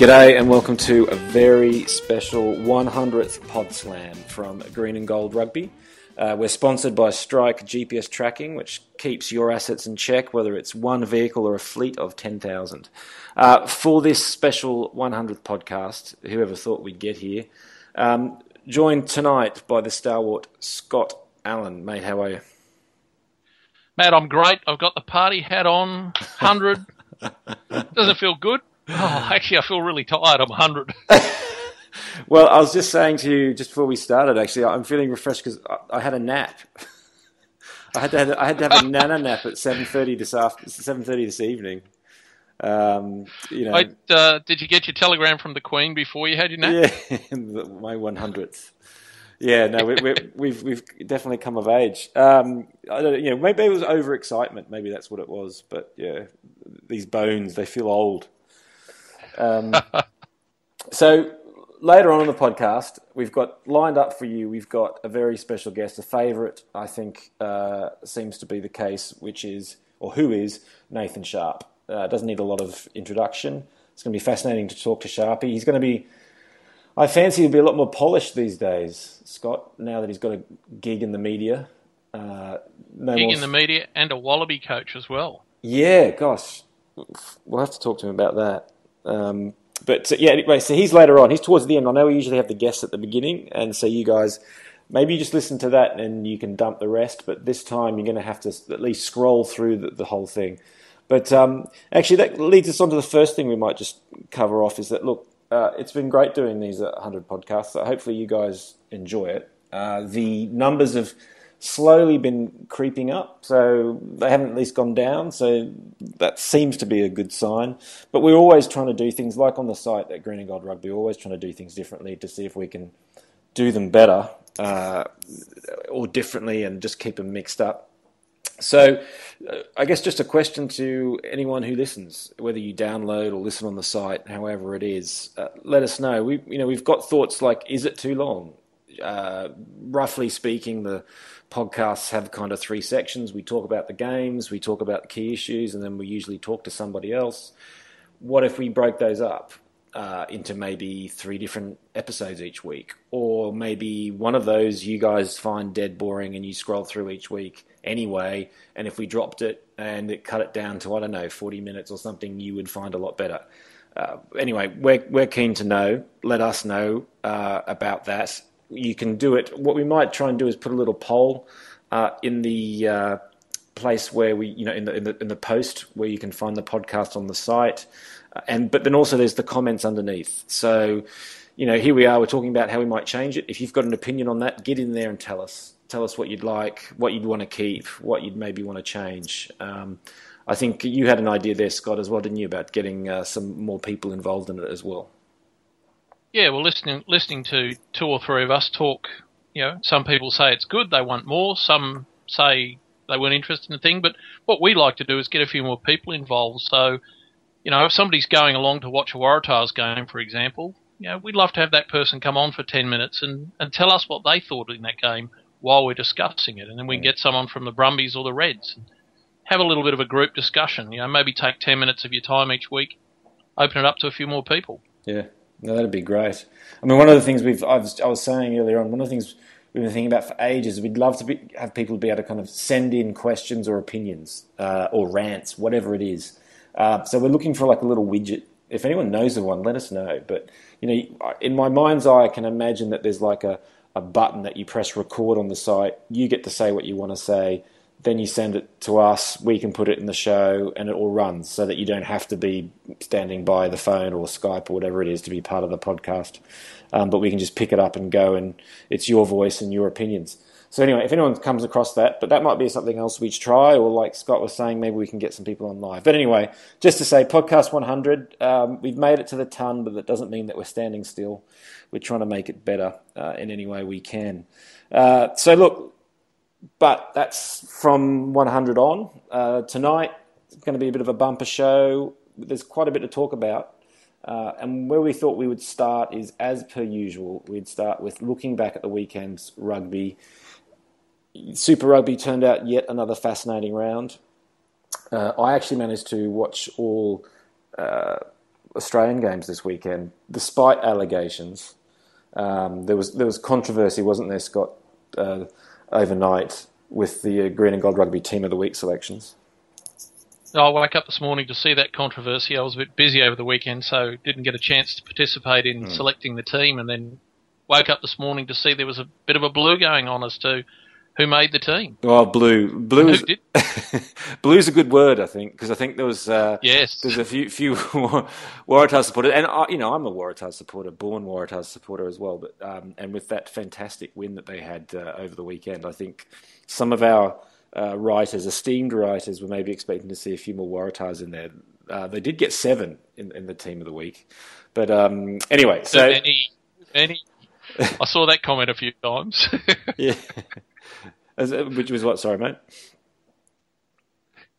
[0.00, 5.70] G'day and welcome to a very special 100th Pod Slam from Green and Gold Rugby.
[6.16, 10.74] Uh, we're sponsored by Strike GPS Tracking, which keeps your assets in check, whether it's
[10.74, 12.88] one vehicle or a fleet of 10,000.
[13.36, 17.44] Uh, for this special 100th podcast, whoever thought we'd get here,
[17.94, 21.12] um, joined tonight by the stalwart Scott
[21.44, 21.84] Allen.
[21.84, 22.40] Mate, how are you?
[23.98, 24.60] Matt, I'm great.
[24.66, 26.86] I've got the party hat on, 100.
[27.92, 28.62] Doesn't feel good.
[28.90, 30.40] Oh, actually, I feel really tired.
[30.40, 30.94] I'm 100.
[32.28, 34.38] Well, I was just saying to you just before we started.
[34.38, 36.60] Actually, I'm feeling refreshed because I, I had a nap.
[37.96, 40.32] I had to have, I had to have a nana nap at seven thirty this
[40.32, 41.82] after seven thirty this evening.
[42.60, 46.36] Um, you know, I, uh, did you get your telegram from the Queen before you
[46.36, 46.92] had your nap?
[47.10, 48.72] yeah, my one hundredth.
[49.40, 52.10] Yeah, no, we, we, we've we've definitely come of age.
[52.14, 54.68] Um, I don't, you know, maybe it was overexcitement.
[54.68, 55.64] Maybe that's what it was.
[55.68, 56.24] But yeah,
[56.86, 58.28] these bones they feel old.
[59.40, 59.74] Um,
[60.92, 61.34] so
[61.80, 64.48] later on in the podcast, we've got lined up for you.
[64.48, 66.62] We've got a very special guest, a favourite.
[66.74, 71.64] I think uh, seems to be the case, which is or who is Nathan Sharp.
[71.88, 73.64] Uh, doesn't need a lot of introduction.
[73.92, 75.44] It's going to be fascinating to talk to Sharpie.
[75.50, 76.06] He's going to be.
[76.96, 79.78] I fancy he'll be a lot more polished these days, Scott.
[79.78, 80.42] Now that he's got a
[80.80, 81.68] gig in the media.
[82.12, 82.58] Uh,
[82.96, 85.44] no Gig more in the media and a Wallaby coach as well.
[85.62, 86.62] yeah, gosh,
[86.96, 88.70] we'll have to talk to him about that.
[89.04, 89.54] Um,
[89.86, 91.30] but uh, yeah, anyway, so he's later on.
[91.30, 91.88] He's towards the end.
[91.88, 94.40] I know we usually have the guests at the beginning, and so you guys
[94.90, 97.24] maybe you just listen to that and you can dump the rest.
[97.26, 100.26] But this time you're going to have to at least scroll through the, the whole
[100.26, 100.58] thing.
[101.08, 104.00] But um, actually, that leads us on to the first thing we might just
[104.30, 107.72] cover off is that look, uh, it's been great doing these uh, 100 podcasts.
[107.72, 109.50] So hopefully, you guys enjoy it.
[109.72, 111.14] Uh, the numbers have
[111.60, 115.30] slowly been creeping up, so they haven't at least gone down.
[115.30, 115.72] So
[116.18, 117.76] that seems to be a good sign.
[118.10, 120.64] But we're always trying to do things like on the site at Green and Gold
[120.64, 120.90] Rugby.
[120.90, 122.90] Always trying to do things differently to see if we can
[123.54, 125.04] do them better uh,
[125.88, 127.90] or differently, and just keep them mixed up.
[128.58, 129.02] So,
[129.48, 133.66] uh, I guess just a question to anyone who listens, whether you download or listen
[133.66, 136.22] on the site, however it is, uh, let us know.
[136.22, 138.52] We, you know, we've got thoughts like, is it too long?
[139.02, 139.48] Uh,
[139.80, 141.04] roughly speaking, the
[141.50, 143.32] podcasts have kind of three sections.
[143.32, 146.38] We talk about the games, we talk about the key issues, and then we usually
[146.38, 147.52] talk to somebody else.
[148.20, 149.52] What if we broke those up?
[149.94, 155.38] uh, into maybe three different episodes each week, or maybe one of those you guys
[155.38, 158.50] find dead boring and you scroll through each week anyway.
[158.76, 161.60] And if we dropped it and it cut it down to I don't know forty
[161.60, 163.40] minutes or something, you would find a lot better.
[163.96, 166.04] Uh, anyway, we're we're keen to know.
[166.22, 168.40] Let us know uh, about that.
[168.70, 169.58] You can do it.
[169.58, 171.48] What we might try and do is put a little poll
[171.90, 173.18] uh, in the uh,
[173.74, 176.32] place where we, you know, in the, in the in the post where you can
[176.32, 177.86] find the podcast on the site,
[178.36, 180.44] Uh, and but then also there's the comments underneath.
[180.46, 181.02] So,
[181.56, 182.18] you know, here we are.
[182.20, 183.44] We're talking about how we might change it.
[183.48, 185.74] If you've got an opinion on that, get in there and tell us.
[185.88, 188.82] Tell us what you'd like, what you'd want to keep, what you'd maybe want to
[188.82, 189.50] change.
[189.58, 189.98] Um,
[190.46, 193.24] I think you had an idea there, Scott, as well, didn't you, about getting uh,
[193.24, 195.10] some more people involved in it as well?
[196.32, 199.08] Yeah, well, listening listening to two or three of us talk,
[199.52, 201.56] you know, some people say it's good, they want more.
[201.56, 204.00] Some say they weren't interested in the thing.
[204.00, 204.14] But
[204.46, 206.60] what we like to do is get a few more people involved.
[206.60, 206.98] So,
[207.64, 211.18] you know, if somebody's going along to watch a Waratahs game, for example, you know,
[211.18, 214.04] we'd love to have that person come on for 10 minutes and, and tell us
[214.06, 215.30] what they thought in that game
[215.60, 216.68] while we're discussing it.
[216.68, 218.86] And then we can get someone from the Brumbies or the Reds and
[219.44, 220.92] have a little bit of a group discussion.
[220.92, 222.98] You know, maybe take 10 minutes of your time each week,
[223.58, 224.80] open it up to a few more people.
[225.04, 225.24] Yeah,
[225.62, 226.46] no, that'd be great.
[226.82, 229.00] I mean, one of the things we've I was, I was saying earlier on, one
[229.00, 229.34] of the things
[229.72, 232.28] we've been thinking about for ages, we'd love to be, have people be able to
[232.28, 236.38] kind of send in questions or opinions uh, or rants, whatever it is.
[236.74, 238.44] Uh, so we're looking for like a little widget.
[238.68, 240.22] If anyone knows of one, let us know.
[240.26, 240.50] But
[240.80, 243.58] you know, in my mind's eye, I can imagine that there's like a,
[243.94, 245.98] a button that you press record on the site.
[246.08, 247.64] You get to say what you want to say.
[248.02, 249.40] Then you send it to us.
[249.40, 252.04] We can put it in the show, and it all runs so that you don't
[252.04, 255.40] have to be standing by the phone or Skype or whatever it is to be
[255.40, 256.40] part of the podcast.
[256.92, 258.54] Um, but we can just pick it up and go, and
[258.88, 260.38] it's your voice and your opinions.
[260.72, 263.74] So anyway, if anyone comes across that, but that might be something else we try,
[263.74, 266.04] or like Scott was saying, maybe we can get some people on live.
[266.04, 269.94] But anyway, just to say, podcast 100, um, we've made it to the ton, but
[269.94, 271.42] that doesn't mean that we're standing still.
[271.90, 274.46] We're trying to make it better uh, in any way we can.
[274.92, 275.99] Uh, so look,
[276.78, 279.10] but that's from 100 on.
[279.30, 280.12] Uh, tonight,
[280.46, 282.14] it's going to be a bit of a bumper show.
[282.36, 283.74] There's quite a bit to talk about.
[284.24, 288.20] Uh, and where we thought we would start is, as per usual, we'd start with
[288.20, 290.16] looking back at the weekend's rugby.
[291.54, 294.18] Super Rugby turned out yet another fascinating round.
[295.12, 297.24] Uh, I actually managed to watch all
[297.78, 298.16] uh,
[298.76, 301.74] Australian games this weekend, despite allegations.
[302.34, 304.70] Um, there was there was controversy, wasn't there, Scott,
[305.16, 305.44] uh,
[305.92, 309.34] overnight with the uh, Green and Gold Rugby Team of the Week selections?
[310.54, 312.56] I woke up this morning to see that controversy.
[312.56, 315.64] I was a bit busy over the weekend, so didn't get a chance to participate
[315.66, 315.90] in Hmm.
[315.90, 317.20] selecting the team, and then
[317.68, 320.24] woke up this morning to see there was a bit of a blue going on
[320.24, 320.64] as to
[321.16, 321.98] who made the team.
[322.02, 323.40] Well, blue, blue is did?
[324.42, 327.00] blue's a good word, I think, because I think there was uh, Yes.
[327.00, 327.74] there's a few few
[328.68, 332.38] Waratahs supporters, and I, you know I'm a Waratahs supporter, born Waratahs supporter as well.
[332.38, 335.92] But um, and with that fantastic win that they had uh, over the weekend, I
[335.92, 336.26] think
[336.66, 337.36] some of our
[337.76, 341.50] uh, writers, esteemed writers, were maybe expecting to see a few more Waratahs in there.
[341.90, 344.30] Uh, they did get seven in, in the team of the week,
[344.74, 346.50] but um, anyway, So so many,
[346.94, 347.20] many.
[348.00, 349.48] I saw that comment a few times.
[349.96, 350.14] yeah,
[351.36, 352.18] As- which was what?
[352.18, 352.56] Sorry, mate.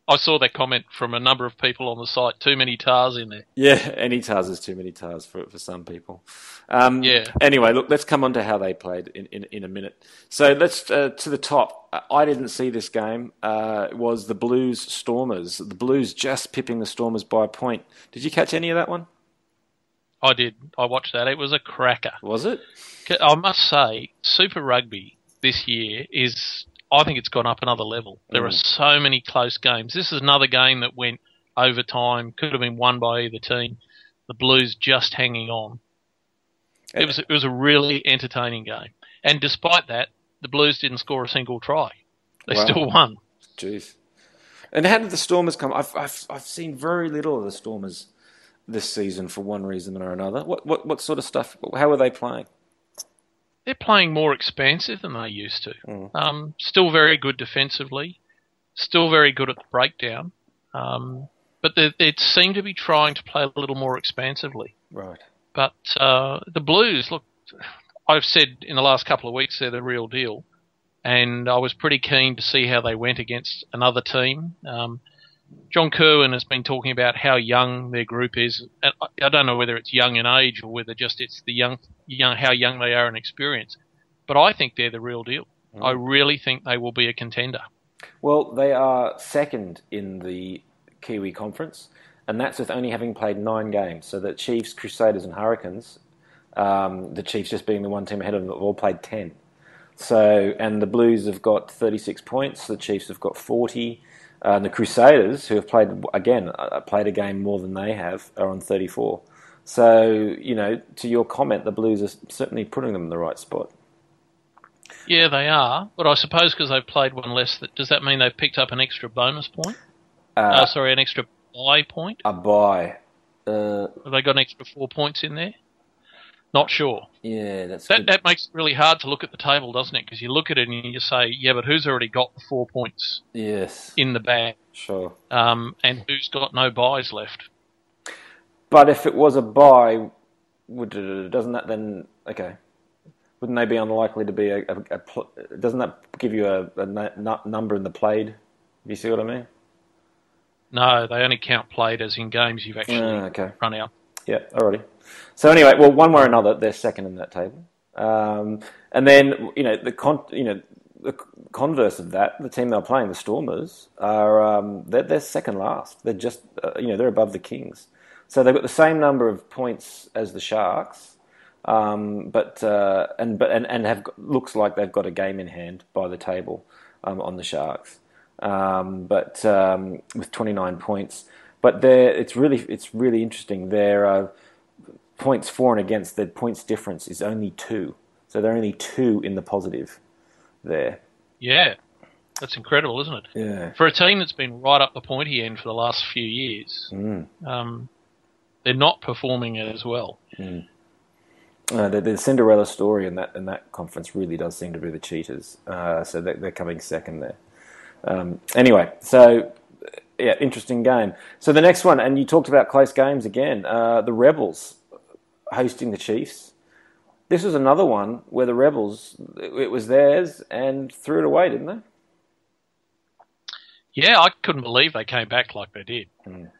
[0.08, 2.40] I saw that comment from a number of people on the site.
[2.40, 3.44] Too many tars in there.
[3.54, 6.24] Yeah, any tars is too many tars for for some people.
[6.68, 7.24] Um, Yeah.
[7.40, 10.04] Anyway, look, let's come on to how they played in, in, in a minute.
[10.28, 11.88] So let's uh, to the top.
[12.10, 13.32] I didn't see this game.
[13.42, 15.58] Uh, it was the Blues Stormers.
[15.58, 17.84] The Blues just pipping the Stormers by a point.
[18.10, 19.06] Did you catch any of that one?
[20.20, 20.56] I did.
[20.76, 21.28] I watched that.
[21.28, 22.12] It was a cracker.
[22.22, 22.60] Was it?
[23.20, 26.66] I must say, Super Rugby this year is.
[26.94, 28.20] I think it's gone up another level.
[28.30, 28.64] There are Mm.
[28.76, 29.94] so many close games.
[29.94, 31.20] This is another game that went
[31.56, 32.32] overtime.
[32.32, 33.78] Could have been won by either team.
[34.28, 35.80] The Blues just hanging on.
[36.94, 38.90] It was it was a really entertaining game.
[39.24, 40.08] And despite that,
[40.42, 41.90] the Blues didn't score a single try.
[42.46, 42.64] They Wow.
[42.66, 43.16] still won.
[43.56, 43.94] Jeez.
[44.72, 45.72] And how did the Stormers come?
[45.72, 48.08] I've I've I've seen very little of the Stormers
[48.68, 50.44] this season for one reason or another.
[50.44, 51.56] What what what sort of stuff?
[51.74, 52.46] How are they playing?
[53.64, 55.74] They're playing more expansive than they used to.
[55.86, 56.10] Mm.
[56.14, 58.18] Um, still very good defensively.
[58.74, 60.32] Still very good at the breakdown.
[60.74, 61.28] Um,
[61.62, 64.74] but they, they seem to be trying to play a little more expansively.
[64.90, 65.20] Right.
[65.54, 67.22] But uh, the Blues, look,
[68.08, 70.44] I've said in the last couple of weeks they're the real deal,
[71.04, 74.56] and I was pretty keen to see how they went against another team.
[74.66, 75.00] Um,
[75.72, 78.66] John Kirwan has been talking about how young their group is.
[78.82, 81.52] And I- I don't know whether it's young in age or whether just it's the
[81.52, 83.76] young, young how young they are in experience.
[84.26, 85.46] But I think they're the real deal.
[85.80, 87.60] I really think they will be a contender.
[88.20, 90.60] Well, they are second in the
[91.00, 91.88] Kiwi Conference,
[92.28, 94.06] and that's with only having played nine games.
[94.06, 95.98] So the Chiefs, Crusaders, and Hurricanes,
[96.56, 99.32] um, the Chiefs just being the one team ahead of them, have all played ten.
[99.96, 102.66] So, and the Blues have got 36 points.
[102.66, 104.02] The Chiefs have got 40.
[104.44, 107.92] Uh, and the Crusaders, who have played again, uh, played a game more than they
[107.92, 109.20] have, are on 34.
[109.64, 113.38] So, you know, to your comment, the Blues are certainly putting them in the right
[113.38, 113.70] spot.
[115.06, 115.90] Yeah, they are.
[115.96, 118.72] But I suppose because they've played one less, that does that mean they've picked up
[118.72, 119.76] an extra bonus point?
[120.36, 121.24] Uh, oh, sorry, an extra
[121.54, 122.20] buy point.
[122.24, 122.96] a bye.
[123.46, 125.54] Uh, Have they got an extra four points in there?
[126.54, 127.06] Not sure.
[127.22, 128.08] yeah, that's That good.
[128.08, 130.04] that makes it really hard to look at the table, doesn't it?
[130.04, 132.66] Because you look at it and you say, yeah, but who's already got the four
[132.66, 135.14] points yes, in the bag, sure.
[135.30, 137.48] um, and who's got no buys left?
[138.70, 140.08] But if it was a buy,
[140.68, 142.56] would uh, doesn't that then okay?
[143.40, 144.58] Wouldn't they be unlikely to be a?
[144.58, 148.34] a, a pl- doesn't that give you a, a nu- number in the played?
[148.86, 149.46] You see what I mean?
[150.70, 153.50] No, they only count played as in games you've actually Ah, okay.
[153.60, 153.90] run out.
[154.26, 154.82] Yeah, alrighty.
[155.34, 157.64] So anyway, well, one way or another, they're second in that table.
[157.94, 158.60] Um,
[158.92, 160.62] and then you know the con- you know
[161.00, 161.12] the
[161.52, 166.02] converse of that, the team they're playing, the Stormers, are um, they're, they're second last.
[166.04, 167.88] They're just uh, you know they're above the Kings,
[168.28, 171.16] so they've got the same number of points as the Sharks,
[171.64, 175.48] um, but uh, and but and, and have looks like they've got a game in
[175.48, 176.64] hand by the table
[177.04, 177.98] um, on the Sharks,
[178.40, 181.24] um, but um, with 29 points.
[181.60, 183.68] But they're, it's really it's really interesting.
[183.68, 184.26] Their uh,
[185.22, 187.94] points for and against, the points difference is only two,
[188.28, 189.98] so they're only two in the positive
[190.64, 191.00] there.
[191.38, 191.74] Yeah,
[192.40, 193.24] that's incredible, isn't it?
[193.34, 196.24] Yeah, For a team that's been right up the pointy end for the last few
[196.24, 197.26] years, Mm.
[197.46, 197.88] um,
[198.64, 200.18] they're not performing it as well.
[201.72, 204.90] Uh, the, the, Cinderella story in that in that conference really does seem to be
[204.90, 205.58] the Cheetahs.
[205.66, 207.36] Uh, so they're, they're, coming second there.
[208.04, 209.52] Um, anyway, so
[210.18, 211.14] yeah, interesting game.
[211.38, 213.64] So the next one, and you talked about close games again.
[213.64, 214.76] Uh, the Rebels
[215.52, 216.52] hosting the Chiefs.
[217.28, 221.66] This was another one where the Rebels it was theirs and threw it away, didn't
[221.66, 221.78] they?
[223.94, 226.08] Yeah, I couldn't believe they came back like they did.
[226.26, 226.50] Mm.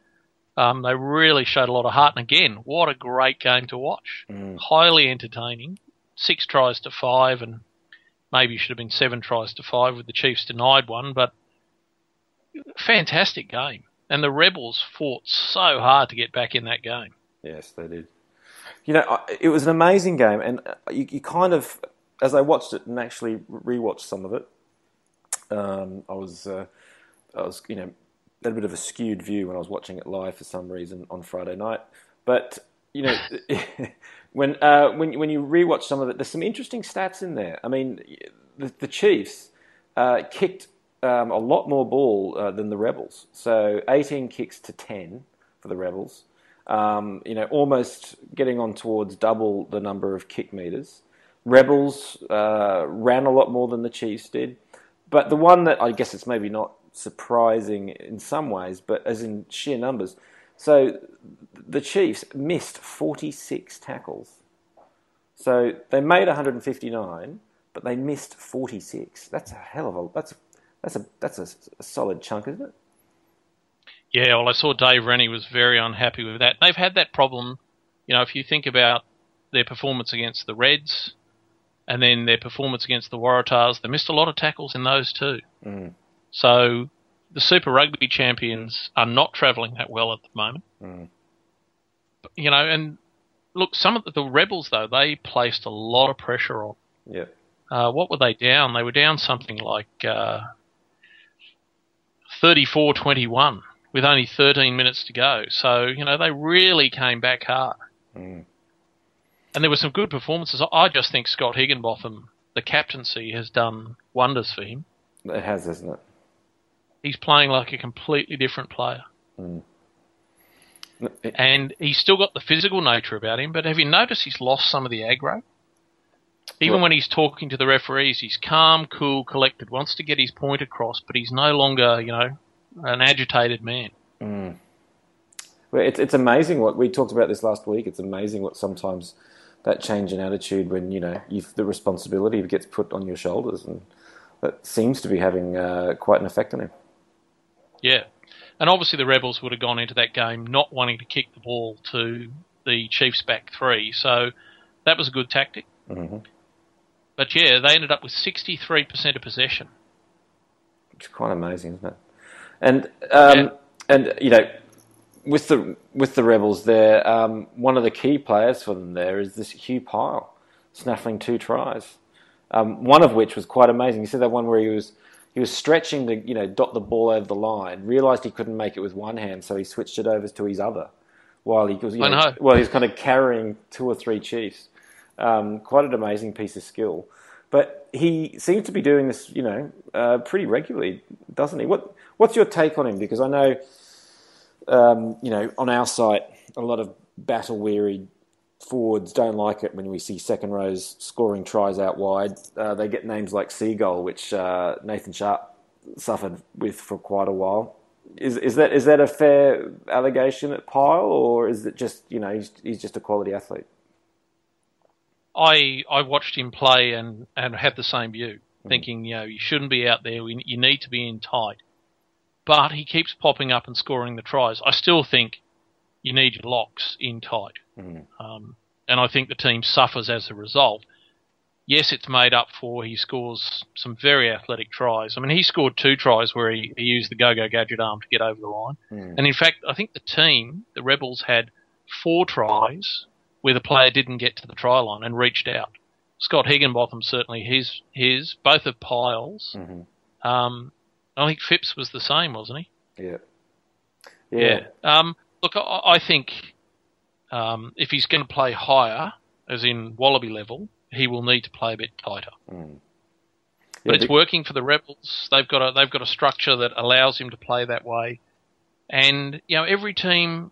[0.55, 3.77] Um, they really showed a lot of heart, and again, what a great game to
[3.77, 4.25] watch!
[4.29, 4.57] Mm.
[4.59, 5.79] Highly entertaining.
[6.15, 7.61] Six tries to five, and
[8.31, 11.33] maybe should have been seven tries to five with the Chiefs denied one, but
[12.77, 13.83] fantastic game.
[14.09, 17.15] And the Rebels fought so hard to get back in that game.
[17.41, 18.07] Yes, they did.
[18.85, 21.79] You know, it was an amazing game, and uh, you, you kind of,
[22.21, 24.47] as I watched it and actually rewatched some of it,
[25.49, 26.65] um, I was, uh,
[27.35, 27.91] I was, you know,
[28.43, 31.05] a bit of a skewed view when I was watching it live for some reason
[31.09, 31.79] on Friday night.
[32.25, 32.59] But
[32.93, 33.15] you know,
[34.33, 37.59] when uh, when when you rewatch some of it, there's some interesting stats in there.
[37.63, 38.01] I mean,
[38.57, 39.49] the, the Chiefs
[39.95, 40.67] uh, kicked
[41.01, 43.27] um, a lot more ball uh, than the Rebels.
[43.31, 45.23] So 18 kicks to 10
[45.59, 46.23] for the Rebels.
[46.67, 51.01] Um, you know, almost getting on towards double the number of kick meters.
[51.45, 54.57] Rebels uh, ran a lot more than the Chiefs did.
[55.09, 59.21] But the one that I guess it's maybe not surprising in some ways, but as
[59.21, 60.15] in sheer numbers.
[60.57, 60.99] So
[61.53, 64.37] the Chiefs missed 46 tackles.
[65.35, 67.39] So they made 159,
[67.73, 69.27] but they missed 46.
[69.27, 70.33] That's a hell of a that's
[70.81, 71.47] that's a that's a,
[71.79, 72.73] a solid chunk, isn't it?
[74.13, 76.57] Yeah, well, I saw Dave Rennie was very unhappy with that.
[76.61, 77.57] They've had that problem.
[78.05, 79.03] You know, if you think about
[79.51, 81.13] their performance against the Reds,
[81.87, 85.11] and then their performance against the Waratahs, they missed a lot of tackles in those
[85.11, 85.39] too.
[85.65, 85.93] Mm.
[86.31, 86.89] So
[87.33, 90.63] the Super Rugby champions are not travelling that well at the moment.
[90.81, 91.09] Mm.
[92.35, 92.97] You know, and
[93.53, 96.75] look, some of the, the, Rebels though they placed a lot of pressure on.
[97.05, 97.25] Yeah.
[97.69, 98.73] Uh, what were they down?
[98.73, 100.41] They were down something like uh,
[102.41, 103.61] 34-21
[103.93, 105.43] with only 13 minutes to go.
[105.49, 107.77] So you know they really came back hard.
[108.15, 108.45] Mm.
[109.55, 110.63] And there were some good performances.
[110.71, 114.85] I just think Scott Higginbotham, the captaincy, has done wonders for him.
[115.25, 115.99] It has, isn't it?
[117.03, 119.03] he's playing like a completely different player.
[119.39, 119.61] Mm.
[121.35, 124.71] And he's still got the physical nature about him, but have you noticed he's lost
[124.71, 125.43] some of the aggro?
[126.61, 130.31] Even when he's talking to the referees, he's calm, cool, collected, wants to get his
[130.31, 132.37] point across, but he's no longer, you know,
[132.83, 133.89] an agitated man.
[134.21, 134.55] Mm.
[135.71, 137.87] Well, it's it's amazing what we talked about this last week.
[137.87, 139.15] It's amazing what sometimes
[139.63, 141.21] that change in attitude when you know
[141.55, 143.81] the responsibility gets put on your shoulders, and
[144.41, 146.71] that seems to be having uh, quite an effect on him.
[147.81, 148.03] Yeah.
[148.59, 151.39] And obviously the Rebels would have gone into that game not wanting to kick the
[151.39, 152.29] ball to
[152.65, 153.91] the Chiefs back three.
[153.91, 154.29] So
[154.85, 155.65] that was a good tactic.
[155.89, 156.17] Mm-hmm.
[157.15, 159.67] But yeah, they ended up with 63% of possession.
[160.91, 161.97] Which is quite amazing, isn't it?
[162.63, 163.49] And, um, yeah.
[163.89, 164.49] and you know,
[165.25, 169.19] with the with the Rebels there, um, one of the key players for them there
[169.19, 170.33] is this Hugh Pyle,
[170.71, 171.97] snaffling two tries.
[172.51, 174.01] Um, one of which was quite amazing.
[174.01, 174.93] You see that one where he was
[175.33, 177.85] he was stretching to you know dot the ball over the line.
[177.85, 180.59] Realised he couldn't make it with one hand, so he switched it over to his
[180.59, 180.89] other,
[181.43, 184.69] while he was you know, while he was kind of carrying two or three Chiefs.
[185.17, 187.07] Um, quite an amazing piece of skill,
[187.51, 191.03] but he seems to be doing this you know uh, pretty regularly,
[191.33, 191.65] doesn't he?
[191.65, 192.99] What what's your take on him?
[192.99, 193.55] Because I know
[194.67, 196.23] um, you know on our site
[196.55, 198.07] a lot of battle wearied
[198.59, 202.33] forwards don't like it when we see second rows scoring tries out wide.
[202.55, 205.53] Uh, they get names like Seagull, which uh, Nathan Sharp
[205.97, 207.75] suffered with for quite a while.
[208.17, 212.19] Is is that is that a fair allegation at Pyle, or is it just you
[212.19, 213.65] know he's, he's just a quality athlete?
[215.35, 218.69] I I watched him play and and had the same view, mm.
[218.69, 220.23] thinking you know you shouldn't be out there.
[220.23, 221.57] We, you need to be in tight,
[222.45, 224.61] but he keeps popping up and scoring the tries.
[224.65, 225.41] I still think
[226.01, 227.59] you need your locks in tight.
[227.77, 228.05] Mm.
[228.19, 228.55] Um,
[228.87, 230.85] and I think the team suffers as a result.
[231.65, 232.83] Yes, it's made up for.
[232.83, 235.15] He scores some very athletic tries.
[235.15, 238.07] I mean, he scored two tries where he, he used the go-go gadget arm to
[238.09, 238.77] get over the line.
[238.91, 239.17] Mm.
[239.17, 241.51] And in fact, I think the team, the Rebels, had
[242.03, 243.05] four tries
[243.41, 245.71] where the player didn't get to the try line and reached out.
[246.19, 249.55] Scott Higginbotham certainly his his both of Pyle's.
[249.57, 250.27] Mm-hmm.
[250.27, 250.71] Um,
[251.15, 253.03] I think Phipps was the same, wasn't he?
[253.03, 253.17] Yeah.
[254.31, 254.59] Yeah.
[254.83, 254.99] yeah.
[254.99, 256.31] Um, look, I, I think
[257.31, 259.13] um, if he's going to play higher,
[259.47, 262.31] as in Wallaby level, he will need to play a bit tighter.
[262.51, 262.77] Mm.
[263.83, 265.27] Yeah, but it's working for the Rebels.
[265.29, 268.21] They've got a they've got a structure that allows him to play that way,
[268.89, 270.51] and you know every team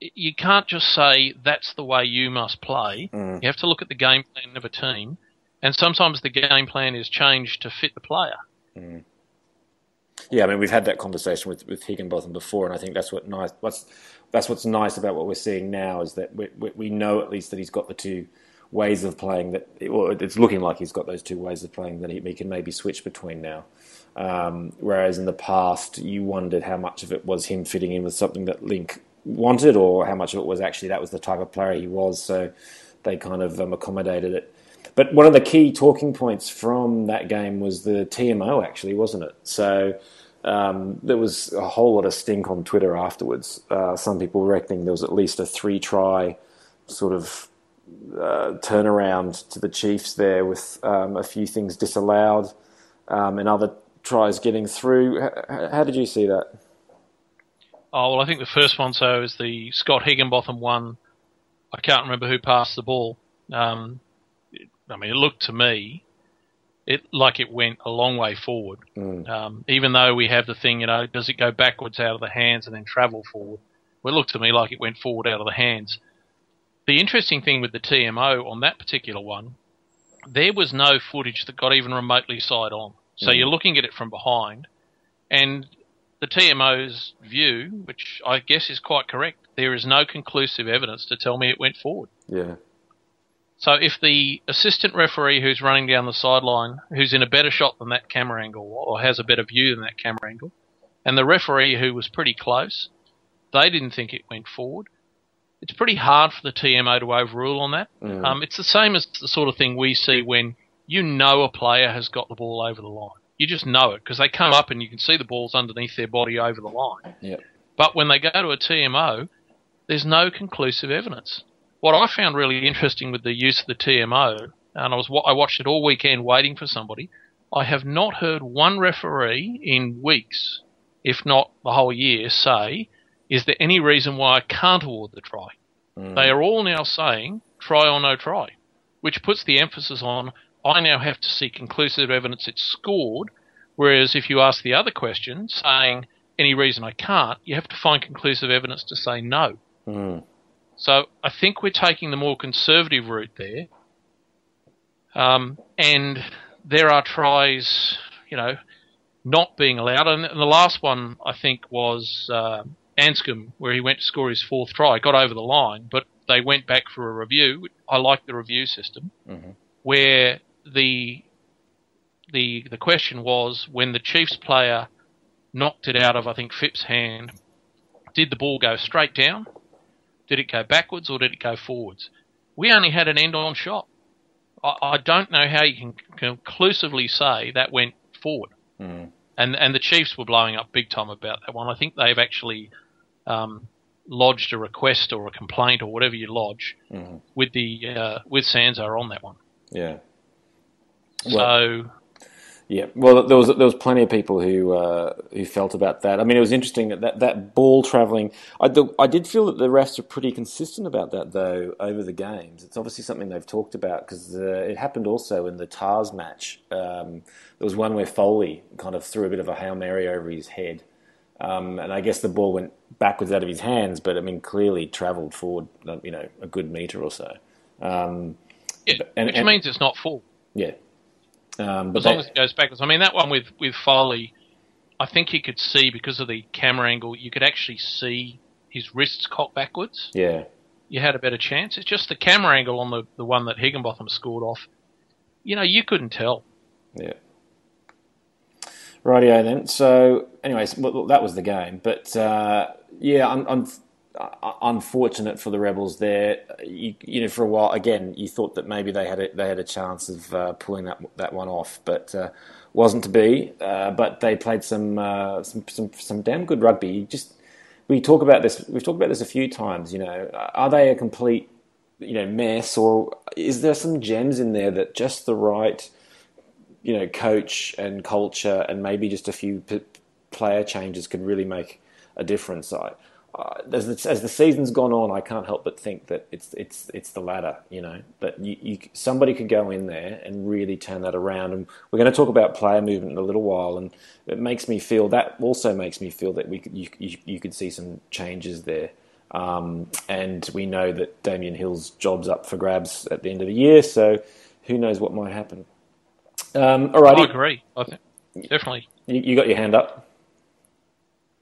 [0.00, 3.10] you can't just say that's the way you must play.
[3.12, 3.42] Mm.
[3.42, 5.18] You have to look at the game plan of a team,
[5.62, 8.38] and sometimes the game plan is changed to fit the player.
[10.30, 13.12] Yeah, I mean we've had that conversation with with Higginbotham before, and I think that's
[13.12, 13.50] what nice.
[13.60, 13.86] What's
[14.30, 17.30] that's what's nice about what we're seeing now is that we, we, we know at
[17.30, 18.26] least that he's got the two
[18.70, 19.68] ways of playing that.
[19.82, 22.48] Well, it's looking like he's got those two ways of playing that he, he can
[22.48, 23.64] maybe switch between now.
[24.16, 28.02] Um, whereas in the past, you wondered how much of it was him fitting in
[28.02, 31.18] with something that Link wanted, or how much of it was actually that was the
[31.18, 32.22] type of player he was.
[32.22, 32.52] So
[33.04, 34.54] they kind of um, accommodated it.
[34.98, 39.22] But one of the key talking points from that game was the TMO, actually, wasn't
[39.22, 39.36] it?
[39.44, 39.96] So
[40.42, 43.60] um, there was a whole lot of stink on Twitter afterwards.
[43.70, 46.36] Uh, some people reckoning there was at least a three try
[46.88, 47.46] sort of
[48.14, 52.52] uh, turnaround to the Chiefs there with um, a few things disallowed
[53.06, 55.24] um, and other tries getting through.
[55.24, 56.54] H- how did you see that?
[57.92, 60.96] Oh well, I think the first one so is the Scott Higginbotham one.
[61.72, 63.16] I can't remember who passed the ball.
[63.52, 64.00] Um,
[64.90, 66.04] I mean, it looked to me
[66.88, 68.78] it like it went a long way forward.
[69.28, 72.20] Um, even though we have the thing, you know, does it go backwards out of
[72.20, 73.60] the hands and then travel forward?
[74.02, 75.98] Well, it looked to me like it went forward out of the hands.
[76.86, 79.56] The interesting thing with the TMO on that particular one,
[80.26, 82.94] there was no footage that got even remotely side on.
[83.16, 84.66] So you're looking at it from behind,
[85.30, 85.66] and
[86.20, 91.16] the TMO's view, which I guess is quite correct, there is no conclusive evidence to
[91.16, 92.08] tell me it went forward.
[92.28, 92.54] Yeah.
[93.58, 97.78] So if the assistant referee who's running down the sideline, who's in a better shot
[97.78, 100.52] than that camera angle, or has a better view than that camera angle,
[101.04, 102.88] and the referee who was pretty close,
[103.52, 104.86] they didn't think it went forward.
[105.60, 107.88] It's pretty hard for the TMO to overrule on that.
[108.24, 110.54] Um, it's the same as the sort of thing we see when
[110.86, 113.10] you know a player has got the ball over the line.
[113.38, 115.96] You just know it because they come up and you can see the balls underneath
[115.96, 117.16] their body over the line.
[117.20, 117.36] Yeah.
[117.76, 119.28] But when they go to a TMO,
[119.88, 121.42] there's no conclusive evidence.
[121.80, 125.32] What I found really interesting with the use of the TMO, and I was I
[125.32, 127.08] watched it all weekend waiting for somebody.
[127.54, 130.60] I have not heard one referee in weeks,
[131.04, 132.88] if not the whole year, say,
[133.30, 135.48] "Is there any reason why I can't award the try?"
[135.96, 136.14] Mm.
[136.14, 138.50] They are all now saying try or no try,
[139.00, 140.32] which puts the emphasis on
[140.64, 143.30] I now have to see conclusive evidence it's scored.
[143.76, 146.06] Whereas if you ask the other question, saying
[146.38, 149.58] any reason I can't, you have to find conclusive evidence to say no.
[149.86, 150.24] Mm.
[150.78, 153.66] So I think we're taking the more conservative route there.
[155.14, 156.24] Um, and
[156.64, 157.98] there are tries,
[158.30, 158.54] you know,
[159.24, 160.06] not being allowed.
[160.06, 162.62] And the last one, I think, was uh,
[162.96, 166.40] Anscombe, where he went to score his fourth try, got over the line, but they
[166.40, 167.66] went back for a review.
[167.88, 169.10] I like the review system,
[169.82, 171.24] where the
[172.32, 174.88] the the question was when the Chiefs player
[175.52, 177.32] knocked it out of I think Phipps' hand,
[178.14, 179.46] did the ball go straight down?
[180.28, 182.10] Did it go backwards or did it go forwards?
[182.56, 183.86] We only had an end-on shot.
[184.62, 188.50] I, I don't know how you can conclusively say that went forward.
[189.36, 191.68] And and the Chiefs were blowing up big time about that one.
[191.68, 192.70] I think they've actually
[193.26, 193.68] um,
[194.08, 196.76] lodged a request or a complaint or whatever you lodge
[197.34, 199.36] with the uh, with SANZAR on that one.
[199.70, 199.98] Yeah.
[201.22, 201.90] so
[202.70, 206.20] Yeah, well, there was there was plenty of people who uh, who felt about that.
[206.20, 208.30] I mean, it was interesting that that, that ball traveling.
[208.60, 212.02] I the, I did feel that the refs are pretty consistent about that though over
[212.02, 212.62] the games.
[212.64, 216.60] It's obviously something they've talked about because uh, it happened also in the Tars match.
[216.70, 217.22] Um,
[217.58, 220.28] there was one where Foley kind of threw a bit of a hail mary over
[220.28, 220.82] his head,
[221.40, 224.42] um, and I guess the ball went backwards out of his hands, but I mean
[224.42, 225.68] clearly travelled forward,
[226.02, 227.34] you know, a good meter or so.
[227.80, 228.36] Um,
[228.84, 230.22] yeah, and- which and- means it's not full.
[230.54, 230.72] yeah.
[231.58, 232.80] Um, but as long they- as it goes backwards.
[232.80, 234.32] I mean, that one with with Foley,
[235.00, 238.94] I think you could see because of the camera angle, you could actually see his
[238.94, 240.10] wrists cocked backwards.
[240.14, 240.44] yeah.
[240.90, 241.76] You had a better chance.
[241.76, 244.66] It's just the camera angle on the the one that Higginbotham scored off.
[245.44, 246.44] You know, you couldn't tell.
[246.94, 247.12] Yeah.
[249.04, 249.66] Rightio then.
[249.66, 251.80] So, anyways, well, that was the game.
[251.82, 252.68] But uh,
[252.98, 253.66] yeah, un- uh,
[254.62, 256.40] unfortunate for the rebels there.
[256.64, 259.48] You, you know, for a while again, you thought that maybe they had a, they
[259.48, 262.30] had a chance of uh, pulling that that one off, but uh,
[262.72, 263.52] wasn't to be.
[263.60, 266.88] Uh, but they played some, uh, some some some damn good rugby.
[266.88, 267.34] You just
[267.88, 268.64] we talk about this.
[268.68, 269.92] We've talked about this a few times.
[269.92, 271.50] You know, are they a complete
[271.98, 275.88] you know mess, or is there some gems in there that just the right
[276.82, 279.82] you know, coach and culture, and maybe just a few p-
[280.30, 281.80] player changes could really make
[282.16, 282.72] a difference.
[282.72, 282.92] I,
[283.34, 286.54] uh, as, the, as the season's gone on, I can't help but think that it's
[286.54, 287.56] it's it's the latter.
[287.70, 291.52] You know, that you, you somebody could go in there and really turn that around.
[291.52, 293.90] And we're going to talk about player movement in a little while, and
[294.26, 297.40] it makes me feel that also makes me feel that we could, you, you you
[297.40, 298.90] could see some changes there.
[299.30, 303.46] Um, and we know that Damien Hill's job's up for grabs at the end of
[303.46, 304.22] the year, so
[304.62, 305.66] who knows what might happen.
[306.54, 307.20] Um, alrighty.
[307.20, 307.62] I agree.
[307.76, 308.00] I think
[308.48, 308.88] definitely.
[309.06, 310.07] You, you got your hand up.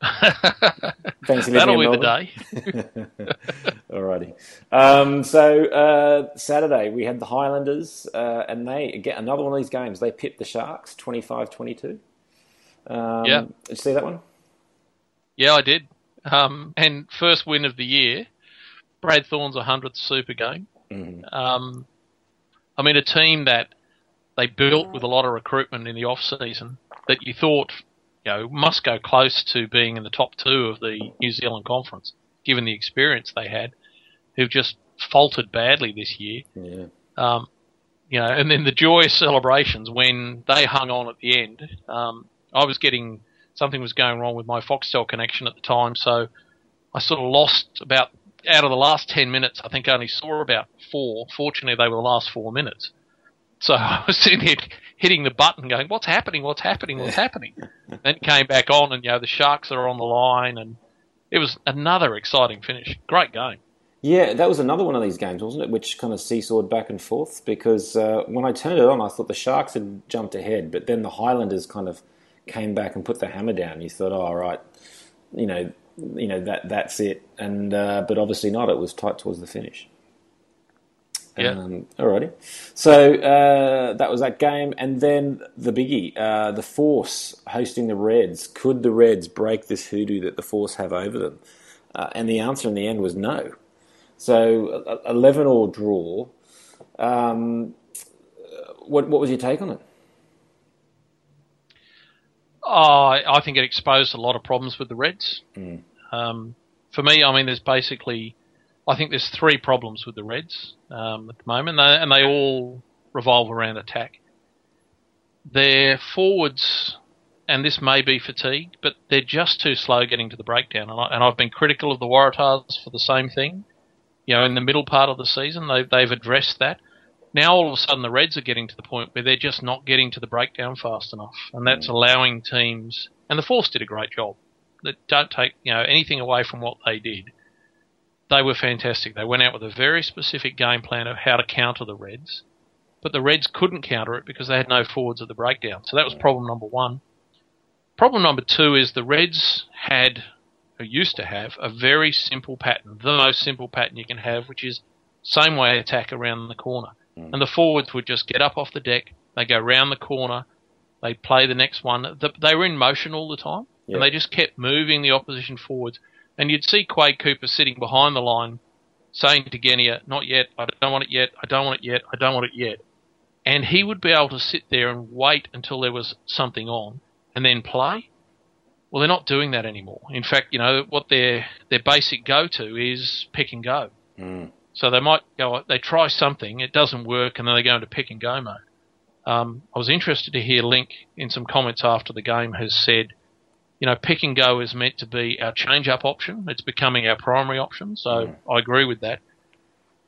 [1.27, 2.31] Fancy That'll be the day.
[3.91, 4.35] Alrighty.
[4.71, 9.59] Um, so uh, Saturday we had the Highlanders, uh, and they get another one of
[9.59, 10.01] these games.
[10.01, 11.99] They pipped the Sharks 25-22.
[12.89, 13.41] Um, Yeah.
[13.41, 14.21] Did you see that one?
[15.37, 15.89] Yeah, I did.
[16.25, 18.27] Um, and first win of the year.
[19.01, 20.67] Brad Thorn's 100th Super game.
[20.91, 21.33] Mhm.
[21.33, 21.87] Um,
[22.77, 23.69] I mean, a team that
[24.37, 26.79] they built with a lot of recruitment in the off season
[27.09, 27.73] that you thought,
[28.27, 31.65] you know, must go close to being in the top two of the New Zealand
[31.65, 32.13] Conference,
[32.45, 33.71] given the experience they had,
[34.35, 34.77] who've just
[35.13, 36.43] faltered badly this year.
[36.55, 36.87] Yeah.
[37.17, 37.47] Um,
[38.11, 41.63] you know, and then the joyous celebrations when they hung on at the end.
[41.89, 43.21] Um, I was getting
[43.55, 46.27] something was going wrong with my Foxtel connection at the time, so
[46.93, 48.11] I sort of lost about
[48.49, 49.61] out of the last ten minutes.
[49.65, 51.27] I think I only saw about four.
[51.37, 52.91] Fortunately, they were the last four minutes.
[53.61, 54.57] So I was sitting there
[54.97, 56.43] hitting the button, going, "What's happening?
[56.43, 56.99] What's happening?
[56.99, 57.55] What's happening?"
[57.89, 60.77] then it came back on, and you know the Sharks are on the line, and
[61.31, 62.99] it was another exciting finish.
[63.07, 63.59] Great game.
[64.03, 65.71] Yeah, that was another one of these games, wasn't it?
[65.71, 69.09] Which kind of seesawed back and forth because uh, when I turned it on, I
[69.09, 72.03] thought the Sharks had jumped ahead, but then the Highlanders kind of
[72.47, 73.81] came back and put the hammer down.
[73.81, 74.61] You thought, oh, all right,
[75.35, 75.73] you know,
[76.15, 78.69] you know that that's it, and uh, but obviously not.
[78.69, 79.89] It was tight towards the finish.
[81.37, 81.51] Yeah.
[81.51, 82.33] Um, alrighty.
[82.75, 87.95] So uh, that was that game, and then the biggie, uh, the Force hosting the
[87.95, 88.47] Reds.
[88.47, 91.39] Could the Reds break this hoodoo that the Force have over them?
[91.95, 93.53] Uh, and the answer in the end was no.
[94.17, 96.29] So eleven all draw.
[96.99, 97.75] Um,
[98.87, 99.81] what what was your take on it?
[102.69, 105.43] Oh, I think it exposed a lot of problems with the Reds.
[105.55, 105.83] Mm.
[106.11, 106.57] Um,
[106.91, 108.35] for me, I mean, there's basically,
[108.89, 112.83] I think there's three problems with the Reds um, at the moment, and they, all
[113.13, 114.21] revolve around attack.
[115.51, 116.97] Their forwards,
[117.49, 120.91] and this may be fatigue, but they're just too slow getting to the breakdown.
[120.91, 123.65] And, I, and I've been critical of the Waratahs for the same thing.
[124.25, 126.81] You know, in the middle part of the season, they, they've addressed that.
[127.37, 129.63] Now all of a sudden the Reds are getting to the point where they're just
[129.63, 133.09] not getting to the breakdown fast enough, and that's allowing teams.
[133.29, 134.37] And the Force did a great job.
[134.83, 137.33] That don't take you know anything away from what they did.
[138.29, 139.15] They were fantastic.
[139.15, 142.43] They went out with a very specific game plan of how to counter the Reds,
[143.03, 145.83] but the Reds couldn't counter it because they had no forwards at the breakdown.
[145.85, 147.01] So that was problem number one.
[147.97, 150.25] Problem number two is the Reds had,
[150.79, 154.49] or used to have, a very simple pattern, the most simple pattern you can have,
[154.49, 154.81] which is
[155.23, 156.91] same way attack around the corner.
[157.17, 157.33] Hmm.
[157.33, 160.45] And the forwards would just get up off the deck, they go round the corner,
[161.03, 162.03] they play the next one.
[162.03, 163.95] The, they were in motion all the time, Yeah.
[163.95, 166.01] and they just kept moving the opposition forwards.
[166.39, 168.59] And you'd see Quade Cooper sitting behind the line
[169.13, 172.03] saying to Genia, Not yet, I don't want it yet, I don't want it yet,
[172.13, 172.79] I don't want it yet.
[173.45, 177.01] And he would be able to sit there and wait until there was something on
[177.35, 178.11] and then play.
[178.91, 180.01] Well, they're not doing that anymore.
[180.11, 183.91] In fact, you know, what their, their basic go to is pick and go.
[184.19, 184.51] Mm.
[184.75, 187.87] So they might go, they try something, it doesn't work, and then they go into
[187.87, 188.57] pick and go mode.
[189.25, 193.09] Um, I was interested to hear Link in some comments after the game has said,
[193.79, 196.47] you know, pick and go is meant to be our change up option.
[196.49, 197.97] It's becoming our primary option.
[197.97, 199.21] So I agree with that.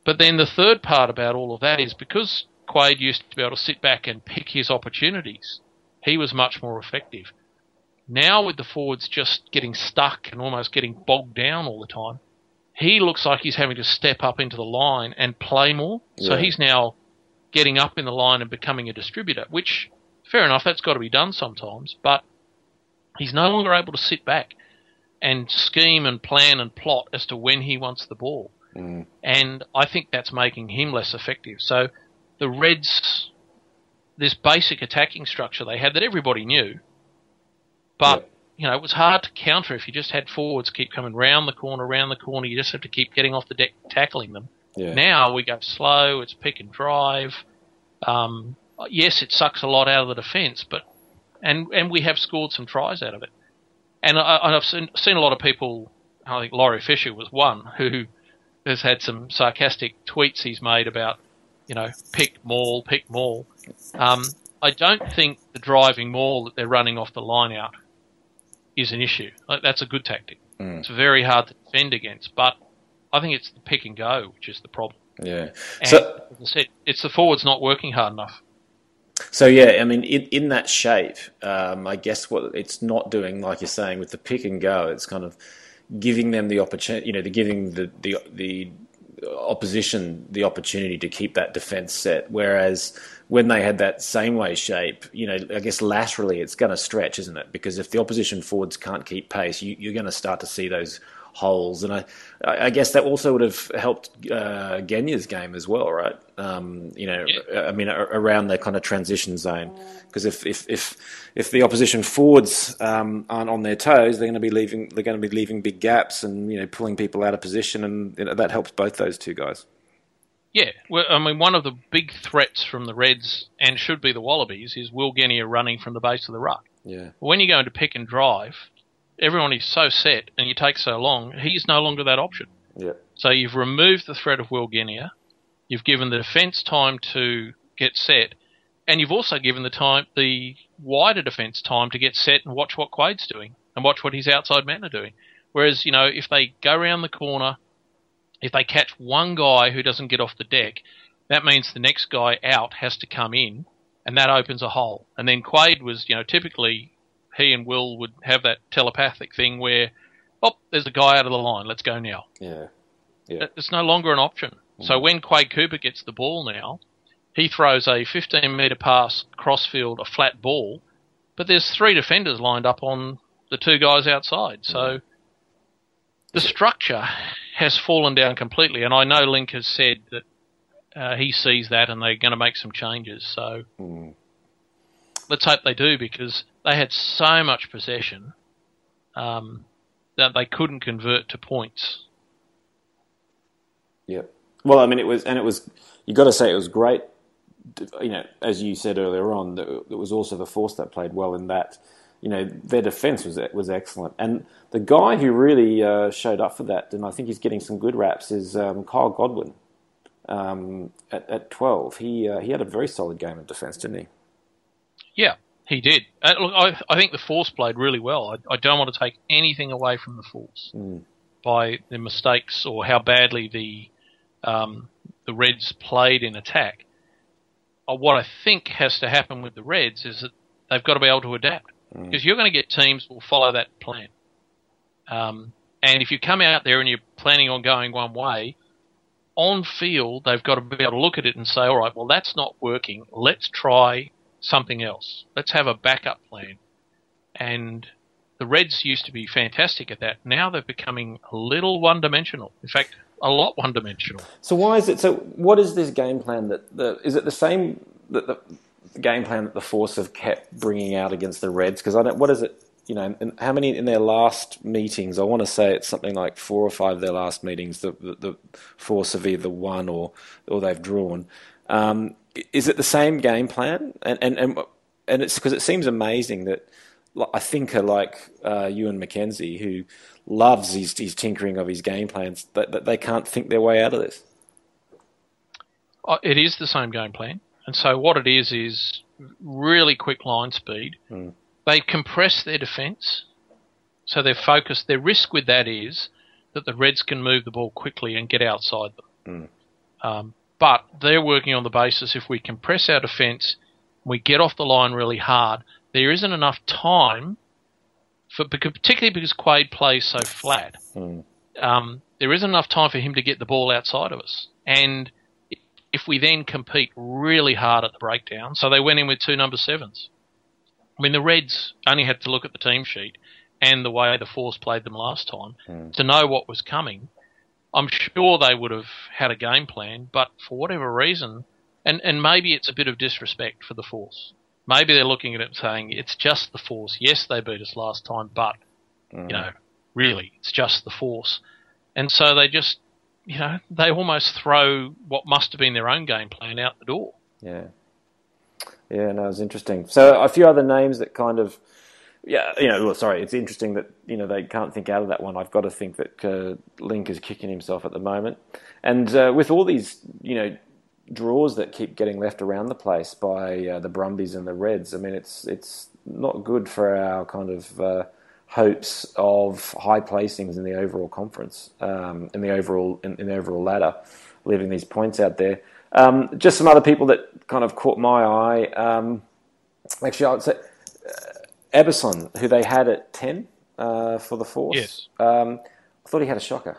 [0.05, 3.43] But then the third part about all of that is because Quade used to be
[3.43, 5.61] able to sit back and pick his opportunities,
[6.03, 7.33] he was much more effective.
[8.09, 12.21] Now with the forwards just getting stuck and almost getting bogged down all the time,
[12.73, 16.01] he looks like he's having to step up into the line and play more.
[16.17, 16.95] So he's now
[17.53, 19.91] getting up in the line and becoming a distributor, which,
[20.31, 22.23] fair enough, that's got to be done sometimes, but
[23.19, 24.55] he's no longer able to sit back
[25.21, 28.51] and scheme and plan and plot as to when he wants the ball.
[28.75, 29.07] Mm.
[29.23, 31.57] And I think that's making him less effective.
[31.59, 31.89] So
[32.39, 33.31] the Reds,
[34.17, 36.79] this basic attacking structure they had that everybody knew,
[37.99, 41.15] but you know, it was hard to counter if you just had forwards keep coming
[41.15, 42.47] round the corner, round the corner.
[42.47, 44.49] You just have to keep getting off the deck, tackling them.
[44.77, 44.95] Yeah.
[44.95, 46.21] Now we go slow.
[46.21, 47.33] It's pick and drive.
[48.05, 48.57] Um,
[48.91, 50.83] yes, it sucks a lot out of the defence, but
[51.43, 53.31] and and we have scored some tries out of it.
[54.03, 55.91] And I, I've seen, seen a lot of people.
[56.25, 58.05] I think Laurie Fisher was one who
[58.67, 61.19] has had some sarcastic tweets he's made about,
[61.67, 63.47] you know, pick maul, pick maul.
[63.95, 64.25] Um,
[64.61, 67.75] I don't think the driving maul that they're running off the line out
[68.77, 69.31] is an issue.
[69.49, 70.39] Like, that's a good tactic.
[70.61, 70.81] Mm.
[70.81, 72.55] It's very hard to defend against, but
[73.13, 75.01] I think it's the pick and go which is the problem.
[75.23, 75.51] Yeah.
[75.81, 78.43] And So as I said, it's the forwards not working hard enough.
[79.31, 83.41] So yeah, I mean, in, in that shape, um, I guess what it's not doing,
[83.41, 85.37] like you're saying, with the pick and go, it's kind of
[85.99, 88.71] giving them the opportunity, you know, the giving the the the
[89.37, 92.31] opposition the opportunity to keep that defence set.
[92.31, 96.71] Whereas when they had that same way shape, you know, I guess laterally it's going
[96.71, 97.53] to stretch, isn't it?
[97.53, 100.69] Because if the opposition forwards can't keep pace, you, you're going to start to see
[100.69, 101.01] those
[101.39, 101.85] holes.
[101.85, 102.05] And I,
[102.45, 106.17] I guess that also would have helped uh, Genia's game as well, right?
[106.37, 107.63] Um, you know, yeah.
[107.63, 109.71] I mean, around the kind of transition zone.
[110.09, 110.97] Because if, if, if,
[111.37, 114.89] if the opposition forwards um, aren't on their toes, they're going to be leaving.
[114.89, 117.85] They're going to be leaving big gaps and you know pulling people out of position,
[117.85, 119.67] and you know, that helps both those two guys.
[120.53, 124.13] Yeah, well, I mean, one of the big threats from the Reds and should be
[124.13, 126.65] the Wallabies is Will Genia running from the base of the ruck.
[126.85, 127.11] Yeah.
[127.19, 128.57] When you go into pick and drive,
[129.21, 132.47] everyone is so set and you take so long, he's no longer that option.
[132.77, 132.93] Yeah.
[133.15, 135.13] So you've removed the threat of Will Genia,
[135.69, 138.35] you've given the defence time to get set,
[138.87, 142.77] and you've also given the time the wider defence time to get set and watch
[142.77, 145.13] what Quade's doing and watch what his outside men are doing.
[145.53, 147.57] Whereas, you know, if they go around the corner,
[148.41, 150.81] if they catch one guy who doesn't get off the deck,
[151.29, 153.67] that means the next guy out has to come in,
[154.07, 155.07] and that opens a hole.
[155.17, 156.93] And then Quade was, you know, typically
[157.39, 159.91] he and Will would have that telepathic thing where,
[160.43, 162.25] oh, there's a guy out of the line, let's go now.
[162.41, 162.67] Yeah.
[163.27, 163.47] yeah.
[163.57, 164.57] It's no longer an option.
[164.81, 164.85] Mm.
[164.85, 166.81] So when Quade Cooper gets the ball now,
[167.35, 170.83] he throws a 15 metre pass crossfield, a flat ball,
[171.37, 173.19] but there's three defenders lined up on
[173.51, 174.61] the two guys outside.
[174.63, 175.03] So mm.
[176.35, 177.05] the structure
[177.57, 180.23] has fallen down completely, and I know Link has said that
[180.97, 183.25] uh, he sees that and they're going to make some changes.
[183.35, 184.15] So mm.
[185.31, 188.35] let's hope they do because they had so much possession
[189.17, 189.65] um,
[190.17, 192.05] that they couldn't convert to points.
[194.07, 194.31] Yep.
[194.65, 195.69] Well, I mean, it was, and it was.
[196.07, 197.03] You got to say, it was great.
[198.01, 201.13] You know, as you said earlier on, that it was also the force that played
[201.13, 201.79] well in that.
[202.21, 206.57] You know, their defence was was excellent, and the guy who really uh, showed up
[206.57, 209.55] for that, and I think he's getting some good raps, is um, Kyle Godwin.
[210.29, 214.01] Um, at, at twelve, he uh, he had a very solid game of defence, didn't
[214.01, 214.07] he?
[215.15, 215.37] Yeah,
[215.69, 216.03] he did.
[216.23, 218.31] Uh, look, I, I, think the Force played really well.
[218.31, 221.03] I, I, don't want to take anything away from the Force mm.
[221.45, 224.89] by the mistakes or how badly the um,
[225.27, 226.87] the Reds played in attack.
[227.87, 230.31] Uh, what I think has to happen with the Reds is that
[230.71, 232.07] they've got to be able to adapt mm.
[232.07, 234.09] because you're going to get teams will follow that plan.
[235.07, 235.53] Um,
[235.83, 238.57] and if you come out there and you're planning on going one way,
[239.37, 241.95] on field they've got to be able to look at it and say, all right,
[241.95, 243.05] well that's not working.
[243.13, 245.25] Let's try something else.
[245.37, 246.59] Let's have a backup plan.
[247.35, 247.87] And
[248.39, 250.17] the Reds used to be fantastic at that.
[250.25, 252.53] Now they're becoming a little one dimensional.
[252.63, 254.23] In fact, a lot one dimensional.
[254.41, 255.01] So why is it?
[255.01, 258.39] So what is this game plan that the is it the same that the,
[259.01, 261.81] game plan that the Force have kept bringing out against the Reds?
[261.81, 262.19] Because I don't.
[262.19, 262.65] What is it?
[262.87, 265.19] You know, how many in their last meetings?
[265.19, 267.81] I want to say it's something like four or five of their last meetings.
[267.81, 268.37] The, the, the
[268.79, 270.13] Force have either won or
[270.47, 271.27] or they've drawn.
[271.69, 272.15] Um,
[272.53, 273.95] is it the same game plan?
[274.03, 274.59] And and and,
[275.07, 276.69] and it's because it seems amazing that
[277.35, 279.85] a thinker like uh, Ewen McKenzie, who
[280.27, 283.83] loves his, his tinkering of his game plans, that, that they can't think their way
[283.83, 284.23] out of this.
[286.07, 289.03] Uh, it is the same game plan, and so what it is is
[289.41, 290.97] really quick line speed.
[291.11, 291.33] Mm.
[291.67, 293.25] They compress their defence,
[294.07, 294.87] so they're focused.
[294.87, 296.09] Their risk with that is
[296.55, 299.49] that the Reds can move the ball quickly and get outside them.
[300.03, 300.09] Mm.
[300.09, 303.57] Um, but they're working on the basis if we compress our defence,
[304.05, 307.37] we get off the line really hard, there isn't enough time
[308.35, 310.75] for particularly because Quade plays so flat.
[310.95, 311.25] Mm.
[311.61, 315.11] Um, there isn't enough time for him to get the ball outside of us, and
[315.93, 319.37] if we then compete really hard at the breakdown, so they went in with two
[319.37, 320.11] number sevens.
[320.99, 323.17] I mean, the Reds only had to look at the team sheet
[323.61, 325.93] and the way the Force played them last time mm.
[325.95, 327.09] to know what was coming.
[327.75, 331.45] I'm sure they would have had a game plan, but for whatever reason,
[331.85, 334.33] and, and maybe it's a bit of disrespect for the Force.
[334.67, 336.97] Maybe they're looking at it saying it's just the Force.
[337.01, 338.57] Yes, they beat us last time, but
[339.13, 339.31] mm.
[339.31, 339.51] you know,
[339.95, 341.41] really, it's just the Force.
[341.97, 342.79] And so they just,
[343.25, 346.85] you know, they almost throw what must have been their own game plan out the
[346.85, 347.15] door.
[347.41, 347.65] Yeah,
[348.91, 349.87] yeah, no, was interesting.
[349.89, 351.59] So a few other names that kind of
[352.29, 355.09] yeah, you know, well, sorry, it's interesting that you know they can't think out of
[355.09, 355.37] that one.
[355.39, 358.37] I've got to think that uh, Link is kicking himself at the moment,
[358.83, 360.57] and uh, with all these, you know,
[361.11, 364.93] draws that keep getting left around the place by uh, the Brumbies and the Reds.
[364.93, 368.05] I mean, it's it's not good for our kind of uh,
[368.47, 373.37] hopes of high placings in the overall conference, um, in the overall in, in, the
[373.37, 373.95] overall ladder,
[374.45, 375.63] leaving these points out there.
[375.93, 378.67] Um, just some other people that kind of caught my eye.
[378.73, 379.23] Um,
[380.03, 380.53] actually, I would say
[381.73, 383.47] Ebersohn, who they had at 10
[383.79, 384.77] uh, for the Force.
[384.77, 385.09] Yes.
[385.21, 385.61] Um,
[386.07, 386.79] I thought he had a shocker.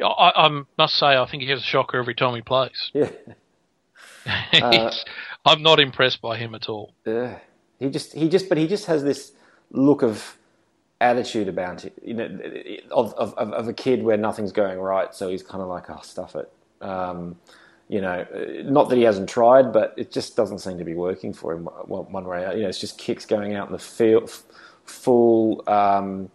[0.00, 2.90] I, I must say, I think he has a shocker every time he plays.
[2.94, 3.10] Yeah,
[4.52, 5.04] He's-
[5.44, 6.92] I'm not impressed by him at all.
[7.06, 7.38] yeah.
[7.80, 9.30] He just he just but he just has this
[9.70, 10.36] look of
[11.00, 12.26] attitude about it, you know,
[12.90, 15.14] of of, of of a kid where nothing's going right.
[15.14, 16.50] So he's kind of like, oh, stuff it.
[16.84, 17.36] Um,
[17.88, 18.26] you know,
[18.64, 21.64] not that he hasn't tried, but it just doesn't seem to be working for him
[21.64, 22.40] one, one way.
[22.54, 24.30] You know, it's just kicks going out in the field,
[24.84, 26.30] full, um,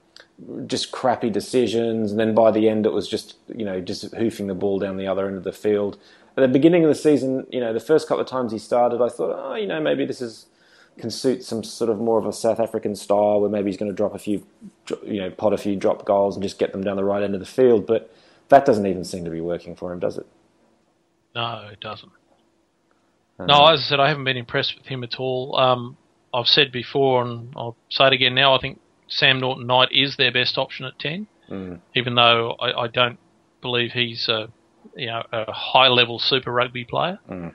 [0.65, 4.47] just crappy decisions, and then by the end it was just you know just hoofing
[4.47, 5.97] the ball down the other end of the field.
[6.35, 9.03] At the beginning of the season, you know, the first couple of times he started,
[9.03, 10.47] I thought, oh, you know, maybe this is
[10.97, 13.91] can suit some sort of more of a South African style where maybe he's going
[13.91, 14.45] to drop a few,
[15.03, 17.33] you know, pot a few drop goals and just get them down the right end
[17.33, 17.87] of the field.
[17.87, 18.13] But
[18.49, 20.27] that doesn't even seem to be working for him, does it?
[21.35, 22.11] No, it doesn't.
[23.39, 23.45] Uh-huh.
[23.45, 25.55] No, as I said, I haven't been impressed with him at all.
[25.57, 25.97] Um,
[26.33, 28.55] I've said before, and I'll say it again now.
[28.55, 31.79] I think Sam Norton Knight is their best option at ten, mm.
[31.95, 33.19] even though I, I don't
[33.61, 34.49] believe he's a
[34.95, 37.19] you know a high level Super Rugby player.
[37.29, 37.53] Mm.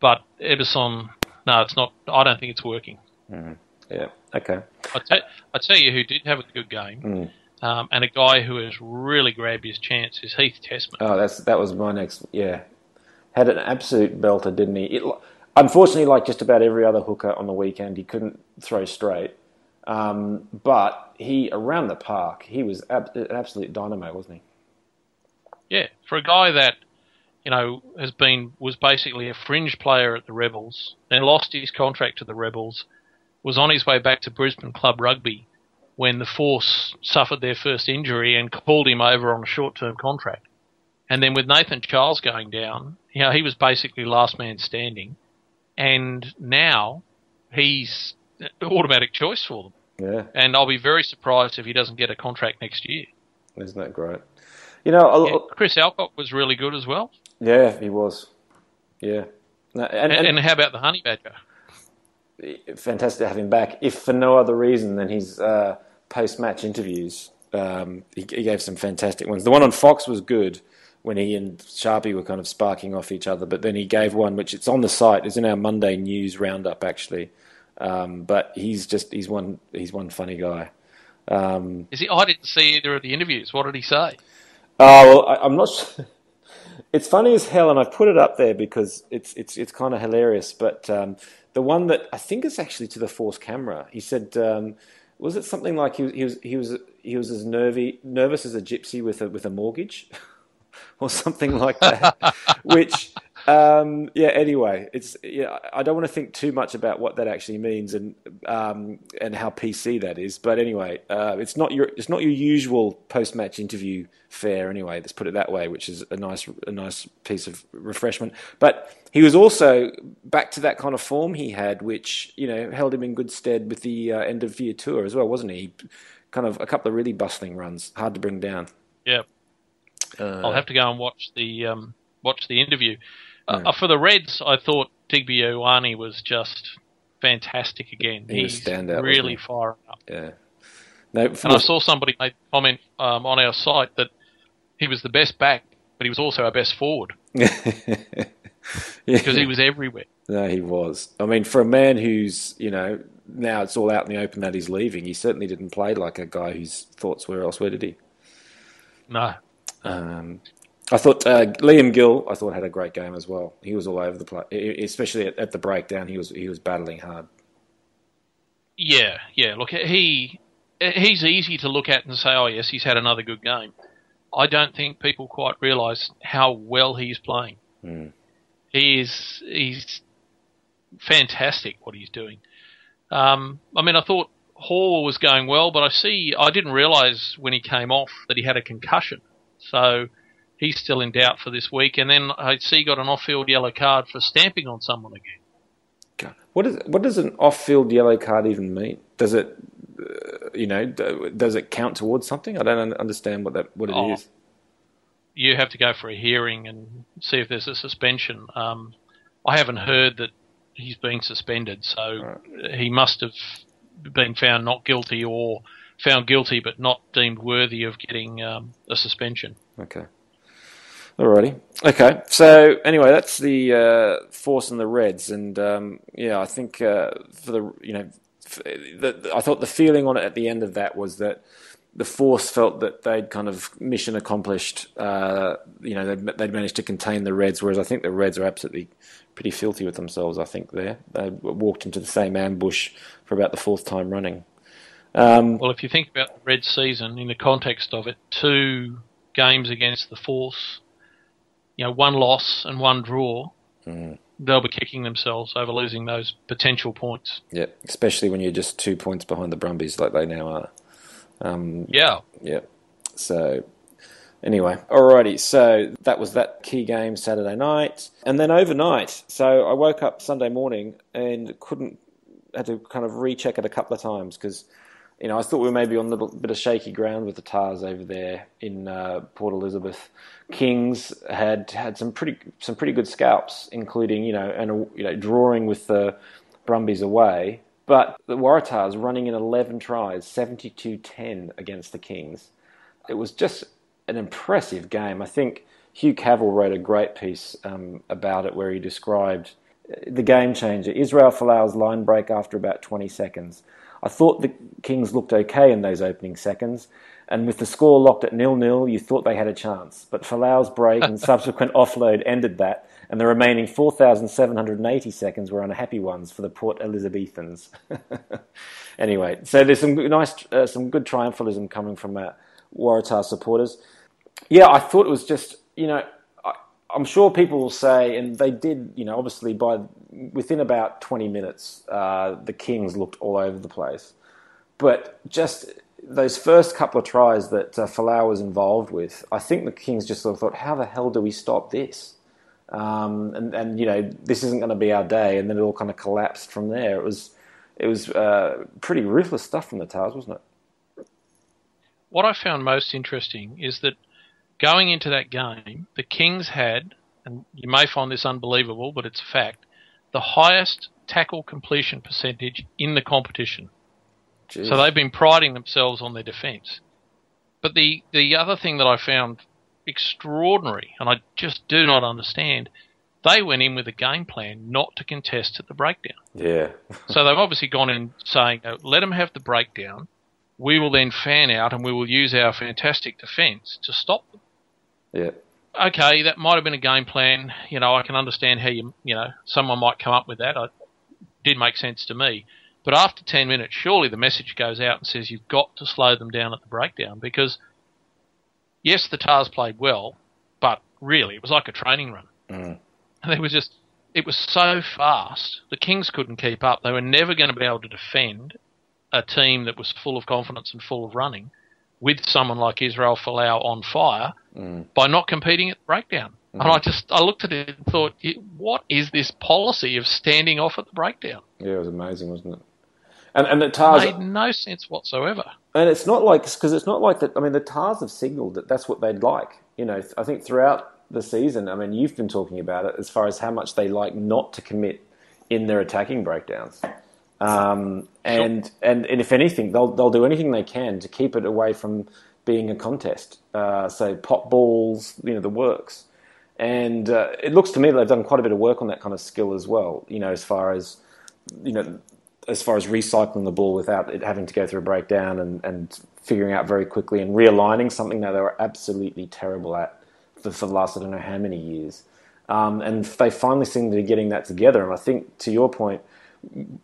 [0.00, 1.08] But Ebersohn,
[1.46, 1.92] no, it's not.
[2.06, 2.98] I don't think it's working.
[3.30, 3.56] Mm.
[3.90, 4.06] Yeah.
[4.34, 4.58] Okay.
[4.94, 5.20] I
[5.54, 7.30] I tell you who did have a good game,
[7.62, 10.98] um, and a guy who has really grabbed his chance is Heath Tessmann.
[11.00, 12.24] Oh, that's that was my next.
[12.32, 12.62] Yeah,
[13.32, 14.84] had an absolute belter, didn't he?
[14.84, 15.02] It,
[15.56, 19.34] unfortunately, like just about every other hooker on the weekend, he couldn't throw straight.
[19.86, 24.42] Um, but he around the park, he was ab- an absolute dynamo, wasn't he?
[25.76, 26.76] Yeah, for a guy that
[27.44, 31.70] you know has been was basically a fringe player at the Rebels, then lost his
[31.70, 32.84] contract to the Rebels,
[33.42, 35.47] was on his way back to Brisbane Club Rugby
[35.98, 40.46] when the Force suffered their first injury and called him over on a short-term contract.
[41.10, 45.16] And then with Nathan Charles going down, you know, he was basically last man standing,
[45.76, 47.02] and now
[47.52, 49.72] he's an automatic choice for them.
[50.00, 53.06] Yeah, And I'll be very surprised if he doesn't get a contract next year.
[53.56, 54.20] isn't that great?
[54.84, 57.10] You know, Yeah, Chris Alcock was really good as well.
[57.40, 58.28] yeah, he was.
[59.00, 59.24] Yeah,
[59.74, 61.34] No, And, and, and how about the Honey Badger?
[62.76, 63.78] fantastic to have him back.
[63.80, 65.78] If for no other reason than he's uh,
[66.08, 69.44] post-match interviews, um, he, he gave some fantastic ones.
[69.44, 70.60] The one on Fox was good
[71.02, 74.14] when he and Sharpie were kind of sparking off each other, but then he gave
[74.14, 75.24] one which it's on the site.
[75.24, 77.30] It's in our Monday news roundup actually.
[77.80, 80.70] Um, but he's just he's one he's one funny guy.
[81.28, 82.08] Um, Is he?
[82.08, 83.52] I didn't see either of the interviews.
[83.52, 84.16] What did he say?
[84.80, 85.68] Oh well, I, I'm not.
[85.68, 86.06] Sure.
[86.90, 89.92] It's funny as hell, and I put it up there because it's it's it's kind
[89.92, 90.54] of hilarious.
[90.54, 91.16] But um,
[91.52, 94.76] the one that I think is actually to the Force camera, he said, um,
[95.18, 98.46] was it something like he was he was he was he was as nervy nervous
[98.46, 100.10] as a gypsy with a with a mortgage,
[101.00, 102.34] or something like that.
[102.62, 103.12] Which,
[103.48, 104.28] um, yeah.
[104.28, 105.58] Anyway, it's yeah.
[105.72, 108.14] I don't want to think too much about what that actually means and
[108.46, 110.38] um, and how PC that is.
[110.38, 114.70] But anyway, uh, it's not your it's not your usual post match interview fare.
[114.70, 118.34] Anyway, let's put it that way, which is a nice a nice piece of refreshment.
[118.60, 119.92] But he was also
[120.24, 123.32] back to that kind of form he had, which you know held him in good
[123.32, 125.74] stead with the uh, end of year tour as well, wasn't he?
[126.32, 128.68] Kind of a couple of really bustling runs, hard to bring down.
[129.06, 129.22] Yeah,
[130.18, 132.96] Uh, I'll have to go and watch the um, watch the interview.
[133.48, 136.78] Uh, for the Reds, I thought Digby Ioane was just
[137.20, 138.26] fantastic again.
[138.28, 139.98] He was He's standout, really firing up.
[140.08, 140.30] Yeah.
[141.14, 144.08] No, And I saw somebody make a comment um, on our site that
[144.76, 145.64] he was the best back,
[145.96, 147.14] but he was also our best forward
[149.06, 150.04] because he was everywhere.
[150.28, 151.08] No, he was.
[151.18, 154.42] I mean, for a man who's, you know, now it's all out in the open
[154.42, 157.82] that he's leaving, he certainly didn't play like a guy whose thoughts were elsewhere, did
[157.82, 157.96] he?
[159.08, 159.34] No,
[159.84, 160.40] Um,
[160.90, 163.54] I thought uh, Liam Gill, I thought had a great game as well.
[163.62, 166.08] He was all over the place, especially at, at the breakdown.
[166.08, 167.26] He was he was battling hard.
[168.76, 169.54] Yeah, yeah.
[169.56, 170.40] Look, he
[170.80, 173.72] he's easy to look at and say, "Oh, yes, he's had another good game."
[174.34, 177.56] I don't think people quite realise how well he's playing.
[178.70, 180.00] He is he's
[181.00, 182.38] fantastic what he's doing.
[183.10, 187.36] Um, I mean, I thought Hall was going well, but I see I didn't realise
[187.38, 189.20] when he came off that he had a concussion,
[189.58, 190.08] so
[190.58, 191.98] he's still in doubt for this week.
[191.98, 195.40] And then I see he got an off-field yellow card for stamping on someone again.
[196.18, 198.98] God, What is what does an off-field yellow card even mean?
[199.16, 199.56] Does it,
[200.00, 202.58] uh, you know, does it count towards something?
[202.58, 204.26] I don't understand what that what it is.
[204.26, 204.30] Oh.
[205.34, 208.46] you have to go for a hearing and see if there's a suspension.
[208.56, 208.94] Um,
[209.46, 210.30] I haven't heard that
[210.74, 212.40] he's being suspended, so
[212.76, 213.32] he must have
[214.12, 215.62] been found not guilty or
[216.02, 219.54] found guilty but not deemed worthy of getting um, a suspension.
[219.78, 220.06] Okay.
[221.18, 221.60] Alrighty.
[221.84, 222.22] Okay.
[222.28, 227.10] So anyway, that's the uh, Force and the Reds, and um, yeah, I think uh,
[227.32, 228.10] for the you know,
[228.64, 231.42] the, the- I thought the feeling on it at the end of that was that
[231.96, 234.86] the Force felt that they'd kind of mission accomplished.
[234.96, 238.38] Uh, you know, they'd, they'd, managed to contain the Reds, whereas I think the Reds
[238.38, 238.88] are absolutely
[239.34, 240.38] pretty filthy with themselves.
[240.38, 242.92] I think there they walked into the same ambush
[243.24, 244.44] for about the fourth time running.
[245.16, 248.98] Um, well, if you think about the Red season in the context of it, two
[249.34, 250.80] games against the Force,
[251.78, 253.50] you know, one loss and one draw.
[253.86, 257.40] Mm they'll be kicking themselves over losing those potential points.
[257.50, 260.70] Yeah, especially when you're just two points behind the Brumbies like they now are.
[261.40, 262.20] Um, yeah.
[262.40, 262.60] Yeah.
[263.14, 263.64] So,
[264.42, 265.40] anyway, alrighty.
[265.40, 269.24] So that was that key game Saturday night, and then overnight.
[269.28, 271.98] So I woke up Sunday morning and couldn't
[272.54, 274.64] had to kind of recheck it a couple of times because.
[275.20, 277.36] You know, I thought we were maybe on a little bit of shaky ground with
[277.36, 280.10] the Tahs over there in uh, Port Elizabeth.
[280.52, 285.16] Kings had had some pretty some pretty good scalps, including you know and you know
[285.16, 286.16] drawing with the
[286.66, 292.50] Brumbies away but the Waratahs running in 11 tries, 72-10 against the Kings.
[293.08, 293.64] It was just
[294.06, 295.22] an impressive game.
[295.22, 295.64] I think
[295.94, 299.52] Hugh Cavill wrote a great piece um, about it where he described
[299.90, 300.92] uh, the game changer.
[300.92, 303.62] Israel Folau's line break after about 20 seconds.
[304.02, 306.88] I thought the Kings looked okay in those opening seconds,
[307.28, 310.06] and with the score locked at nil-nil, you thought they had a chance.
[310.10, 315.98] But Folau's break and subsequent offload ended that, and the remaining 4,780 seconds were unhappy
[315.98, 317.70] ones for the Port Elizabethans.
[318.98, 322.30] anyway, so there's some nice, uh, some good triumphalism coming from uh,
[322.76, 323.78] Waratah supporters.
[324.48, 326.04] Yeah, I thought it was just, you know,
[326.94, 329.80] I'm sure people will say, and they did, you know, obviously by
[330.32, 334.14] within about 20 minutes, uh, the Kings looked all over the place.
[334.78, 335.66] But just
[336.02, 340.06] those first couple of tries that uh, Folau was involved with, I think the Kings
[340.06, 342.14] just sort of thought, how the hell do we stop this?
[342.70, 345.60] um, and, and you know this isn't going to be our day, and then it
[345.60, 346.96] all kind of collapsed from there.
[346.96, 347.30] It was
[347.76, 350.42] it was uh, pretty ruthless stuff from the Tahs, wasn't it?
[352.10, 353.94] What I found most interesting is that
[354.60, 356.94] going into that game, the Kings had,
[357.24, 359.66] and you may find this unbelievable, but it's a fact,
[360.12, 363.70] the highest tackle completion percentage in the competition.
[364.50, 364.68] Jeez.
[364.68, 366.80] So they've been priding themselves on their defence.
[367.60, 369.40] But the, the other thing that I found
[369.88, 372.68] extraordinary, and I just do not understand.
[373.24, 376.18] They went in with a game plan not to contest at the breakdown.
[376.34, 376.72] Yeah.
[377.08, 380.06] so they've obviously gone in saying, oh, let them have the breakdown.
[380.56, 384.40] We will then fan out and we will use our fantastic defence to stop them.
[385.12, 385.30] Yeah.
[385.80, 387.52] Okay, that might have been a game plan.
[387.70, 390.56] You know, I can understand how you, you know, someone might come up with that.
[390.56, 390.70] It
[391.44, 392.46] did make sense to me.
[392.84, 396.16] But after 10 minutes, surely the message goes out and says you've got to slow
[396.16, 397.58] them down at the breakdown because
[398.82, 400.16] yes, the Tahs played well,
[400.60, 402.26] but really it was like a training run.
[402.50, 402.78] Mm.
[403.22, 403.74] And it was just,
[404.14, 405.60] it was so fast.
[405.70, 406.82] The Kings couldn't keep up.
[406.82, 408.58] They were never going to be able to defend
[409.12, 411.50] a team that was full of confidence and full of running
[412.00, 414.86] with someone like Israel Folau on fire mm.
[414.94, 416.34] by not competing at the breakdown.
[416.54, 416.60] Mm.
[416.60, 418.14] And I just I looked at it and thought,
[418.56, 421.42] what is this policy of standing off at the breakdown?
[421.58, 422.62] Yeah, it was amazing, wasn't it?
[423.34, 425.44] And and the Tahs made no sense whatsoever.
[425.74, 427.32] And it's not like because it's not like that.
[427.36, 429.58] I mean, the Tahs have signalled that that's what they'd like.
[429.76, 433.08] You know, I think throughout the season, I mean, you've been talking about it as
[433.08, 435.04] far as how much they like not to commit
[435.50, 436.82] in their attacking breakdowns.
[437.40, 438.74] Um, and, sure.
[438.82, 442.08] and and if anything, they'll they'll do anything they can to keep it away from
[442.44, 443.38] being a contest.
[443.54, 446.04] Uh, so pop balls, you know, the works.
[446.58, 448.88] And uh, it looks to me that they've done quite a bit of work on
[448.88, 450.04] that kind of skill as well.
[450.08, 450.96] You know, as far as
[451.62, 452.00] you know,
[452.48, 455.64] as far as recycling the ball without it having to go through a breakdown and,
[455.64, 460.02] and figuring out very quickly and realigning something that they were absolutely terrible at
[460.42, 462.02] for, for the last I don't know how many years.
[462.48, 464.82] Um, and they finally seem to be getting that together.
[464.82, 466.00] And I think, to your point,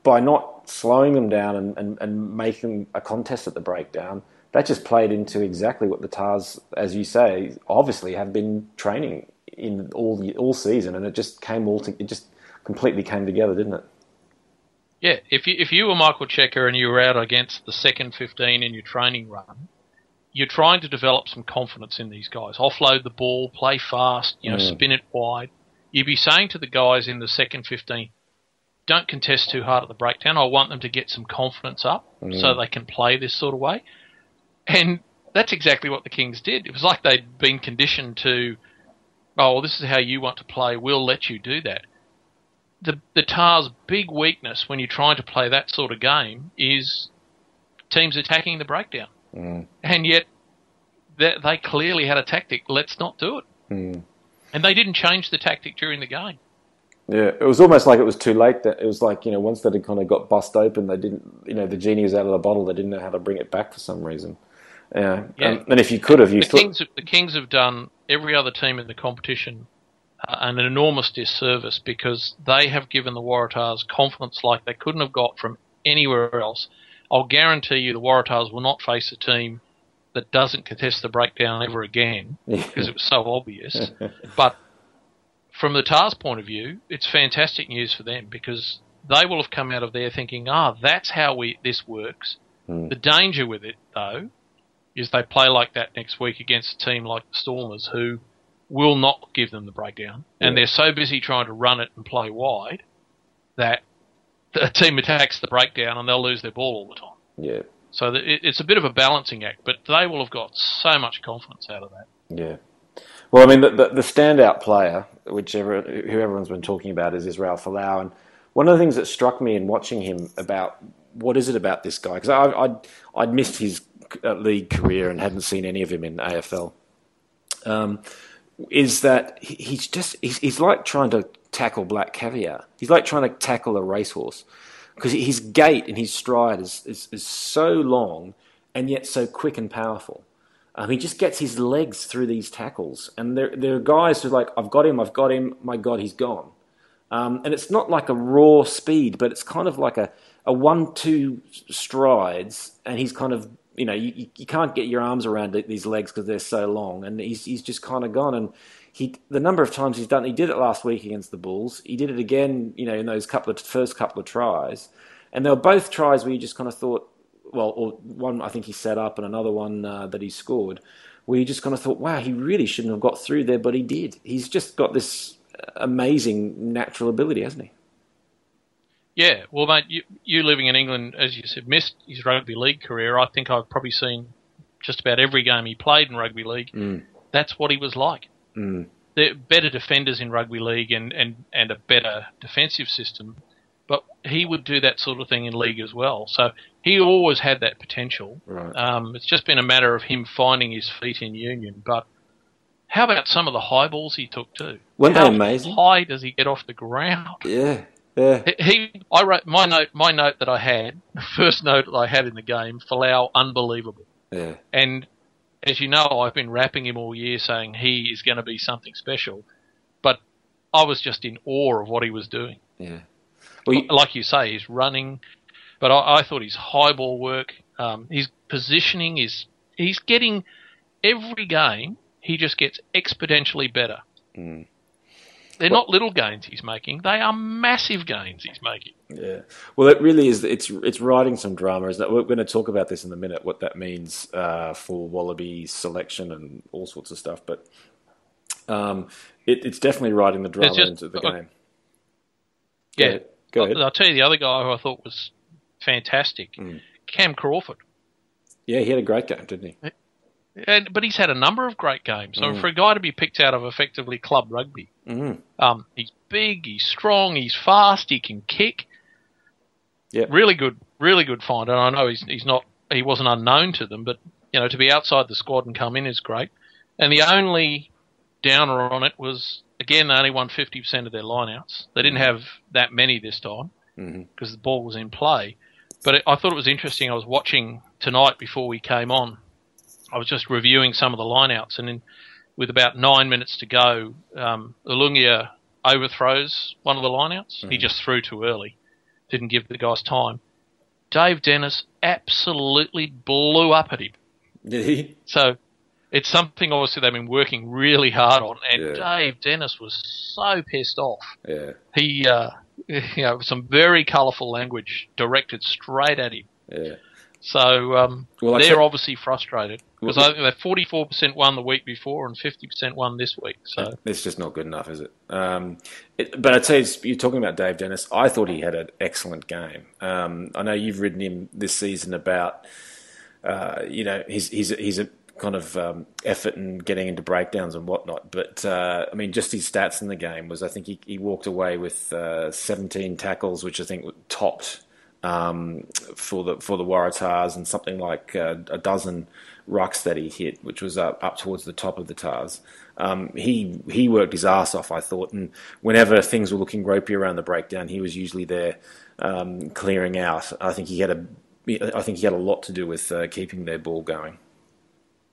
[0.03, 4.67] by not slowing them down and, and, and making a contest at the breakdown, that
[4.67, 9.27] just played into exactly what the Tahs, as you say, obviously have been training
[9.57, 12.27] in all the, all season, and it just came all to, it just
[12.65, 13.85] completely came together, didn't it?
[15.01, 18.15] Yeah, if you if you were Michael Cheika and you were out against the second
[18.15, 19.69] fifteen in your training run,
[20.33, 22.57] you're trying to develop some confidence in these guys.
[22.57, 24.67] Offload the ball, play fast, you know, mm.
[24.67, 25.51] spin it wide.
[25.93, 28.11] You'd be saying to the guys in the second fifteen,
[28.87, 30.37] don't contest too hard at the breakdown.
[30.37, 32.39] I want them to get some confidence up mm.
[32.41, 33.83] so they can play this sort of way.
[34.67, 35.01] And
[35.35, 36.67] that's exactly what the Kings did.
[36.67, 38.57] It was like they'd been conditioned to,
[39.39, 40.77] oh, well, this is how you want to play.
[40.77, 41.83] We'll let you do that
[42.85, 47.09] the the Tahs' big weakness when you're trying to play that sort of game is
[47.91, 49.67] teams attacking the breakdown, mm.
[49.83, 50.25] and yet
[51.19, 52.63] they, they, clearly had a tactic.
[52.69, 54.03] Let's not do it, mm.
[54.53, 56.39] and they didn't change the tactic during the game.
[57.09, 58.63] Yeah, it was almost like it was too late.
[58.63, 60.97] That it was like you know once that had kind of got bust open, they
[60.97, 62.65] didn't you know the genie was out of the bottle.
[62.65, 64.37] They didn't know how to bring it back for some reason.
[64.95, 65.49] Yeah, Yeah.
[65.49, 68.35] Um, and if you could have, you The thought, Kings, the Kings have done every
[68.35, 69.67] other team in the competition
[70.27, 75.13] uh, an enormous disservice because they have given the Waratahs confidence like they couldn't have
[75.13, 76.69] got from anywhere else.
[77.11, 79.61] I'll guarantee you the Waratahs will not face a team
[80.15, 83.91] that doesn't contest the breakdown ever again because it was so obvious.
[84.37, 84.57] but
[85.59, 89.51] from the Tahs' point of view, it's fantastic news for them because they will have
[89.51, 92.37] come out of there thinking, ah, that's how we this works.
[92.89, 94.31] The danger with it, though,
[94.97, 98.21] is they play like that next week against a team like the Stormers who
[98.71, 100.25] will not give them the breakdown.
[100.41, 102.83] And they're so busy trying to run it and play wide
[103.57, 103.83] that
[104.55, 107.19] the team attacks the breakdown and they'll lose their ball all the time.
[107.37, 110.99] yeah, So it's a bit of a balancing act, but they will have got so
[110.99, 112.07] much confidence out of that.
[112.31, 112.57] yeah.
[113.35, 117.27] Well, I mean, the, the, the standout player, whichever who everyone's been talking about, is
[117.27, 118.13] Israel Folau, and
[118.53, 120.79] one of the things that struck me in watching him about
[121.15, 122.77] what is it about this guy because I'd
[123.17, 123.81] I'd missed his
[124.23, 126.75] uh, league career and hadn't seen any of him in AFL.
[127.67, 128.03] Um,
[128.71, 132.67] is that he's just he's, he's like trying to tackle black caviar.
[132.79, 134.45] He's like trying to tackle a racehorse
[134.95, 138.35] because his gait and his stride is, is, is so long
[138.77, 140.24] and yet so quick and powerful.
[140.77, 144.29] Um, he just gets his legs through these tackles, and there there are guys who
[144.29, 145.57] are like, "I've got him, I've got him.
[145.63, 146.51] My God, he's gone."
[147.11, 150.11] Um, and it's not like a raw speed, but it's kind of like a,
[150.47, 155.01] a one-two strides, and he's kind of you know you, you- you can't get your
[155.03, 158.35] arms around these legs because they're so long, and he's he's just kind of gone.
[158.35, 158.51] And
[158.93, 161.83] he the number of times he's done, he did it last week against the Bulls.
[161.85, 164.89] He did it again, you know, in those couple of first couple of tries,
[165.33, 167.09] and they were both tries where you just kind of thought,
[167.55, 170.81] well, or one I think he set up, and another one uh, that he scored,
[171.25, 173.75] where you just kind of thought, wow, he really shouldn't have got through there, but
[173.75, 174.17] he did.
[174.23, 175.39] He's just got this
[175.77, 177.71] amazing natural ability, hasn't he?
[179.15, 182.83] Yeah, well, mate, you, you living in England, as you said, missed his rugby league
[182.83, 183.17] career.
[183.17, 184.29] I think I've probably seen
[184.83, 186.71] just about every game he played in rugby league.
[187.33, 188.29] That's what he was like.
[188.57, 188.87] Mm.
[189.15, 193.37] They're better defenders in rugby league and, and, and a better defensive system,
[193.87, 196.27] but he would do that sort of thing in league as well.
[196.27, 196.51] So
[196.85, 198.41] he always had that potential.
[198.47, 198.77] Right.
[198.77, 201.83] Um, it's just been a matter of him finding his feet in union.
[201.85, 202.07] But
[202.87, 204.79] how about some of the high balls he took too?
[204.99, 205.75] Weren't they How amazing?
[205.75, 207.29] high does he get off the ground?
[207.47, 207.85] Yeah,
[208.17, 209.89] yeah, He, I wrote my note.
[209.95, 213.31] My note that I had, the first note that I had in the game, Folau,
[213.35, 214.05] unbelievable.
[214.31, 215.07] yeah, And
[215.63, 218.59] as you know, I've been rapping him all year, saying he is going to be
[218.59, 219.43] something special.
[220.03, 220.21] But
[220.75, 222.59] I was just in awe of what he was doing.
[222.79, 223.01] yeah.
[223.67, 225.21] Well, you- Like you say, he's running,
[225.85, 229.45] but I, I thought his high ball work, um, his positioning is
[229.77, 230.43] he's getting
[231.03, 231.99] every game.
[232.21, 233.99] He just gets exponentially better.
[234.35, 234.67] Mm.
[235.59, 238.95] They're not little gains he's making; they are massive gains he's making.
[239.11, 239.41] Yeah.
[239.77, 240.43] Well, it really is.
[240.43, 241.89] It's it's writing some drama.
[241.89, 243.45] Is that we're going to talk about this in a minute?
[243.45, 247.43] What that means uh, for Wallaby selection and all sorts of stuff.
[247.45, 247.69] But
[248.69, 249.09] um,
[249.45, 251.49] it, it's definitely writing the drama just- into the game.
[252.97, 253.19] Yeah.
[253.53, 253.77] Go ahead.
[253.77, 255.31] I'll tell you the other guy who I thought was
[255.85, 256.81] fantastic, Mm.
[257.07, 257.77] Cam Crawford.
[258.67, 259.91] Yeah, he had a great game, didn't he?
[260.67, 262.39] And, but he's had a number of great games.
[262.39, 262.55] Mm.
[262.55, 265.39] So for a guy to be picked out of effectively club rugby, Mm.
[265.59, 268.87] um, he's big, he's strong, he's fast, he can kick.
[270.13, 271.69] Yeah, Really good, really good find.
[271.69, 274.19] And I know he's he's not he wasn't unknown to them, but
[274.53, 276.51] you know to be outside the squad and come in is great.
[276.99, 277.91] And the only
[278.43, 281.87] downer on it was again they only won fifty percent of their lineouts.
[281.95, 284.29] They didn't have that many this time Mhm.
[284.35, 285.57] because the ball was in play.
[286.05, 287.11] But it, I thought it was interesting.
[287.11, 289.39] I was watching tonight before we came on.
[290.13, 292.03] I was just reviewing some of the lineouts, and in,
[292.57, 295.51] with about nine minutes to go, um, Ulugia
[295.85, 297.69] overthrows one of the lineouts.
[297.69, 298.77] He just threw too early,
[299.31, 300.41] didn't give the guys time.
[301.11, 304.13] Dave Dennis absolutely blew up at him.
[304.67, 305.17] Did he?
[305.27, 305.57] So
[306.11, 309.19] it's something obviously they've been working really hard on, and Yeah.
[309.19, 310.01] Dave Dennis was
[310.35, 312.51] so pissed off Yeah, he, uh,
[312.89, 316.45] you know, some very colourful language directed straight at him.
[316.71, 316.95] yeah.
[317.47, 321.37] So um, Well, they're said- obviously frustrated because Well- I think they forty four percent
[321.37, 323.59] won the week before and fifty percent won this week.
[323.65, 325.13] So It's just not good enough, is it?
[325.29, 325.77] Um,
[326.17, 328.09] it but I'd say it's, you're talking about Dave Dennis.
[328.11, 329.85] I thought he had an excellent game.
[330.01, 332.65] Um, I know you've written him this season about,
[333.45, 335.09] uh, you know, he's his his a
[335.39, 338.31] kind of um, effort and getting into breakdowns and whatnot.
[338.31, 341.19] But uh, I mean, just his stats in the game was I think he, he
[341.19, 344.83] walked away with uh, 17 tackles, which I think topped
[345.23, 349.27] um, for the for the Waratahs, and something like uh, a dozen
[349.69, 352.61] rucks that he hit, which was up, up towards the top of the Tahs.
[352.99, 357.15] Um, he he worked his ass off, I thought, and whenever things were looking ropey
[357.15, 358.77] around the breakdown, he was usually there
[359.19, 360.53] um, clearing out.
[360.61, 361.27] I think he had a
[361.97, 364.39] I think he had a lot to do with uh, keeping their ball going.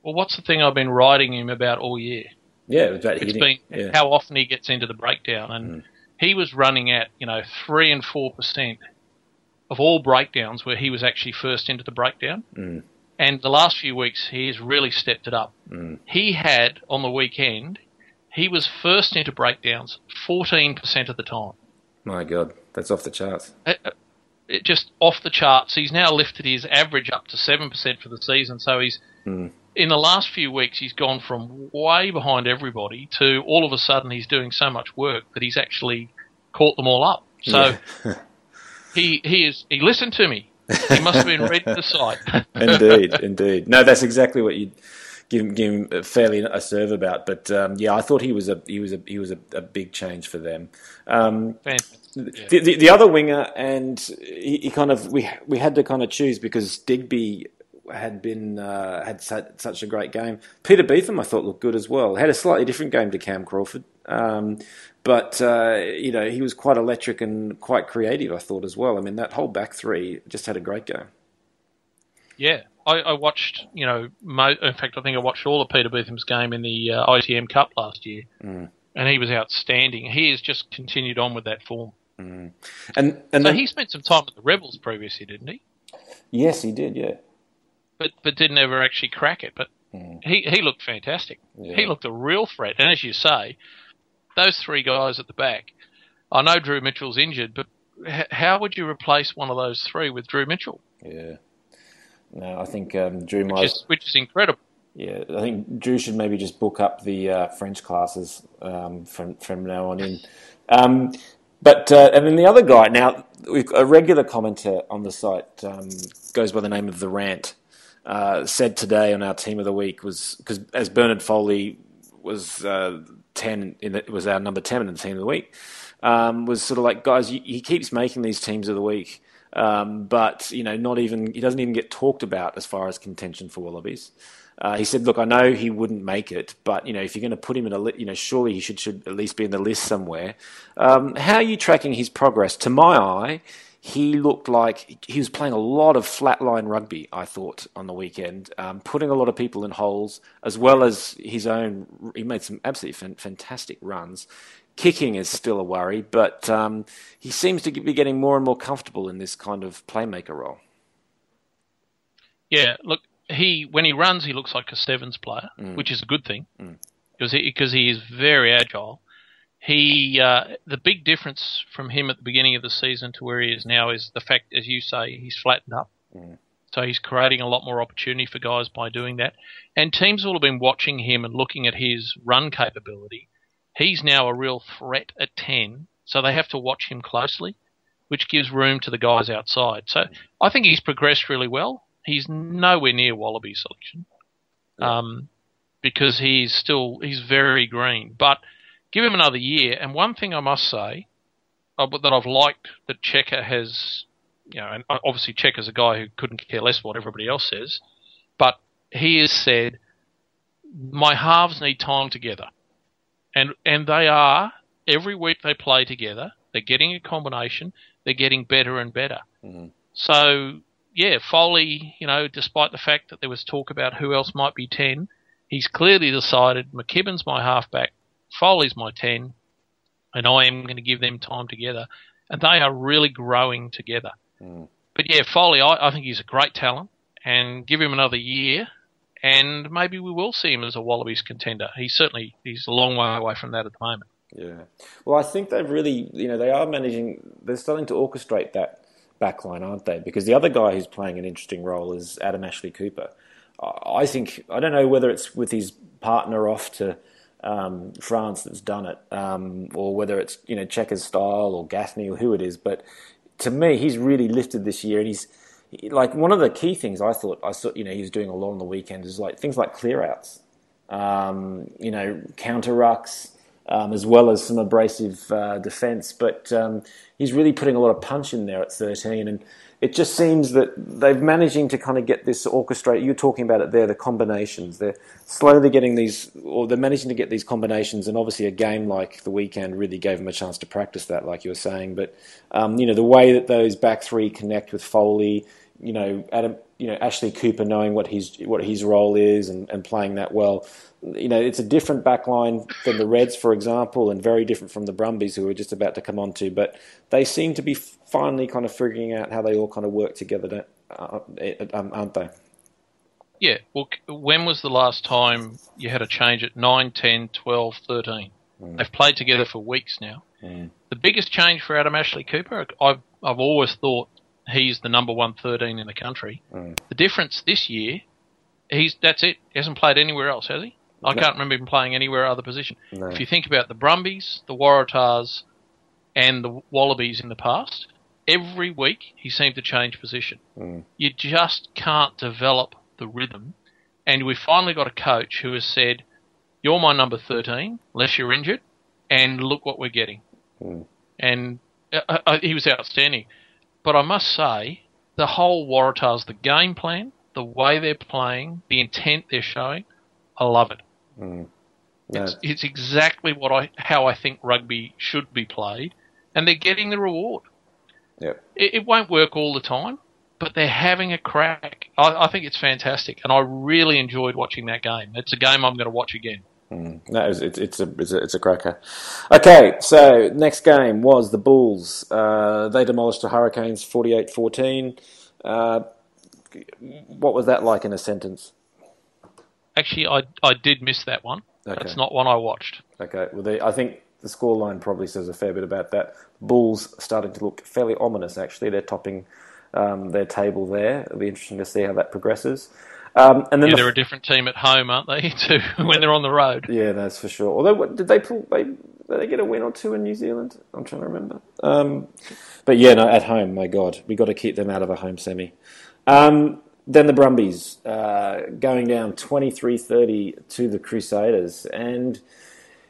[0.04, 2.26] Well, what's the thing I've been writing him about all year?
[2.68, 3.60] Yeah, it about It's hitting.
[3.70, 3.90] been yeah.
[3.94, 5.84] how often he gets into the breakdown, and
[6.20, 8.80] he was running at you know three and four percent
[9.70, 12.44] of all breakdowns where he was actually first into the breakdown.
[12.56, 12.84] Mm.
[13.20, 15.54] And the last few weeks, he has really stepped it up.
[15.70, 16.00] Mm.
[16.06, 17.78] He had on the weekend,
[18.34, 21.54] he was first into breakdowns fourteen percent of the time.
[22.04, 23.54] My God, that's off the charts.
[23.66, 23.92] Uh, uh,
[24.48, 25.76] It just off the charts.
[25.76, 28.60] He's now lifted his average up to seven percent for the season.
[28.60, 29.52] So he's Mm.
[29.76, 33.78] In the last few weeks, he's gone from way behind everybody to all of a
[33.78, 36.10] sudden he's doing so much work that he's actually
[36.54, 37.26] caught them all up.
[37.44, 38.16] So Yeah.
[38.94, 40.50] he he is he listened to me.
[40.90, 42.20] He must have been reading the site.
[42.56, 43.68] indeed, indeed.
[43.68, 44.72] No, that's exactly what you
[45.30, 47.26] give him, give him fairly a serve about.
[47.26, 49.62] But um, yeah, I thought he was a he was a he was a, a
[49.62, 50.70] big change for them.
[51.08, 52.50] Um, Fantastic.
[52.50, 56.04] the, the, the other winger, and he, he kind of we we had to kind
[56.04, 57.48] of choose because Digby
[57.94, 60.40] had been uh, had su- such a great game.
[60.64, 62.16] Peter Betham, I thought looked good as well.
[62.16, 64.60] Had a slightly different game to Cam Crawford, um,
[65.04, 68.32] but uh, you know he was quite electric and quite creative.
[68.32, 68.98] I thought as well.
[68.98, 71.06] I mean that whole back three just had a great game.
[72.38, 73.68] Yeah, I, I watched.
[73.74, 76.62] You know, mo- in fact, I think I watched all of Peter Betham's game in
[76.62, 78.70] the uh, ITM Cup last year, Mm.
[78.96, 80.10] and he was outstanding.
[80.12, 81.92] He has just continued on with that form.
[82.18, 82.54] And
[82.96, 85.62] and So then, he spent some time with the Rebels previously, didn't he?
[86.30, 86.96] yes, he did.
[86.96, 87.16] Yeah.
[88.02, 89.54] But but didn't ever actually crack it.
[89.56, 89.68] But
[90.24, 91.40] he he looked fantastic.
[91.60, 91.76] Yeah.
[91.76, 92.76] He looked a real threat.
[92.80, 93.58] And as you say,
[94.36, 95.66] those three guys at the back.
[96.32, 97.68] I know Drew Mitchell's injured, but
[98.08, 100.80] h- how would you replace one of those three with Drew Mitchell?
[101.06, 101.36] Yeah.
[102.34, 103.66] No, I think um, Drew Which might.
[103.66, 104.60] is which is incredible.
[104.96, 109.36] Yeah, I think Drew should maybe just book up the uh, French classes um, from
[109.36, 110.20] from now on in.
[110.70, 111.14] Um,
[111.62, 115.64] but uh, and then the other guy now, we've a regular commenter on the site
[115.64, 115.90] um,
[116.34, 117.56] goes by the name of the Rant.
[118.06, 121.78] Uh, said today on our team of the week was because as Bernard Foley
[122.24, 123.00] was uh,
[123.36, 125.54] ten the, was our number ten in the team of the week.
[126.04, 129.22] Um, was sort of like guys, he he keeps making these teams of the week,
[129.54, 132.98] um, but you know, not even he doesn't even get talked about as far as
[132.98, 134.12] contention for Wallabies.
[134.60, 137.22] Uh, he said, "Look, I know he wouldn't make it, but you know, if you're
[137.22, 139.38] going to put him in a, li- you know, surely he should should at least
[139.38, 140.36] be in the list somewhere."
[140.78, 142.56] Um, how are you tracking his progress?
[142.58, 143.42] To my eye,
[143.84, 147.10] he looked like he was playing a lot of flatline rugby.
[147.12, 150.84] I thought on the weekend, um, putting a lot of people in holes, as well
[150.84, 152.14] as his own.
[152.16, 154.28] He made some absolutely fan- fantastic runs.
[154.76, 156.86] Kicking is still a worry, but um,
[157.20, 160.60] he seems to be getting more and more comfortable in this kind of playmaker role.
[162.52, 166.06] Yeah, look, he when he runs, he looks like a sevens player, which is a
[166.06, 166.46] good thing
[167.14, 169.02] because he, because he is very agile.
[169.62, 173.42] He uh, the big difference from him at the beginning of the season to where
[173.42, 175.92] he is now is the fact, as you say, he's flattened up.
[176.74, 179.34] So he's creating a lot more opportunity for guys by doing that.
[179.76, 183.30] And teams will have been watching him and looking at his run capability.
[183.76, 187.56] He's now a real threat at 10, so they have to watch him closely,
[188.08, 189.84] which gives room to the guys outside.
[189.88, 190.06] So
[190.42, 191.84] I think he's progressed really well.
[192.06, 194.06] He's nowhere near Wallaby selection
[194.80, 195.30] um,
[195.82, 198.16] because he's still he's very green.
[198.18, 198.40] But
[198.92, 199.78] give him another year.
[199.80, 201.08] And one thing I must say
[201.78, 204.06] uh, that I've liked that Cheika has,
[204.52, 207.80] you know, and obviously Cheika's a guy who couldn't care less what everybody else says,
[208.38, 208.60] but
[208.92, 209.80] he has said
[210.74, 212.48] my halves need time together,
[213.36, 214.54] and and they are
[214.88, 216.34] every week they play together.
[216.54, 217.74] They're getting a combination.
[218.04, 219.20] They're getting better and better.
[219.94, 220.60] So
[220.94, 224.56] yeah, Foley, you know, despite the fact that there was talk about who else might
[224.56, 225.08] be ten,
[225.48, 227.92] he's clearly decided McKibbin's my halfback,
[228.40, 229.34] Foley's my ten,
[230.14, 231.88] and I am going to give them time together,
[232.30, 234.12] and they are really growing together.
[234.42, 234.68] Mm.
[234.96, 236.90] But yeah, Foley, I, I think he's a great talent,
[237.24, 238.68] and give him another year,
[239.22, 241.70] and maybe we will see him as a Wallabies contender.
[241.76, 244.10] He's certainly he's a long way away from that at the moment.
[244.36, 244.62] Yeah.
[245.06, 248.86] Well, I think they've really, you know, they are managing, they're starting to orchestrate that
[249.20, 250.00] back line, aren't they?
[250.00, 253.10] Because the other guy who's playing an interesting role is Adam Ashley Cooper.
[253.62, 256.98] I think, I don't know whether it's with his partner off to
[257.44, 262.10] um, France that's done it, um, or whether it's, you know, Cheika's style or Gaffney
[262.10, 262.84] or who it is, but
[263.40, 265.28] to me, he's really lifted this year and he's,
[265.84, 268.30] like one of the key things I thought I saw, you know, he was doing
[268.30, 270.42] a lot on the weekend is like things like clear outs,
[270.90, 273.32] um, you know, counter rucks,
[273.68, 276.12] um, as well as some abrasive uh, defence.
[276.12, 276.84] But um,
[277.18, 279.44] he's really putting a lot of punch in there at 13, and
[279.82, 283.04] it just seems that they're managing to kind of get this orchestrate.
[283.04, 284.78] You're talking about it there, the combinations.
[284.78, 288.08] They're slowly getting these, or they're managing to get these combinations.
[288.08, 291.26] And obviously, a game like the weekend really gave them a chance to practice that,
[291.26, 291.96] like you were saying.
[291.96, 292.16] But
[292.52, 295.48] um, you know, the way that those back three connect with Foley,
[295.80, 299.70] you know, Adam you know Ashley Cooper knowing what his what his role is and,
[299.70, 300.66] and playing that well.
[301.04, 304.86] You know, it's a different backline than the Reds, for example, and very different from
[304.86, 306.52] the Brumbies, who we're just about to come on to.
[306.52, 306.80] But
[307.10, 310.14] they seem to be finally kind of figuring out how they all kind of work
[310.14, 311.20] together, uh,
[311.74, 312.30] um, aren't they?
[313.40, 313.58] Yeah.
[313.74, 318.32] Well, when was the last time you had a change at 9, 10, 12, 13?
[318.62, 318.78] Mm.
[318.78, 320.24] They've played together for weeks now.
[320.44, 320.70] Mm.
[320.90, 324.08] The biggest change for Adam Ashley Cooper, I've, I've always thought
[324.48, 326.44] he's the number one 13 in the country.
[326.54, 326.78] Mm.
[326.90, 328.02] The difference this year,
[328.70, 329.38] he's that's it.
[329.52, 330.76] He hasn't played anywhere else, has he?
[331.04, 331.22] I no.
[331.22, 332.78] can't remember him playing anywhere other position.
[332.92, 333.08] No.
[333.08, 335.44] If you think about the Brumbies, the Waratahs,
[336.16, 337.88] and the Wallabies in the past,
[338.28, 340.40] every week he seemed to change position.
[340.58, 340.84] Mm.
[340.98, 343.54] You just can't develop the rhythm.
[344.06, 346.04] And we finally got a coach who has said,
[346.62, 348.62] "You're my number 13, unless you're injured,
[349.10, 350.22] and look what we're getting."
[350.62, 350.86] Mm.
[351.20, 351.60] And
[351.94, 353.26] uh, uh, he was outstanding.
[353.84, 354.82] But I must say,
[355.16, 359.86] the whole Waratahs, the game plan, the way they're playing, the intent they're showing,
[360.38, 360.82] I love it.
[361.22, 361.48] Mm.
[362.10, 362.24] No.
[362.24, 365.94] It's, it's exactly what I how I think rugby should be played,
[366.36, 367.44] and they're getting the reward.
[368.20, 368.44] Yep.
[368.56, 370.00] It, it won't work all the time,
[370.40, 371.88] but they're having a crack.
[371.98, 375.14] I, I, think it's fantastic, and I really enjoyed watching that game.
[375.16, 376.42] It's a game I'm going to watch again.
[376.70, 378.80] Mm, no, it's, it's, it's, a, it's, a, it's a cracker.
[379.32, 382.06] Okay, so next game was the Bulls.
[382.12, 384.98] Uh, they demolished the Hurricanes 48 14.
[385.44, 385.82] Uh,
[387.08, 388.54] what was that like in a sentence?
[389.76, 391.42] Actually, I, I did miss that one.
[391.66, 391.78] Okay.
[391.82, 392.82] That's not one I watched.
[393.00, 396.16] Okay, well, they, I think the scoreline probably says a fair bit about that.
[396.42, 398.70] Bulls starting to look fairly ominous, actually.
[398.70, 399.26] They're topping
[399.74, 401.02] um, their table there.
[401.02, 402.70] It'll be interesting to see how that progresses.
[403.16, 405.30] Um, and then yeah, the, they're a different team at home, aren't they?
[405.48, 406.68] To when they're on the road.
[406.70, 407.50] Yeah, that's for sure.
[407.50, 408.48] Although, did they pull?
[408.50, 410.58] They, did they get a win or two in New Zealand?
[410.74, 411.42] I'm trying to remember.
[411.62, 412.08] Um,
[412.66, 413.54] but yeah, no, at home.
[413.54, 415.54] My God, we got to keep them out of a home semi.
[416.08, 422.20] Um, then the Brumbies uh, going down 23-30 to the Crusaders, and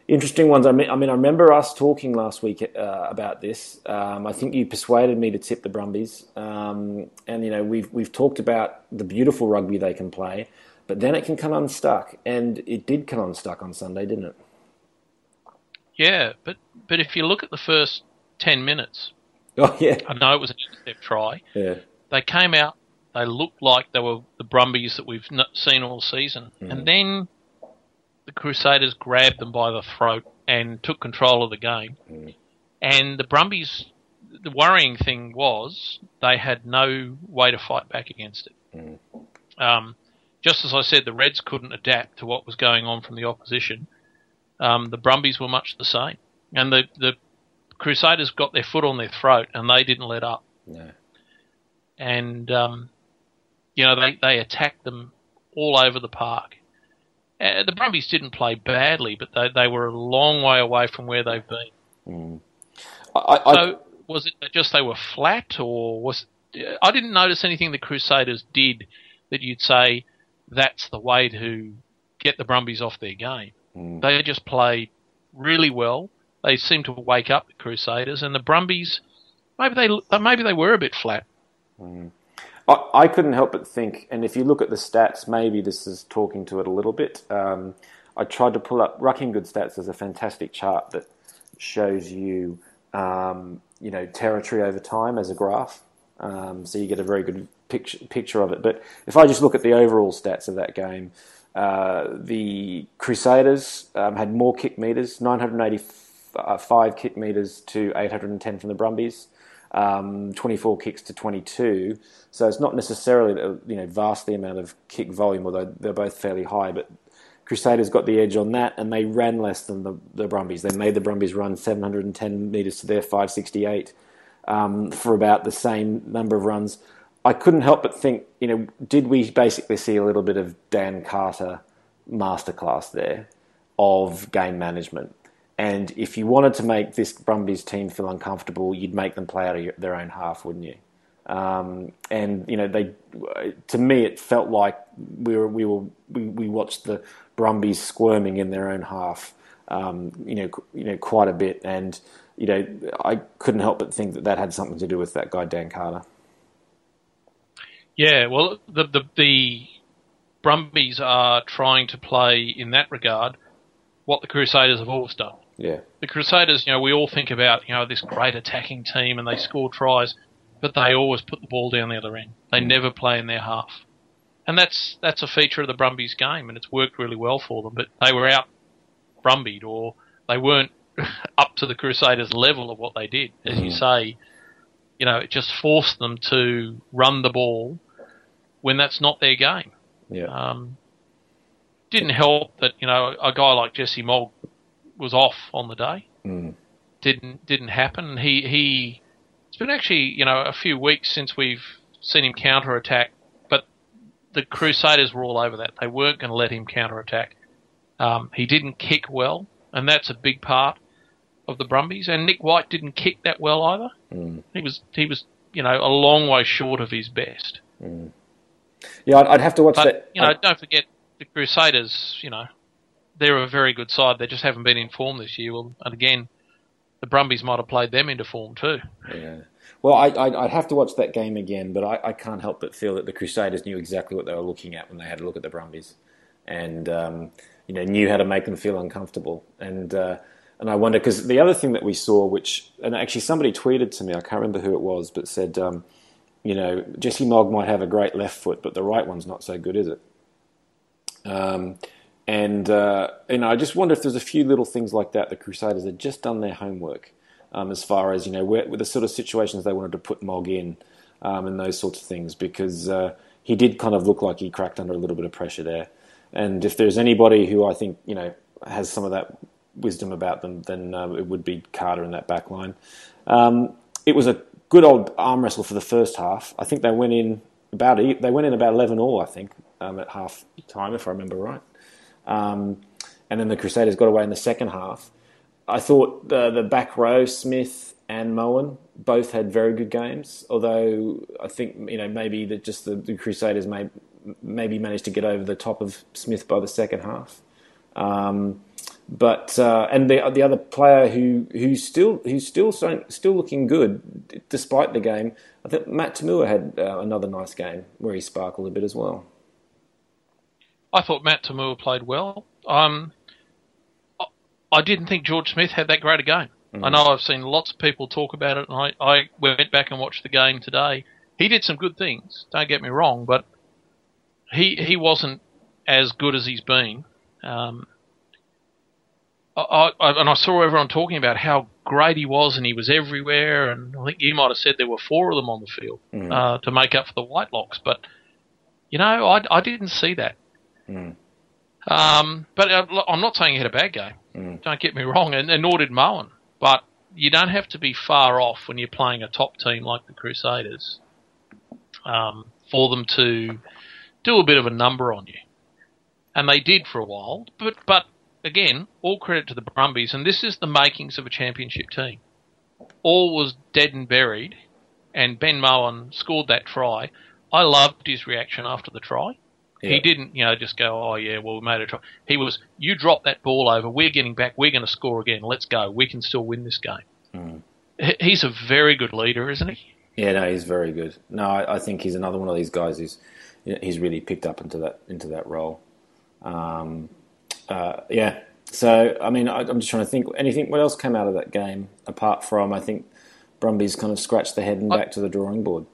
[0.08, 0.66] interesting ones.
[0.66, 3.80] I mean, I mean, I remember us talking last week uh, about this.
[3.86, 7.92] Um, I think you persuaded me to tip the Brumbies, um, and you know we've
[7.94, 10.48] we've talked about the beautiful rugby they can play,
[10.88, 14.36] but then it can come unstuck, and it did come unstuck on Sunday, didn't it?
[15.96, 18.04] Yeah, but but if you look at the first
[18.38, 19.14] ten minutes,
[19.58, 21.42] oh yeah, I know it was an intercept try.
[21.54, 21.76] Yeah,
[22.10, 22.76] they came out.
[23.14, 26.72] They looked like they were the Brumbies that we've seen all season, mm.
[26.72, 27.28] and then
[28.26, 31.97] the Crusaders grabbed them by the throat and took control of the game.
[32.09, 32.36] Mm.
[32.82, 33.86] And the Brumbies,
[34.43, 38.55] the worrying thing was they had no way to fight back against it.
[38.76, 38.99] Mm.
[39.57, 39.95] Um,
[40.41, 43.26] just as I said, the Reds couldn't adapt to what was going on from the
[43.26, 43.88] opposition.
[44.59, 46.18] Um, the Brumbies were much the same,
[46.53, 47.14] and the the
[47.82, 50.43] Crusaders got their foot on their throat and they didn't let up.
[50.68, 50.91] No.
[51.97, 52.89] And um,
[53.82, 55.11] you know they they attacked them
[55.55, 56.55] all over the park.
[57.39, 61.07] Uh, the Brumbies didn't play badly, but they they were a long way away from
[61.07, 61.71] where they've been.
[62.07, 62.39] Mm.
[63.15, 66.27] I, I, so was it just they were flat, or was
[66.79, 68.86] I didn't notice anything the Crusaders did
[69.32, 70.05] that you'd say
[70.47, 71.73] that's the way to
[72.19, 73.53] get the Brumbies off their game.
[73.75, 73.99] Mm.
[73.99, 74.91] They just played
[75.34, 76.11] really well.
[76.43, 79.01] They seemed to wake up the Crusaders, and the Brumbies
[79.57, 81.25] maybe they maybe they were a bit flat.
[81.79, 82.11] Mm.
[82.68, 86.05] I, couldn't help but think, and if you look at the stats, maybe this is
[86.09, 87.24] talking to it a little bit.
[87.30, 87.76] Um,
[88.16, 91.05] I tried to pull up Rucking Good Stats as a fantastic chart that
[91.57, 92.59] shows you,
[92.93, 95.82] um, you know, territory over time as a graph.
[96.20, 98.62] Um, so you get a very good picture, picture of it.
[98.62, 101.12] But if I just look at the overall stats of that game,
[101.55, 108.76] uh, the Crusaders um, had more kick meters, 985 kick meters to 810 from the
[108.76, 109.28] Brumbies
[109.74, 111.97] um, 24 kicks to 22.
[112.32, 116.43] So it's not necessarily you know vastly amount of kick volume, although they're both fairly
[116.43, 116.72] high.
[116.72, 116.89] But
[117.45, 120.61] Crusaders got the edge on that, and they ran less than the, the Brumbies.
[120.61, 123.93] They made the Brumbies run 710 metres to their 568
[124.47, 126.78] um, for about the same number of runs.
[127.26, 130.55] I couldn't help but think, you know, did we basically see a little bit of
[130.69, 131.61] Dan Carter
[132.09, 133.28] masterclass there
[133.78, 135.13] of game management?
[135.62, 139.47] And if you wanted to make this Brumbies team feel uncomfortable, you'd make them play
[139.47, 140.74] out of their own half, wouldn't you?
[141.28, 142.93] Um, and you know, they
[143.68, 147.03] to me it felt like we were we were we, we watched the
[147.36, 149.36] Brumbies squirming in their own half,
[149.68, 151.62] um, you know, you know, quite a bit.
[151.64, 151.99] And
[152.38, 152.68] you know,
[153.05, 155.70] I couldn't help but think that that had something to do with that guy Dan
[155.70, 156.01] Carter.
[157.95, 159.68] Yeah, well, the the, the
[160.41, 163.38] Brumbies are trying to play in that regard
[164.05, 165.36] what the Crusaders have always done.
[165.62, 165.82] Yeah.
[165.99, 169.28] The Crusaders, you know, we all think about, you know, this great attacking team and
[169.28, 170.16] they score tries.
[170.62, 172.32] but they always put the ball down the other end.
[172.51, 173.70] They never play in their half,
[174.47, 177.64] and that's that's a feature of the Brumbies game, and it's worked really well for
[177.64, 177.74] them.
[177.76, 178.47] But they were out
[179.24, 179.95] Brumbied, or
[180.28, 180.72] they weren't
[181.38, 183.32] up to the Crusaders' level of what they did.
[183.45, 184.18] As you say,
[184.99, 187.80] you know, it just forced them to run the ball
[188.62, 189.72] when that's not their game.
[190.09, 190.26] Yeah.
[190.26, 190.78] Um,
[191.89, 194.30] didn't help that you know a guy like Jesse Mogg
[195.02, 196.08] was off on the day.
[196.26, 196.54] Mm.
[197.02, 198.18] Didn't didn't happen.
[198.18, 199.02] He he.
[199.49, 201.64] It's been actually you know a few weeks since we've
[201.99, 203.12] seen him counter attack,
[203.49, 203.66] but
[204.34, 205.72] the Crusaders were all over that.
[205.82, 207.36] They weren't going to let him counter attack.
[207.99, 210.80] Um, he didn't kick well, and that's a big part
[211.47, 212.08] of the Brumbies.
[212.08, 213.89] And Nick White didn't kick that well either.
[214.14, 214.43] Mm.
[214.54, 217.60] He was he was you know a long way short of his best.
[219.06, 220.12] Yeah, I'd, I'd have to watch But that.
[220.14, 220.86] you know, don't forget
[221.20, 222.20] the Crusaders.
[222.22, 222.45] You know,
[223.22, 224.17] they're a very good side.
[224.17, 225.53] They just haven't been in form this year.
[225.53, 226.28] Well, and again,
[227.01, 228.80] the Brumbies might have played them into form too.
[229.13, 229.41] Yeah.
[229.84, 232.59] Well, I, I'd, I'd have to watch that game again, but I, I can't help
[232.59, 235.22] but feel that the Crusaders knew exactly what they were looking at when they had
[235.22, 235.95] a look at the Brumbies,
[236.47, 237.32] and um,
[237.67, 239.43] you know knew how to make them feel uncomfortable.
[239.59, 240.17] And uh,
[240.59, 243.91] and I wonder because the other thing that we saw, which and actually somebody tweeted
[243.97, 245.84] to me, I can't remember who it was, but said, um,
[246.43, 249.43] you know, Jesse Mogg might have a great left foot, but the right one's not
[249.43, 250.01] so good, is it?
[251.26, 251.78] Um,
[252.28, 255.30] and uh, you know, I just wonder if there's a few little things like that.
[255.30, 257.11] The Crusaders had just done their homework
[257.53, 259.97] um, as far as you know, where, with the sort of situations they wanted to
[259.97, 260.78] put Mogg in
[261.22, 264.49] um, and those sorts of things, because uh, he did kind of look like he
[264.49, 265.88] cracked under a little bit of pressure there.
[266.34, 268.34] And if there's anybody who I think you know
[268.65, 269.38] has some of that
[269.76, 272.76] wisdom about them, then um, it would be Carter in that back line.
[273.28, 273.74] Um,
[274.05, 276.53] it was a good old arm wrestle for the first half.
[276.57, 277.41] I think they went in
[277.74, 279.22] about they went in about eleven all.
[279.22, 279.51] I think
[279.82, 281.61] um, at half time, if I remember right.
[282.26, 282.82] Um,
[283.30, 285.11] and then the Crusaders got away in the second half.
[285.67, 290.45] I thought the, the back row, Smith and Mowen, both had very good games.
[290.49, 293.89] Although I think you know maybe that just the, the Crusaders may
[294.43, 297.41] maybe managed to get over the top of Smith by the second half.
[297.95, 298.61] Um,
[299.09, 304.47] but uh, and the the other player who who's still who's still still looking good
[304.49, 305.34] despite the game.
[305.65, 308.95] I think Matt Toomua had uh, another nice game where he sparkled a bit as
[308.95, 309.26] well.
[310.94, 312.46] I thought Matt Toomua played well.
[312.68, 313.14] Um,
[314.72, 316.50] I- didn't think George Smith had that great a game.
[316.74, 319.92] I know I've seen lots of people talk about it, and I, I went back
[319.92, 321.04] and watched the game today.
[321.38, 322.46] He did some good things.
[322.52, 323.46] Don't get me wrong, but
[324.52, 325.42] he he wasn't
[325.88, 327.04] as good as he's been.
[327.44, 327.88] Um,
[329.58, 332.89] I, I, and I saw everyone talking about how great he was, and he was
[332.89, 333.70] everywhere.
[333.70, 336.00] And I think you might have said there were four of them on the field
[336.32, 337.80] uh, to make up for the Whitelocks.
[337.84, 338.00] But
[338.89, 340.36] you know, I, I didn't see that.
[341.88, 344.14] Um, but uh, I'm not saying he had a bad game.
[344.64, 346.30] Don't get me wrong, and, and nor did Mowen.
[346.60, 346.84] But
[347.16, 350.14] you don't have to be far off when you're playing a top team like the
[350.14, 351.00] Crusaders
[352.06, 353.60] um, for them to
[354.24, 355.39] do a bit of a number on you.
[356.36, 357.46] And they did for a while.
[357.60, 358.06] But but
[358.46, 362.20] again, all credit to the Brumbies, and this is the makings of a championship team.
[363.04, 364.56] All was dead and buried,
[365.14, 367.12] and Ben Mowen scored that try.
[367.52, 369.38] I loved his reaction after the try.
[369.82, 372.59] He didn't, you know, just go, "Oh yeah, well we made a try." He was,
[372.77, 373.89] "You drop that ball over.
[373.89, 374.53] We're getting back.
[374.57, 375.41] We're going to score again.
[375.41, 375.89] Let's go.
[375.89, 377.63] We can still win this game."
[377.99, 379.77] He- He's a very good leader, isn't he?
[380.15, 381.15] Yeah, no, he's very good.
[381.29, 383.17] No, I, I think he's another one of these guys who's
[383.63, 385.79] he's really picked up into that into that role.
[386.41, 387.09] Um,
[387.69, 388.39] uh, yeah.
[388.65, 390.27] So I mean, I, I'm just trying to think.
[390.38, 390.69] Anything?
[390.69, 393.05] What else came out of that game apart from I think
[393.59, 395.86] Brumbies kind of scratched their head and I- back to the drawing board.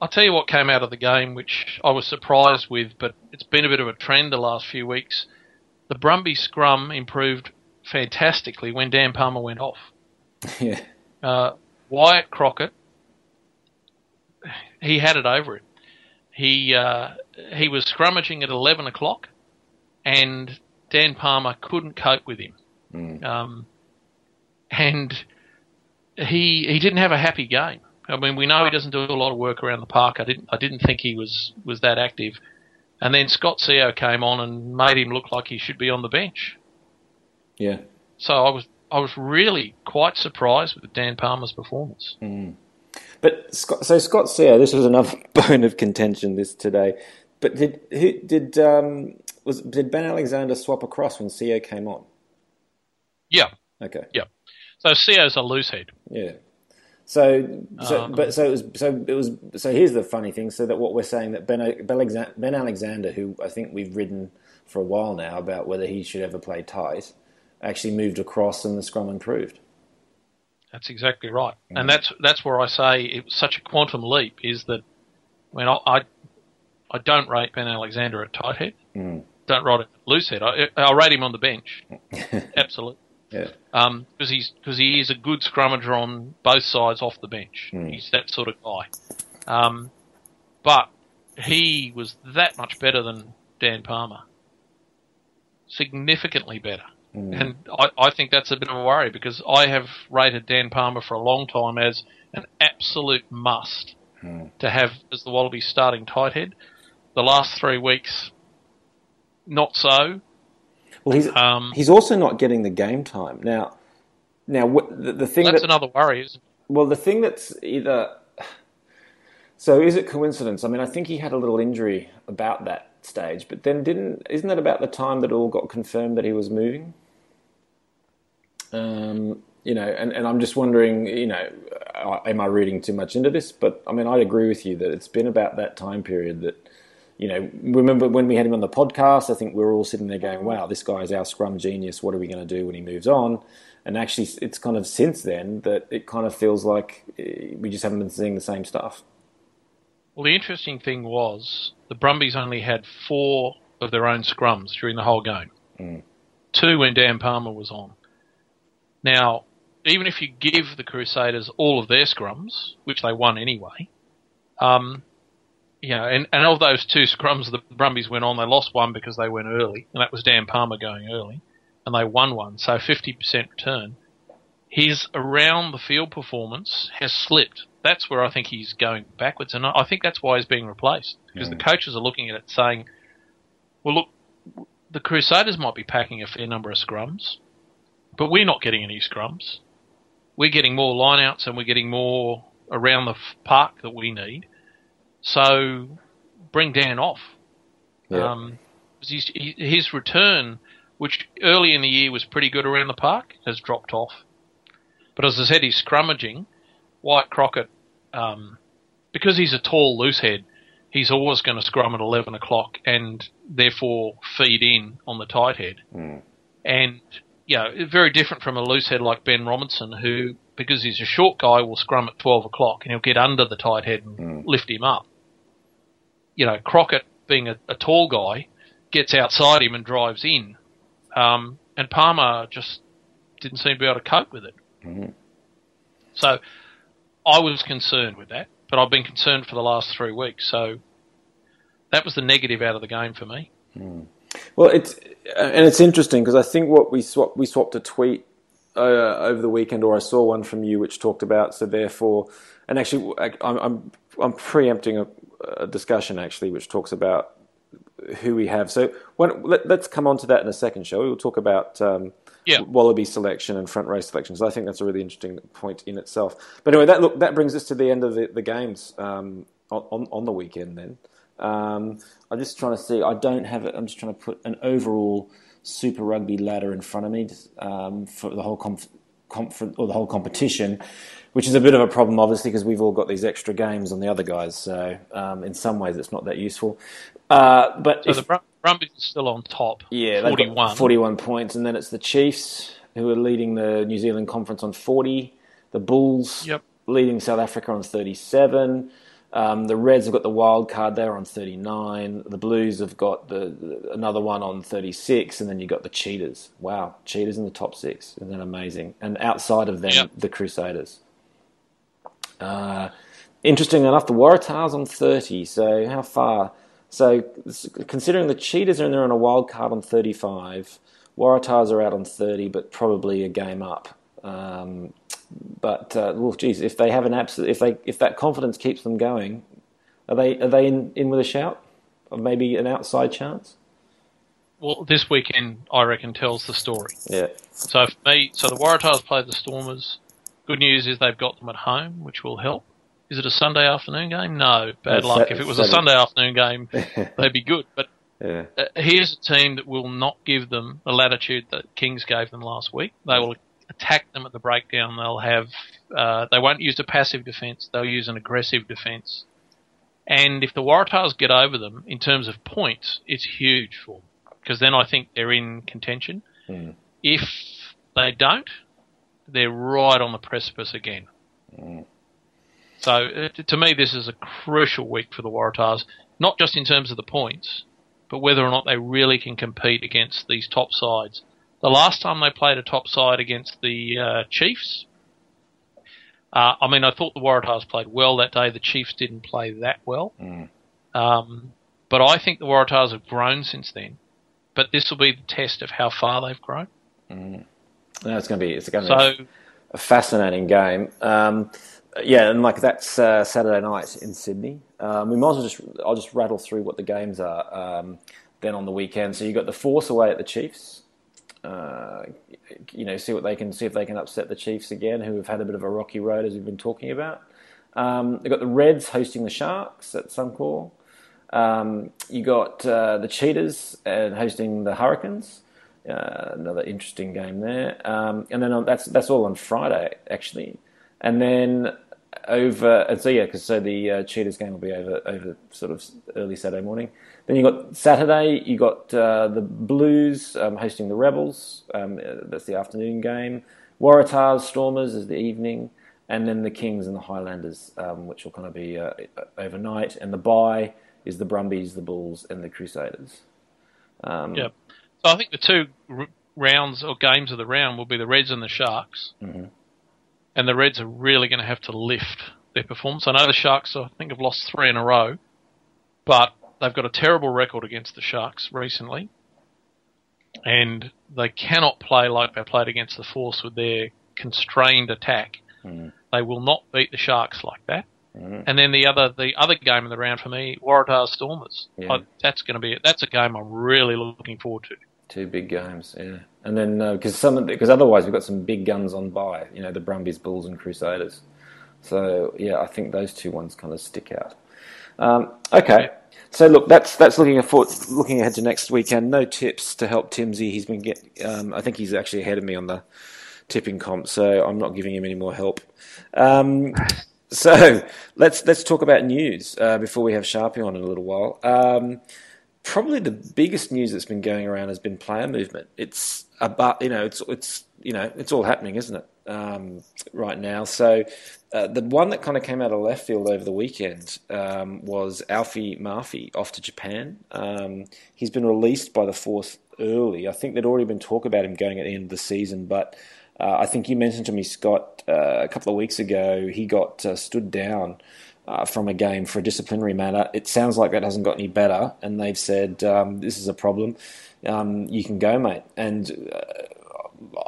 [0.00, 3.14] I'll tell you what came out of the game, which I was surprised with, but
[3.32, 5.26] it's been a bit of a trend the last few weeks.
[5.88, 7.50] The Brumby scrum improved
[7.90, 9.78] fantastically when Dan Palmer went off.
[10.60, 10.80] yeah.
[11.22, 11.52] Uh,
[11.88, 12.72] Wyatt Crockett,
[14.80, 15.62] he had it over it.
[16.32, 17.14] He uh,
[17.54, 19.28] he was scrummaging at eleven o'clock,
[20.04, 22.52] and Dan Palmer couldn't cope with him.
[23.24, 23.66] Um,
[24.70, 25.14] and
[26.16, 27.80] he he didn't have a happy game.
[28.08, 30.20] I mean, we know he doesn't do a lot of work around the park.
[30.20, 32.34] I didn't I didn't think he was was that active.
[33.00, 36.02] And then Scott Sio came on and made him look like he should be on
[36.02, 36.56] the bench.
[37.58, 37.78] Yeah.
[38.18, 42.16] So I was I was really quite surprised with Dan Palmer's performance.
[43.20, 46.94] But Scott, so Scott Sio, this was another bone of contention this today.
[47.40, 52.04] But did who did um, was did Ben Alexander swap across when Sio came on?
[53.28, 53.48] Yeah,
[53.82, 54.04] Okay.
[54.14, 54.24] yeah.
[54.78, 55.90] So Sio's a loose head.
[56.10, 56.32] Yeah.
[57.06, 60.50] So, so Um, but so it was, so it was, so here's the funny thing.
[60.50, 64.32] So that what we're saying that Ben, Ben, Alexander, who I think we've ridden
[64.66, 67.12] for a while now about whether he should ever play tight,
[67.62, 69.60] actually moved across and the scrum improved.
[70.72, 71.78] That's exactly right, mm.
[71.78, 74.38] and that's that's where I say it was such a quantum leap.
[74.42, 74.82] Is that
[75.52, 76.00] when I I,
[76.90, 79.22] I don't rate Ben Alexander at tight head, mm.
[79.46, 80.42] don't rate him at loose head.
[80.42, 81.84] I, I'll rate him on the bench,
[82.56, 82.98] absolutely.
[83.30, 83.48] Yeah.
[83.72, 87.70] Um, because he's because he is a good scrummager on both sides off the bench.
[87.72, 87.92] Mm.
[87.92, 88.88] He's that sort of guy.
[89.46, 89.90] Um,
[90.62, 90.88] but
[91.38, 94.20] he was that much better than Dan Palmer.
[95.68, 96.84] Significantly better.
[97.14, 97.40] Mm.
[97.40, 100.70] And I, I think that's a bit of a worry because I have rated Dan
[100.70, 102.02] Palmer for a long time as
[102.34, 104.50] an absolute must mm.
[104.58, 106.54] to have as the Wallabies starting tight head.
[107.14, 108.30] The last three weeks,
[109.46, 110.20] not so.
[111.06, 113.76] Well, he's um, he's also not getting the game time now.
[114.48, 116.22] Now, the, the thing that's that, another worry.
[116.22, 118.10] Is well, the thing that's either
[119.56, 120.64] so is it coincidence?
[120.64, 124.26] I mean, I think he had a little injury about that stage, but then didn't
[124.28, 126.92] isn't that about the time that it all got confirmed that he was moving?
[128.72, 131.48] Um, you know, and, and I'm just wondering, you know,
[132.26, 133.52] am I reading too much into this?
[133.52, 136.65] But I mean, I'd agree with you that it's been about that time period that
[137.18, 139.84] you know, remember when we had him on the podcast, I think we were all
[139.84, 142.02] sitting there going, wow, this guy is our scrum genius.
[142.02, 143.40] What are we going to do when he moves on?
[143.86, 147.70] And actually, it's kind of since then that it kind of feels like eh, we
[147.70, 149.02] just haven't been seeing the same stuff.
[150.14, 154.96] Well, the interesting thing was the Brumbies only had four of their own scrums during
[154.96, 155.50] the whole game.
[155.78, 156.02] Mm.
[156.52, 157.92] Two when Dan Palmer was on.
[159.02, 159.44] Now,
[159.84, 163.88] even if you give the Crusaders all of their scrums, which they won anyway,
[164.60, 165.02] um,
[165.82, 168.92] you know, and, and of those two scrums the Brumbies went on, they lost one
[168.92, 171.40] because they went early, and that was Dan Palmer going early,
[171.84, 173.16] and they won one, so 50%
[173.50, 173.96] return.
[174.68, 177.62] His around the field performance has slipped.
[177.82, 181.16] That's where I think he's going backwards, and I think that's why he's being replaced
[181.32, 181.56] because mm.
[181.56, 182.86] the coaches are looking at it saying,
[183.84, 187.36] "Well, look, the Crusaders might be packing a fair number of scrums,
[188.18, 189.58] but we're not getting any scrums.
[190.36, 193.14] We're getting more lineouts and we're getting more around the
[193.44, 194.46] park that we need."
[195.26, 195.88] So
[196.52, 197.18] bring Dan off.
[198.08, 198.30] Yeah.
[198.30, 198.58] Um,
[199.00, 200.60] his, his return,
[200.98, 204.12] which early in the year was pretty good around the park, has dropped off.
[205.16, 206.46] But as I said, he's scrummaging.
[207.02, 207.68] Wyatt Crockett,
[208.14, 208.58] um,
[209.12, 210.44] because he's a tall loose head,
[210.90, 215.56] he's always going to scrum at 11 o'clock and therefore feed in on the tight
[215.56, 215.76] head.
[215.94, 216.22] Mm.
[216.64, 217.00] And,
[217.46, 221.04] you know, very different from a loose head like Benn Robinson, who, because he's a
[221.04, 224.18] short guy, will scrum at 12 o'clock and he'll get under the tight head and
[224.18, 224.42] mm.
[224.46, 225.06] lift him up
[226.36, 228.46] you know, Crockett being a, a, tall guy
[228.92, 230.56] gets outside him and drives in.
[231.16, 232.80] Um, and Palmer just
[233.40, 234.54] didn't seem to be able to cope with it.
[234.84, 235.10] Mm-hmm.
[236.14, 236.38] So
[237.26, 240.48] I was concerned with that, but I've been concerned for the last three weeks.
[240.50, 240.76] So
[241.92, 243.50] that was the negative out of the game for me.
[243.76, 244.06] Mm.
[244.54, 244.94] Well, it's
[245.36, 248.26] and it's interesting because I think what we swapped we swapped a tweet
[248.76, 252.28] uh, over the weekend, or I saw one from you which talked about so therefore,
[252.68, 255.06] and actually I'm I'm, I'm preempting a,
[255.40, 257.32] a discussion actually, which talks about
[258.20, 258.70] who we have.
[258.70, 261.06] So when, let, us come on to that in a second, shall we?
[261.06, 262.12] We'll talk about um,
[262.44, 262.60] yeah.
[262.60, 264.42] Wallaby selection and front race selections.
[264.42, 266.36] I think that's a really interesting point in itself.
[266.62, 269.46] But anyway, that look that brings us to the end of the, the games um,
[269.70, 270.78] on on the weekend.
[270.78, 270.98] Then
[271.38, 271.98] um,
[272.30, 273.02] I'm just trying to see.
[273.02, 273.74] I don't have it.
[273.74, 275.30] I'm just trying to put an overall
[275.62, 277.28] Super Rugby ladder in front of me
[277.58, 278.88] um, for the whole conf-
[279.28, 280.80] conference or the whole competition
[281.36, 283.92] which is a bit of a problem, obviously, because we've all got these extra games
[283.92, 284.56] on the other guys.
[284.56, 286.78] So um, in some ways, it's not that useful.
[287.28, 289.82] Uh, but so if, the Brumbies are still on top.
[289.90, 290.76] Yeah, 41.
[290.76, 294.72] 41 points, and then it's the Chiefs who are leading the New Zealand Conference on
[294.72, 295.34] 40.
[295.72, 296.62] The Bulls yep.
[296.86, 298.90] leading South Africa on 37.
[299.32, 302.24] Um, the Reds have got the wild card there on 39.
[302.26, 305.88] The Blues have got the, the, another one on 36, and then you've got the
[305.88, 306.50] Cheetahs.
[306.58, 308.14] Wow, Cheetahs in the top six.
[308.16, 308.94] Isn't that amazing?
[309.00, 310.10] And outside of them, yep.
[310.16, 311.00] the Crusaders.
[312.40, 312.90] Uh,
[313.42, 315.44] interesting enough, the Waratahs on 30.
[315.44, 316.52] So how far?
[316.88, 317.22] So
[317.88, 320.78] considering the Cheetahs are in there on a wild card on 35,
[321.18, 323.98] Waratahs are out on 30, but probably a game up.
[324.22, 324.92] Um,
[325.60, 328.82] but uh, well, geez, if they have an absolute, if they if that confidence keeps
[328.82, 329.42] them going,
[330.08, 331.62] are they are they in, in with a shout,
[332.10, 333.56] or maybe an outside chance?
[334.60, 336.94] Well, this weekend I reckon tells the story.
[337.08, 337.28] Yeah.
[337.50, 339.98] So for me, so the Waratahs play the Stormers.
[340.46, 342.64] Good news is they've got them at home, which will help.
[343.10, 344.36] Is it a Sunday afternoon game?
[344.36, 345.28] No, bad luck.
[345.28, 345.68] Sa- if it was Saturday.
[345.68, 346.68] a Sunday afternoon game,
[347.18, 347.66] they'd be good.
[347.74, 347.86] But
[348.20, 348.46] yeah.
[348.56, 352.40] uh, here's a team that will not give them the latitude that Kings gave them
[352.40, 352.92] last week.
[353.06, 353.36] They will
[353.68, 354.96] attack them at the breakdown.
[354.96, 355.48] They'll have
[355.94, 357.68] uh, they won't use a passive defence.
[357.72, 359.24] They'll use an aggressive defence.
[360.06, 364.08] And if the Waratahs get over them in terms of points, it's huge for them
[364.40, 366.22] because then I think they're in contention.
[366.48, 366.74] Mm.
[367.02, 367.28] If
[367.96, 368.48] they don't,
[369.26, 371.08] they're right on the precipice again.
[372.78, 375.84] So uh, to me, this is a crucial week for the Waratahs,
[376.20, 377.64] not just in terms of the points,
[378.08, 381.22] but whether or not they really can compete against these top sides.
[381.62, 384.86] The last time they played a top side against the uh, Chiefs,
[386.32, 388.50] uh, I mean, I thought the Waratahs played well that day.
[388.50, 390.12] The Chiefs didn't play that well.
[390.94, 391.52] Um,
[391.88, 393.98] but I think the Waratahs have grown since then.
[394.54, 396.68] But this will be the test of how far they've grown.
[398.04, 399.28] No, it's going to be it's going to be
[399.72, 400.90] a fascinating game.
[401.00, 401.50] Um,
[402.02, 404.60] yeah, and like that's uh, Saturday night in Sydney.
[404.80, 407.54] Um, we might as well just I'll just rattle through what the games are.
[407.54, 407.98] Um,
[408.42, 410.82] then on the weekend, so you have got the Force away at the Chiefs.
[411.46, 412.06] Uh,
[412.72, 415.16] you know, see what they can see if they can upset the Chiefs again, who
[415.16, 417.22] have had a bit of a rocky road as we've been talking about.
[417.74, 420.72] Um, they've got the Reds hosting the Sharks at Suncorp.
[421.30, 425.42] Um, you got uh, the Cheetahs and hosting the Hurricanes.
[425.88, 427.80] Uh, another interesting game there.
[427.84, 430.58] Um, and then on, that's that's all on Friday actually.
[431.00, 431.76] And then
[432.26, 435.70] over and so yeah, because so the uh, Cheetahs game will be over over sort
[435.70, 435.84] of
[436.16, 436.90] early Saturday morning.
[437.26, 438.42] Then you got Saturday.
[438.44, 441.64] You got uh, the Blues um, hosting the Rebels.
[441.74, 443.42] Um, uh, that's the afternoon game.
[443.80, 445.70] Waratahs Stormers is the evening,
[446.08, 448.90] and then the Kings and the Highlanders, um, which will kind of be uh,
[449.36, 449.96] overnight.
[449.96, 450.74] And the bye
[451.04, 453.22] is the Brumbies, the Bulls, and the Crusaders.
[454.04, 454.48] Um, yeah.
[455.04, 458.06] So I think the two r- rounds or games of the round will be the
[458.06, 459.14] Reds and the Sharks.
[459.22, 459.50] Mhm.
[460.36, 462.22] And the Reds are really going to have to lift
[462.54, 463.06] their performance.
[463.06, 465.16] I know the Sharks, I think, have lost three in a row,
[466.04, 469.08] but they've got a terrible record against the Sharks recently.
[470.44, 475.38] And they cannot play like they played against the Force with their constrained attack.
[475.64, 475.92] Mm.
[476.12, 477.86] They will not beat the Sharks like that.
[478.16, 478.44] Mhm.
[478.46, 481.68] And then the other the other game of the round for me, Waratah Stormers.
[481.76, 481.92] Yeah.
[481.92, 484.76] I, that's going to be that's a game I'm really looking forward to.
[485.08, 486.18] Two big games, yeah.
[486.44, 489.70] And then because some because otherwise we've got some big guns on by, you know,
[489.70, 491.20] the Brumbies, Bulls, and Crusaders.
[491.82, 494.34] So yeah, I think those two ones kind of stick out.
[494.98, 495.90] Um, okay,
[496.30, 499.10] so look, that's that's looking forward, looking ahead to next weekend.
[499.10, 500.50] No tips to help Timsy.
[500.50, 501.00] He's been get.
[501.24, 502.82] Um, I think he's actually ahead of me on the
[503.48, 505.60] tipping comp, so I'm not giving him any more help.
[506.14, 506.74] Um,
[507.30, 511.04] so let's let's talk about news uh, before we have Sharpie on in a little
[511.04, 511.38] while.
[511.42, 512.00] Um,
[512.62, 515.68] probably the biggest news that's been going around has been player movement.
[515.76, 519.06] It's about you know it's it's you know it's all happening, isn't it?
[519.26, 521.02] Um, right now, so
[521.52, 524.84] uh, the one that kind of came out of left field over the weekend um,
[524.84, 527.18] was Alfie Mafi off to Japan.
[527.32, 530.28] Um, he's been released by the Force early.
[530.28, 532.66] I think there'd already been talk about him going at the end of the season,
[532.66, 532.94] but
[533.38, 536.66] uh, I think you mentioned to me, Scott, uh, a couple of weeks ago, he
[536.66, 537.96] got uh, stood down
[538.48, 540.28] uh, from a game for a disciplinary matter.
[540.32, 543.54] It sounds like that hasn't got any better, and they've said um, this is a
[543.54, 543.96] problem.
[544.44, 545.62] Um, you can go, mate.
[545.76, 546.62] And uh,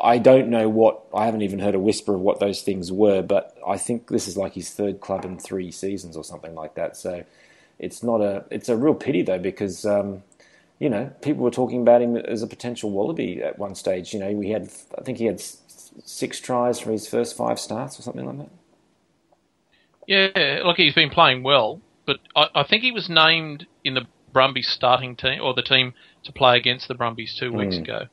[0.03, 1.03] I don't know what.
[1.15, 4.29] I haven't even heard a whisper of what those things were, but I think this
[4.29, 6.97] is like his third club in three seasons or something like that.
[6.97, 7.25] So
[7.79, 8.45] it's not a.
[8.51, 9.85] It's a real pity though because.
[9.85, 10.23] Um,
[10.81, 14.15] you know, people were talking about him as a potential Wallaby at one stage.
[14.15, 15.43] You know, we had, I think he had
[16.05, 18.51] six tries for his first five starts or something like that.
[20.07, 24.07] Yeah, look, he's been playing well, but I, I think he was named in the
[24.33, 25.95] Brumbies starting team or the team
[26.25, 27.83] to play against the Brumbies two weeks Mm.
[27.83, 28.07] ago.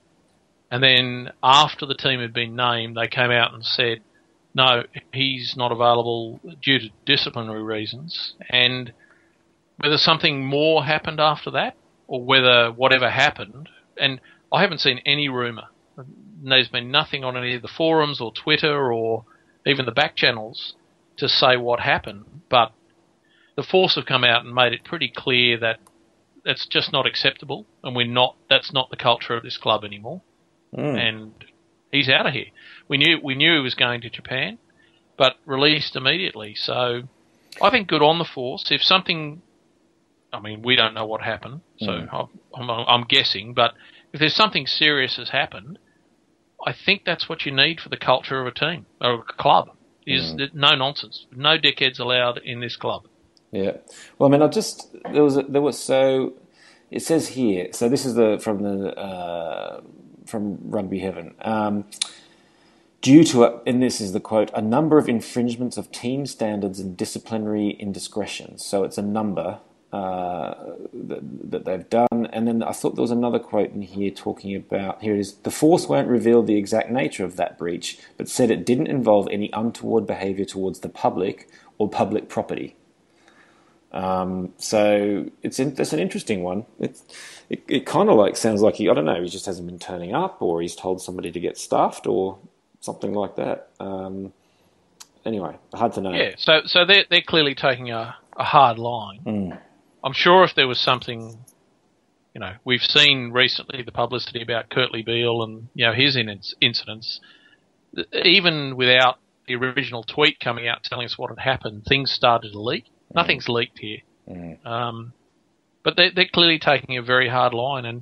[0.71, 4.01] And then after the team had been named, they came out and said,
[4.53, 8.33] no, he's not available due to disciplinary reasons.
[8.49, 8.93] And
[9.77, 11.75] whether something more happened after that,
[12.07, 15.65] or whether whatever happened, and I haven't seen any rumour.
[16.43, 19.25] There's been nothing on any of the forums or Twitter or
[19.65, 20.75] even the back channels
[21.17, 22.71] to say what happened, but
[23.55, 25.79] the Force have come out and made it pretty clear that
[26.43, 28.35] that's just not acceptable, and we're not.
[28.49, 30.21] That's not the culture of this club anymore.
[30.73, 30.97] Mm.
[30.99, 31.31] And
[31.91, 32.47] he's out of here.
[32.87, 34.57] We knew we knew he was going to Japan,
[35.17, 36.55] but released immediately.
[36.55, 37.01] So
[37.61, 38.71] I think good on the Force.
[38.71, 39.41] If something,
[40.33, 42.29] I mean, we don't know what happened, so Mm.
[42.55, 43.53] I'm, I'm, guessing.
[43.53, 43.73] But
[44.13, 45.79] if there's something serious has happened,
[46.65, 49.69] I think that's what you need for the culture of a team or a club.
[50.05, 50.37] Is Mm.
[50.37, 53.07] that no nonsense, no dickheads allowed in this club.
[53.51, 53.77] Yeah.
[54.19, 56.33] Well, I mean, I just there was a, there was so
[56.91, 57.69] it says here.
[57.73, 59.81] So this is the from the uh,
[60.25, 61.35] from Rugby Heaven.
[61.41, 61.85] Um,
[63.01, 66.79] due to a, and this is the quote a number of infringements of team standards
[66.79, 68.65] and disciplinary indiscretions.
[68.65, 69.59] So it's a number.
[69.93, 71.21] Uh, that,
[71.51, 75.01] that they've done, and then I thought there was another quote in here talking about
[75.01, 78.51] here it is the force won't reveal the exact nature of that breach, but said
[78.51, 81.47] it didn't involve any untoward behaviour towards the public
[81.77, 82.75] or public property.
[83.95, 86.65] Um, so it's in, that's an interesting one.
[86.79, 87.01] It's,
[87.49, 89.79] it it kind of like sounds like he I don't know he just hasn't been
[89.79, 92.37] turning up or he's told somebody to get stuffed or
[92.81, 93.69] something like that.
[93.79, 94.33] Um,
[95.25, 96.11] anyway, hard to know.
[96.11, 99.21] Yeah, so so they're they're clearly taking a, a hard line.
[99.25, 99.59] Mm.
[100.03, 101.37] I'm sure if there was something,
[102.33, 106.41] you know, we've seen recently the publicity about Kurtley Beale and you know his in-
[106.59, 107.21] incidents.
[108.25, 112.59] Even without the original tweet coming out telling us what had happened, things started to
[112.59, 112.85] leak.
[113.11, 113.15] Mm.
[113.15, 113.99] Nothing's leaked here,
[114.29, 114.65] Mm.
[114.65, 115.13] um,
[115.83, 117.85] but they're, they're clearly taking a very hard line.
[117.85, 118.01] And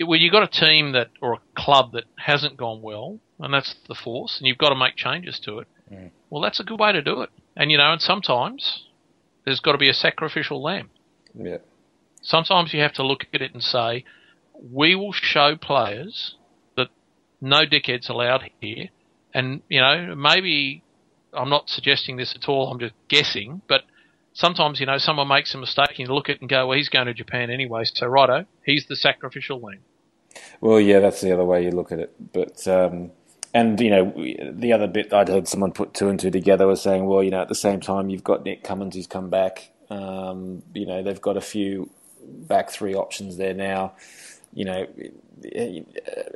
[0.00, 3.74] when you've got a team that or a club that hasn't gone well, and that's
[3.88, 5.68] the force, and you've got to make changes to it.
[5.92, 6.10] Mm.
[6.30, 7.30] Well, that's a good way to do it.
[7.56, 8.84] And you know, and sometimes
[9.44, 10.90] there's got to be a sacrificial lamb.
[11.34, 11.58] Yeah.
[12.22, 14.04] Sometimes you have to look at it and say,
[14.72, 16.34] we will show players
[16.76, 16.88] that
[17.40, 18.88] no dickheads allowed here.
[19.32, 20.82] And, you know, maybe
[21.32, 23.82] I'm not suggesting this at all, I'm just guessing, but
[24.40, 26.76] sometimes, you know, someone makes a mistake and you look at it and go, well,
[26.76, 29.80] he's going to Japan anyway, so righto, he's the sacrificial lamb.
[30.60, 32.32] Well, yeah, that's the other way you look at it.
[32.32, 33.10] But um,
[33.52, 34.12] and you know,
[34.52, 37.30] the other bit I'd heard someone put two and two together was saying, well, you
[37.30, 39.70] know, at the same time you've got Nick Cummins who's come back.
[39.90, 41.90] Um, you know, they've got a few
[42.22, 43.94] back three options there now.
[44.52, 44.86] You know,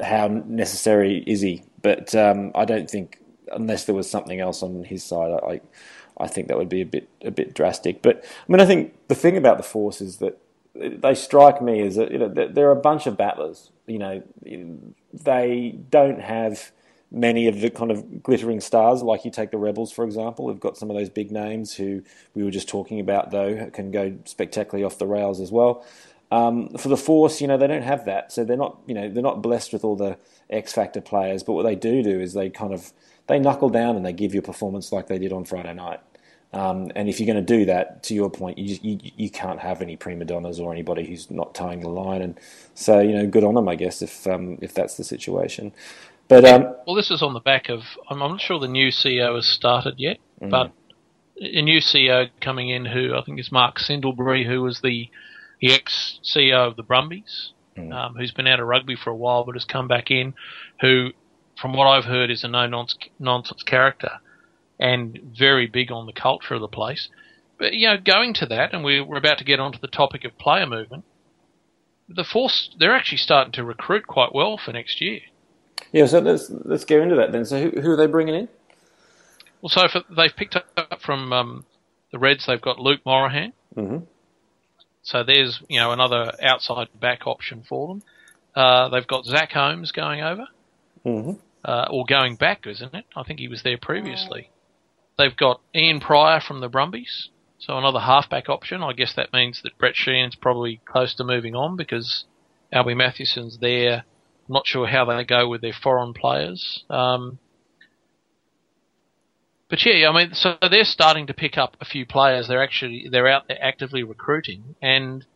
[0.02, 1.62] how necessary is he?
[1.82, 3.18] But um, I don't think
[3.52, 5.60] unless there was something else on his side, I
[6.18, 8.02] I think that would be a bit a bit drastic.
[8.02, 10.38] But I mean, I think the thing about the Force is that
[10.74, 13.70] they strike me as a, you know they're a bunch of battlers.
[13.86, 14.22] You know,
[15.12, 16.72] they don't have
[17.14, 19.02] many of the kind of glittering stars.
[19.02, 22.02] Like you take the Rebels, for example, they've got some of those big names who
[22.34, 25.86] we were just talking about, though, can go spectacularly off the rails as well.
[26.30, 29.08] Um, for the Force, you know, they don't have that, so they're not, you know,
[29.10, 30.18] they're not blessed with all the
[30.50, 31.42] X Factor players.
[31.42, 32.92] But what they do do is they kind of
[33.28, 36.00] they knuckle down and they give you a performance like they did on Friday night.
[36.52, 39.30] Um, and if you're going to do that, to your point, you, just, you you
[39.30, 42.22] can't have any prima donnas or anybody who's not towing the line.
[42.22, 42.40] And
[42.74, 45.72] so, you know, good on them, I guess, if um, if that's the situation.
[46.28, 48.88] But um, well, this is on the back of I'm, I'm not sure the new
[48.90, 50.50] CEO has started yet, Mm.
[50.50, 50.72] but
[51.40, 55.08] a new CEO coming in who I think is Mark Sinderberry, who was the
[55.64, 57.92] the ex CEO of the Brumbies, Mm.
[57.92, 60.34] um, who's been out of rugby for a while but has come back in,
[60.80, 61.08] who,
[61.60, 62.66] from what I've heard, is a no
[63.18, 64.20] nonsense character
[64.78, 67.08] and very big on the culture of the place.
[67.58, 70.24] But you know, going to that, and we're, we're about to get onto the topic
[70.24, 71.02] of player movement.
[72.08, 75.20] The force they're actually starting to recruit quite well for next year.
[75.90, 77.44] yeah, so let's let's go into that then.
[77.44, 78.48] So who, who are they bringing in?
[79.62, 81.64] Well, so for, they've picked up from um,
[82.12, 82.46] the Reds.
[82.46, 83.52] They've got Luke Morahan.
[83.74, 84.04] Mm-hmm.
[85.04, 88.02] So there's you know another outside back option for them.
[88.56, 90.46] Uh, they've got Zach Holmes going over,
[91.04, 91.32] Mm-hmm.
[91.64, 93.04] uh, or going back, isn't it?
[93.14, 94.50] I think he was there previously.
[95.18, 97.28] They've got Ian Prior from the Brumbies,
[97.58, 98.82] so another halfback option.
[98.82, 102.24] I guess that means that Brett Sheehan's probably close to moving on because
[102.72, 104.04] Alby Mathewson's there.
[104.48, 106.84] I'm not sure how they go with their foreign players.
[106.90, 107.38] Um,
[109.74, 112.46] but yeah, I mean, so they're starting to pick up a few players.
[112.46, 115.26] They're actually they're out there actively recruiting, and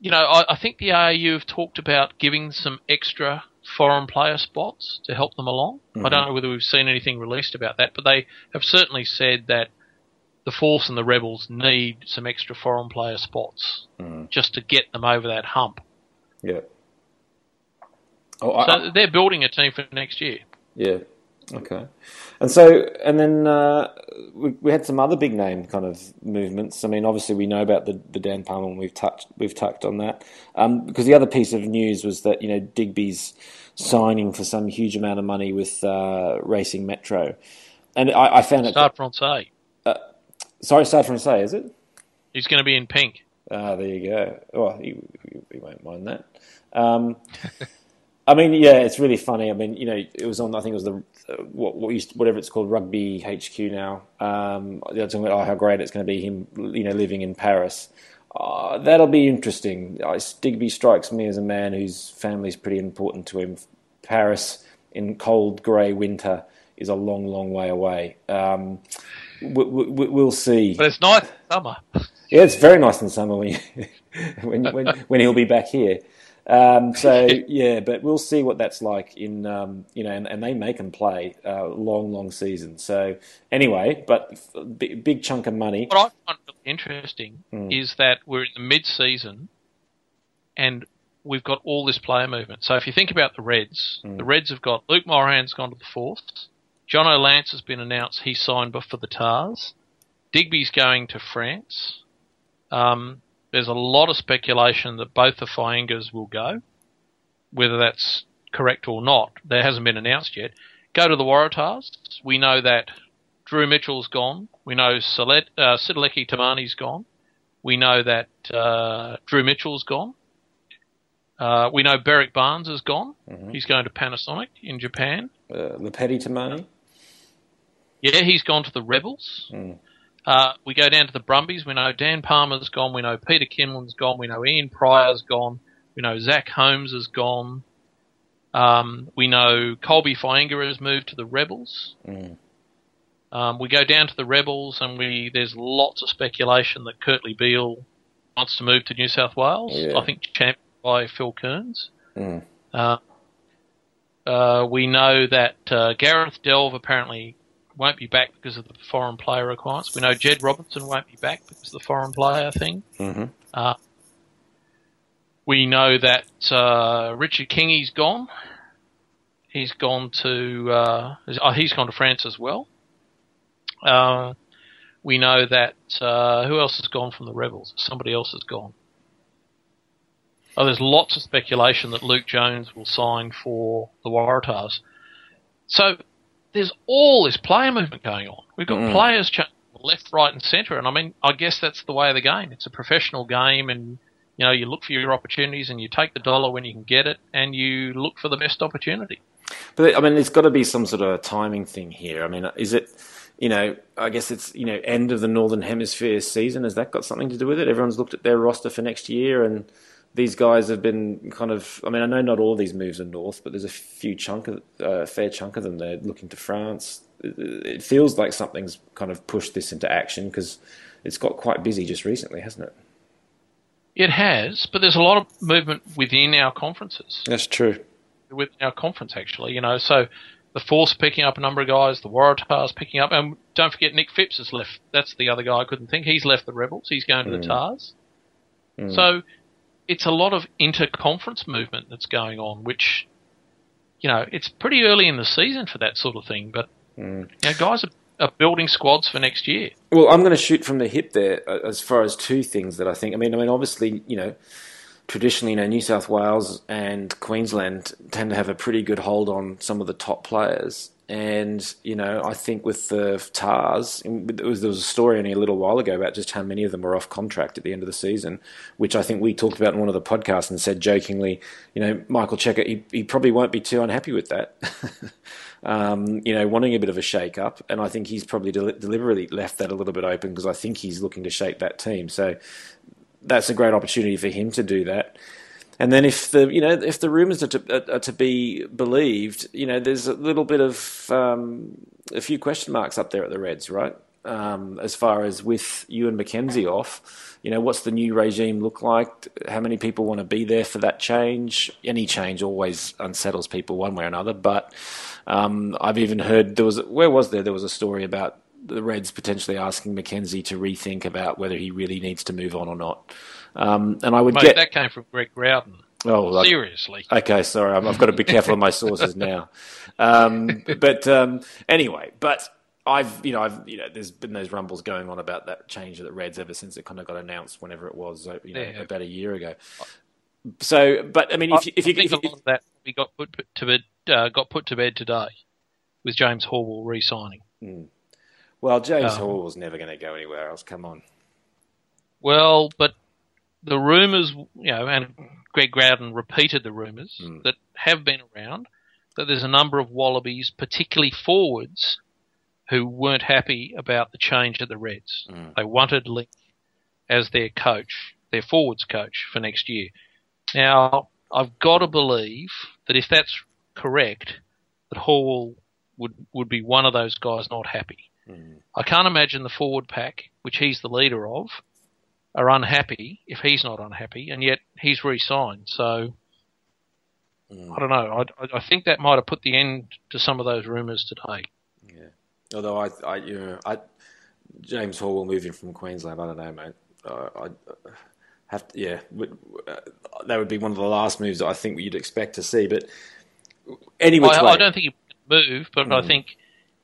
[0.00, 3.44] you know, I, I think the ARU have talked about giving some extra
[3.76, 5.80] foreign player spots to help them along.
[5.94, 9.44] I don't know whether we've seen anything released about that, but they have certainly said
[9.48, 9.68] that
[10.46, 14.30] the Force and the Rebels need some extra foreign player spots Mm.
[14.30, 15.80] just to get them over that hump.
[16.42, 16.60] Yeah.
[18.40, 20.38] Oh, I, So they're building a team for next year.
[20.74, 20.98] Yeah.
[21.52, 21.86] Okay.
[22.40, 23.92] And so, and then uh,
[24.34, 26.84] we, we had some other big name kind of movements.
[26.84, 29.84] I mean, obviously we know about the, the Dan Palmer, and we've touched we've touched
[29.84, 30.24] on that.
[30.56, 33.34] Um, because the other piece of news was that you know Digby's
[33.76, 37.36] signing for some huge amount of money with uh, Racing Metro,
[37.94, 38.72] and I, I found it.
[38.72, 39.50] Stade Francais.
[40.62, 41.72] Sorry, Stade Francais, is it?
[42.32, 43.24] He's going to be in pink.
[43.50, 44.40] Ah, there you go.
[44.52, 46.24] Well, you, you, you won't mind that.
[46.72, 47.16] Um,
[48.26, 49.50] I mean, yeah, it's really funny.
[49.50, 50.54] I mean, you know, it was on.
[50.54, 51.00] I think it was the uh,
[51.52, 54.02] what, what used, whatever it's called, Rugby HQ now.
[54.20, 57.22] Um, they're talking about oh, how great it's going to be him, you know, living
[57.22, 57.88] in Paris.
[58.34, 60.00] Uh, that'll be interesting.
[60.04, 63.56] Uh, Digby strikes me as a man whose family's pretty important to him.
[64.02, 66.44] Paris in cold grey winter
[66.76, 68.16] is a long, long way away.
[68.28, 68.80] Um,
[69.40, 70.74] we, we, we'll see.
[70.74, 71.76] But it's nice summer.
[72.30, 73.58] Yeah, it's very nice in summer when you,
[74.42, 75.98] when, when when he'll be back here.
[76.48, 80.42] Um, so yeah, but we'll see what that's like in um, you know, and, and
[80.42, 82.84] they make them play uh, long, long seasons.
[82.84, 83.16] So
[83.50, 84.38] anyway, but
[84.78, 85.86] big, big chunk of money.
[85.90, 87.72] What I find really interesting Mm.
[87.82, 89.48] is that we're in the mid-season,
[90.56, 90.84] and
[91.24, 92.62] we've got all this player movement.
[92.64, 94.18] So if you think about the Reds, Mm.
[94.18, 96.48] the Reds have got Luke Morahan's gone to the Force.
[96.88, 99.74] Jono Lance has been announced he signed for the Tahs.
[100.32, 102.02] Digby's going to France.
[102.70, 103.22] Um,
[103.56, 106.60] there's a lot of speculation that both the Faingaas will go,
[107.54, 110.50] whether that's correct or not, that hasn't been announced yet.
[110.92, 111.90] Go to the Waratahs.
[112.22, 112.90] We know that
[113.46, 114.48] Drew Mitchell's gone.
[114.66, 117.06] We know Silet, uh, Sitaleki Timani's gone.
[117.62, 120.12] We know that uh, Drew Mitchell's gone.
[121.38, 123.14] Uh, we know Berrick Barnes is gone.
[123.26, 123.52] Mm-hmm.
[123.52, 125.30] He's going to Panasonic in Japan.
[125.50, 126.66] Uh, Lopeti Timani.
[128.02, 129.50] Yeah, he's gone to the Rebels.
[129.50, 129.78] Mm.
[130.26, 131.64] Uh, we go down to the Brumbies.
[131.64, 132.92] We know Dan Palmer's gone.
[132.92, 134.18] We know Peter Kimlin's gone.
[134.18, 135.60] We know Ian Prior's gone.
[135.94, 137.62] We know Zach Holmes is gone.
[138.52, 141.94] Um, we know Colby Faingaa has moved to the Rebels.
[142.06, 142.36] Mm.
[143.30, 147.36] Um, we go down to the Rebels, and we there's lots of speculation that Kurtley
[147.36, 147.84] Beale
[148.36, 149.72] wants to move to New South Wales.
[149.74, 149.98] Yeah.
[149.98, 151.90] I think championed by Phil Kearns.
[152.16, 152.44] Mm.
[152.72, 152.96] Uh,
[154.26, 157.36] uh, we know that uh, Gareth Delve apparently
[157.76, 159.94] won't be back because of the foreign player requirements.
[159.94, 162.82] We know Jed Robinson won't be back because of the foreign player thing.
[162.98, 163.24] Mm-hmm.
[163.52, 163.74] Uh,
[165.46, 168.28] we know that uh, Richard Kingi's gone.
[169.48, 172.68] He's gone to uh, oh, he's gone to France as well.
[173.82, 174.34] Uh,
[175.02, 177.72] we know that uh, who else has gone from the Rebels?
[177.76, 178.74] Somebody else has gone.
[180.56, 184.80] Oh, there's lots of speculation that Luke Jones will sign for the Waratahs.
[185.66, 185.96] So
[186.56, 188.42] there's all this player movement going on.
[188.56, 188.92] We've got Mm.
[188.92, 189.40] players ch-
[189.80, 192.50] left, right, and centre, and I mean, I guess that's the way of the game.
[192.50, 193.98] It's a professional game, and
[194.36, 196.82] you know, you look for your opportunities, and you take the dollar when you can
[196.82, 199.20] get it, and you look for the best opportunity.
[199.76, 202.24] But I mean, there's got to be some sort of timing thing here.
[202.24, 202.90] I mean, is it,
[203.38, 206.64] you know, I guess it's you know end of the northern hemisphere season.
[206.64, 207.68] Has that got something to do with it?
[207.68, 209.70] Everyone's looked at their roster for next year, and
[210.16, 211.80] these guys have been kind of.
[211.86, 214.48] I mean, I know not all these moves are north, but there's a few chunk
[214.48, 215.78] of, uh, a fair chunk of them.
[215.78, 217.02] They're looking to France.
[217.22, 220.58] It- feels like something's kind of pushed this into action because
[221.04, 222.74] it's got quite busy just recently, hasn't it?
[223.94, 227.22] It has, but there's a lot of movement within our conferences.
[227.26, 227.78] That's true.
[228.30, 229.52] within our conference actually.
[229.52, 230.06] You know, so
[230.52, 233.94] the Force picking up a number of guys, the Waratahs picking up, and don't forget
[233.94, 234.80] Nick Phipps has left.
[234.92, 236.04] That's the other guy I couldn't think.
[236.06, 236.88] He's left the Rebels.
[236.88, 237.94] He's going to the Tahs.
[238.94, 239.22] So
[239.88, 243.06] it's a lot of inter-conference movement that's going on, which
[244.00, 246.50] you know it's pretty early in the season for that sort of thing.
[246.52, 247.90] But you know, guys are,
[248.20, 249.70] are building squads for next year.
[249.92, 252.76] Well, I'm going to shoot from the hip there uh, as far as two things
[252.78, 253.14] that I think.
[253.14, 254.34] I mean, I mean, obviously, you know,
[255.08, 259.28] traditionally, you know, New South Wales and Queensland tend to have a pretty good hold
[259.28, 260.90] on some of the top players.
[261.08, 265.32] And you know, I think with the Tahs, there was, there was a story only
[265.32, 267.72] a little while ago about just how many of them were off contract at the
[267.72, 268.40] end of the season,
[268.76, 271.40] which I think we talked about in one of the podcasts and said jokingly,
[271.74, 274.56] you know, Michael Cheika, he, he probably won't be too unhappy with that.
[275.62, 277.62] um, you know, wanting a bit of a shake up.
[277.68, 280.54] And I think he's probably del- deliberately left that a little bit open because I
[280.54, 282.08] think he's looking to shake that team.
[282.08, 282.34] So
[283.22, 285.18] that's a great opportunity for him to do that.
[285.78, 289.48] And then if the you know if the rumours are to, are to be believed,
[289.52, 291.76] you know there's a little bit of um,
[292.14, 293.96] a few question marks up there at the Reds, right?
[294.24, 298.82] Um, as far as with Ewen McKenzie off, you know what's the new regime look
[298.82, 299.28] like?
[299.48, 301.70] How many people want to be there for that change?
[301.84, 304.32] Any change always unsettles people one way or another.
[304.32, 304.72] But
[305.26, 308.82] um, I've even heard there was where was there there was a story about the
[308.82, 312.76] Reds potentially asking McKenzie to rethink about whether he really needs to move on or
[312.76, 313.12] not.
[313.56, 315.74] Um, and I would Mate, get that came from Greg Growden.
[316.04, 317.06] oh like, Seriously.
[317.10, 319.48] Okay, sorry, I'm- I've got to be careful of my sources now.
[319.98, 322.48] Um, but um, anyway, but
[322.86, 325.98] I've you know I've you know there's been those rumbles going on about that change
[326.00, 328.60] at the Reds ever since it kind of got announced whenever it was you know
[328.60, 328.80] Yeah.
[328.82, 329.54] about a year ago.
[330.60, 332.62] So, but I mean, if you, if you, I think if a lot of that
[332.84, 335.26] we got put to bed uh, got put to bed today
[336.04, 337.40] with James Horwill re-signing.
[338.60, 340.62] well, James Um, Hall was never going to go anywhere else.
[340.62, 341.02] Come on,
[342.20, 342.94] Well, but
[343.66, 345.14] the rumours, you know, and
[345.52, 347.38] Greg Growden repeated the rumours Hmm.
[347.44, 348.66] that have been around
[349.16, 351.98] that there's a number of Wallabies, particularly forwards,
[352.68, 355.26] who weren't happy about the change at the Reds.
[355.28, 355.50] Hmm.
[355.56, 356.28] They wanted Link
[357.08, 359.88] as their coach, their forwards coach for next year.
[360.54, 362.50] Now, I've got to believe
[362.86, 363.40] that if that's
[363.74, 364.40] correct,
[364.90, 365.56] that Hall
[365.96, 368.10] would would be one of those guys not happy.
[368.76, 371.48] I can't imagine the forward pack, which he's the leader of,
[372.36, 375.62] are unhappy if he's not unhappy, and yet he's re-signed.
[375.66, 376.14] So
[377.50, 378.24] I don't know.
[378.40, 381.04] I, I- I think that might have put the end to some of those rumours
[381.04, 381.44] today.
[381.88, 382.08] Yeah.
[382.54, 383.78] Although I, I, you know, I,
[384.60, 386.20] James Hall will move in from Queensland.
[386.20, 386.72] I don't know, mate.
[387.04, 387.48] Uh, I
[388.48, 389.00] have to, yeah,
[389.66, 389.76] uh,
[390.26, 392.66] that would be one of the last moves that I think you'd expect to see.
[392.66, 392.84] But
[394.00, 394.94] anyway, I, I don't think he
[395.28, 396.36] would move, but I think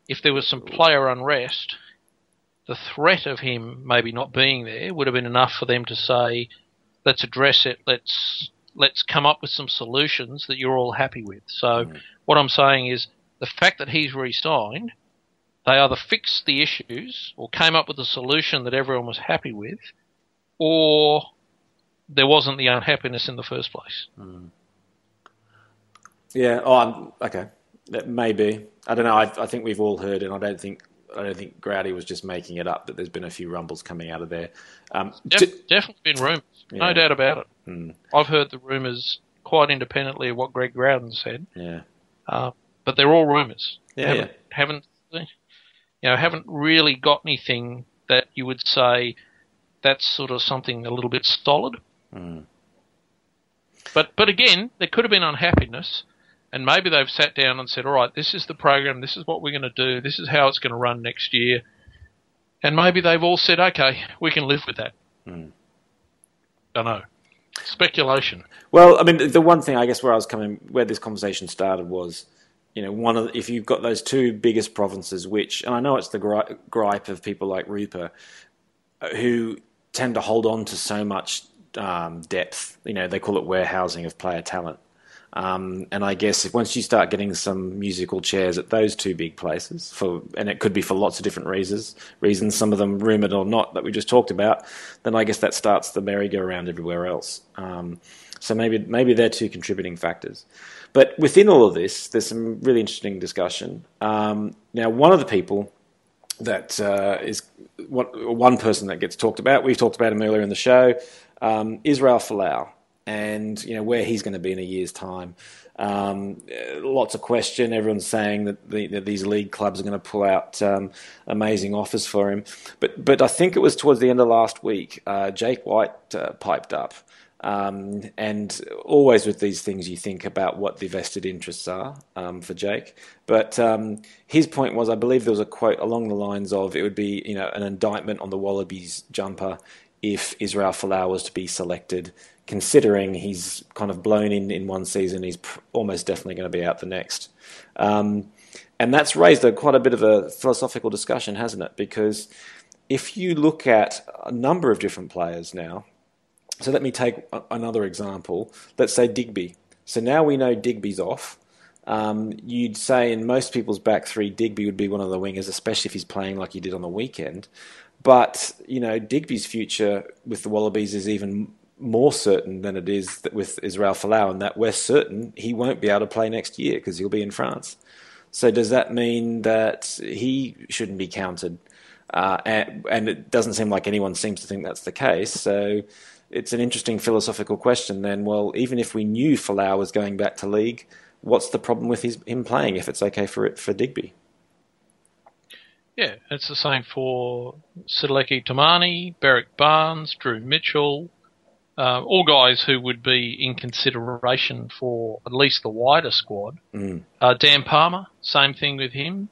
[0.09, 1.77] if there was some player unrest,
[2.66, 5.97] the threat of him maybe not being there would have been enough for them to
[5.97, 6.48] say,
[7.05, 7.80] "Let's address it.
[7.86, 11.43] Let's let's come up with some solutions that you're all happy with.
[11.47, 12.01] So mm.
[12.24, 13.06] what I'm saying is
[13.40, 14.93] the fact that he's re-signed,
[15.66, 19.52] they either fixed the issues or came up with a solution that everyone was happy
[19.52, 19.78] with,
[20.59, 21.22] or
[22.09, 24.06] there wasn't the unhappiness in the first place.
[24.18, 24.48] Mm.
[26.34, 26.60] Yeah.
[26.64, 27.48] Oh, I'm, okay.
[28.06, 28.66] Maybe.
[28.86, 29.14] I don't know.
[29.14, 30.82] I, I think we've all heard, and I don't think
[31.16, 32.86] I don't think Growdy was just making it up.
[32.86, 34.51] That there's been a few rumbles coming out of there.
[34.93, 36.78] Um, Def- definitely been rumours, Yeah.
[36.78, 37.47] no doubt about it.
[37.64, 37.90] Hmm.
[38.14, 41.80] I've heard the rumours quite independently of what Greg Growden said, yeah.
[42.28, 42.52] uh,
[42.84, 43.78] but they're all rumours.
[43.97, 45.26] Yeah, haven't, haven't you
[46.09, 49.14] know haven't really got anything that you would say
[49.82, 51.76] that's sort of something a little bit solid.
[52.14, 52.44] Mm.
[53.94, 56.05] But but again, there could have been unhappiness,
[56.53, 59.01] and maybe they've sat down and said, "All right, this is the program.
[59.01, 60.01] This is what we're going to do.
[60.01, 61.62] This is how it's going to run next year."
[62.62, 64.93] And maybe they've all said, "Okay, we can live with that."
[65.27, 65.51] Mm.
[66.74, 67.03] Don't know.
[67.65, 68.45] Speculation.
[68.70, 71.49] Well, I mean, the one thing I guess where I was coming, where this conversation
[71.49, 72.27] started was,
[72.74, 75.81] you know, one of the, if you've got those two biggest provinces, which, and I
[75.81, 78.12] know it's the gri- gripe of people like Rupert,
[79.01, 79.59] uh, who
[79.93, 81.43] tend to hold on to so much
[81.77, 82.79] um, depth.
[82.85, 84.79] You know, they call it warehousing of player talent.
[85.34, 89.14] Um, and I guess if once you start getting some musical chairs at those two
[89.14, 92.78] big places, for and it could be for lots of different reasons, reasons some of
[92.78, 94.64] them rumored or not that we just talked about,
[95.04, 97.40] then I guess that starts the merry-go-round everywhere else.
[97.56, 98.00] Um,
[98.40, 100.44] so maybe maybe they're two contributing factors.
[100.92, 103.84] But within all of this, there's some really interesting discussion.
[104.00, 105.72] Um, now, one of the people
[106.40, 107.42] that uh, is
[107.88, 108.06] one,
[108.36, 109.64] one person that gets talked about.
[109.64, 110.94] We've talked about him earlier in the show.
[111.40, 112.68] Um, Israel Folau,
[113.07, 115.35] and you know where he's going to be in a year's time.
[115.79, 116.43] Um,
[116.77, 117.73] lots of question.
[117.73, 120.91] Everyone's saying that, the, that these league clubs are going to pull out um,
[121.27, 122.45] amazing offers for him.
[122.81, 125.03] But but I think it was towards the end of last week.
[125.07, 126.95] Uh, Jake White uh, piped up.
[127.45, 132.41] Um, and always with these things, you think about what the vested interests are um,
[132.41, 132.97] for Jake.
[133.27, 136.77] But um, his point was, I believe there was a quote along the lines of,
[136.77, 139.59] "It would be, you know, an indictment on the Wallabies jumper
[140.03, 142.12] if Israel Folau was to be selected,
[142.47, 146.59] considering he's kind of blown in in one season, he's pr- almost definitely going to
[146.59, 147.31] be out the next."
[147.77, 148.31] Um,
[148.78, 151.77] and that's raised a, quite a bit of a philosophical discussion, hasn't it?
[151.77, 152.28] Because
[152.89, 155.85] if you look at a number of different players now,
[156.60, 158.52] so let me take a- another example.
[158.78, 159.56] Let's say Digby.
[159.85, 161.39] So now we know Digby's off.
[161.86, 165.48] Um, you'd say in most people's back three, Digby would be one of the wingers,
[165.48, 167.48] especially if he's playing like he did on the weekend.
[168.02, 171.52] But you know, Digby's future with the Wallabies is even
[171.82, 175.80] more certain than it is that with Israel Folau, and that we're certain he won't
[175.80, 177.76] be able to play next year because he'll be in France.
[178.30, 181.59] So does that mean that he shouldn't be counted?
[182.14, 185.32] Uh, and, and it doesn't seem like anyone seems to think that's the case.
[185.32, 185.82] So
[186.30, 188.02] it's an interesting philosophical question.
[188.02, 190.86] Then, well, even if we knew Folau was going back to league,
[191.20, 194.14] what's the problem with his, him playing if it's okay for it for Digby?
[195.96, 197.54] Yeah, it's the same for
[197.86, 201.10] Sitaleki Timani, Berrick Barnes, Drew Mitchell,
[201.78, 206.59] uh, all guys who would be in consideration for at least the wider squad.
[206.74, 207.05] Mm.
[207.20, 209.31] Uh, Dan Palmer, same thing with him.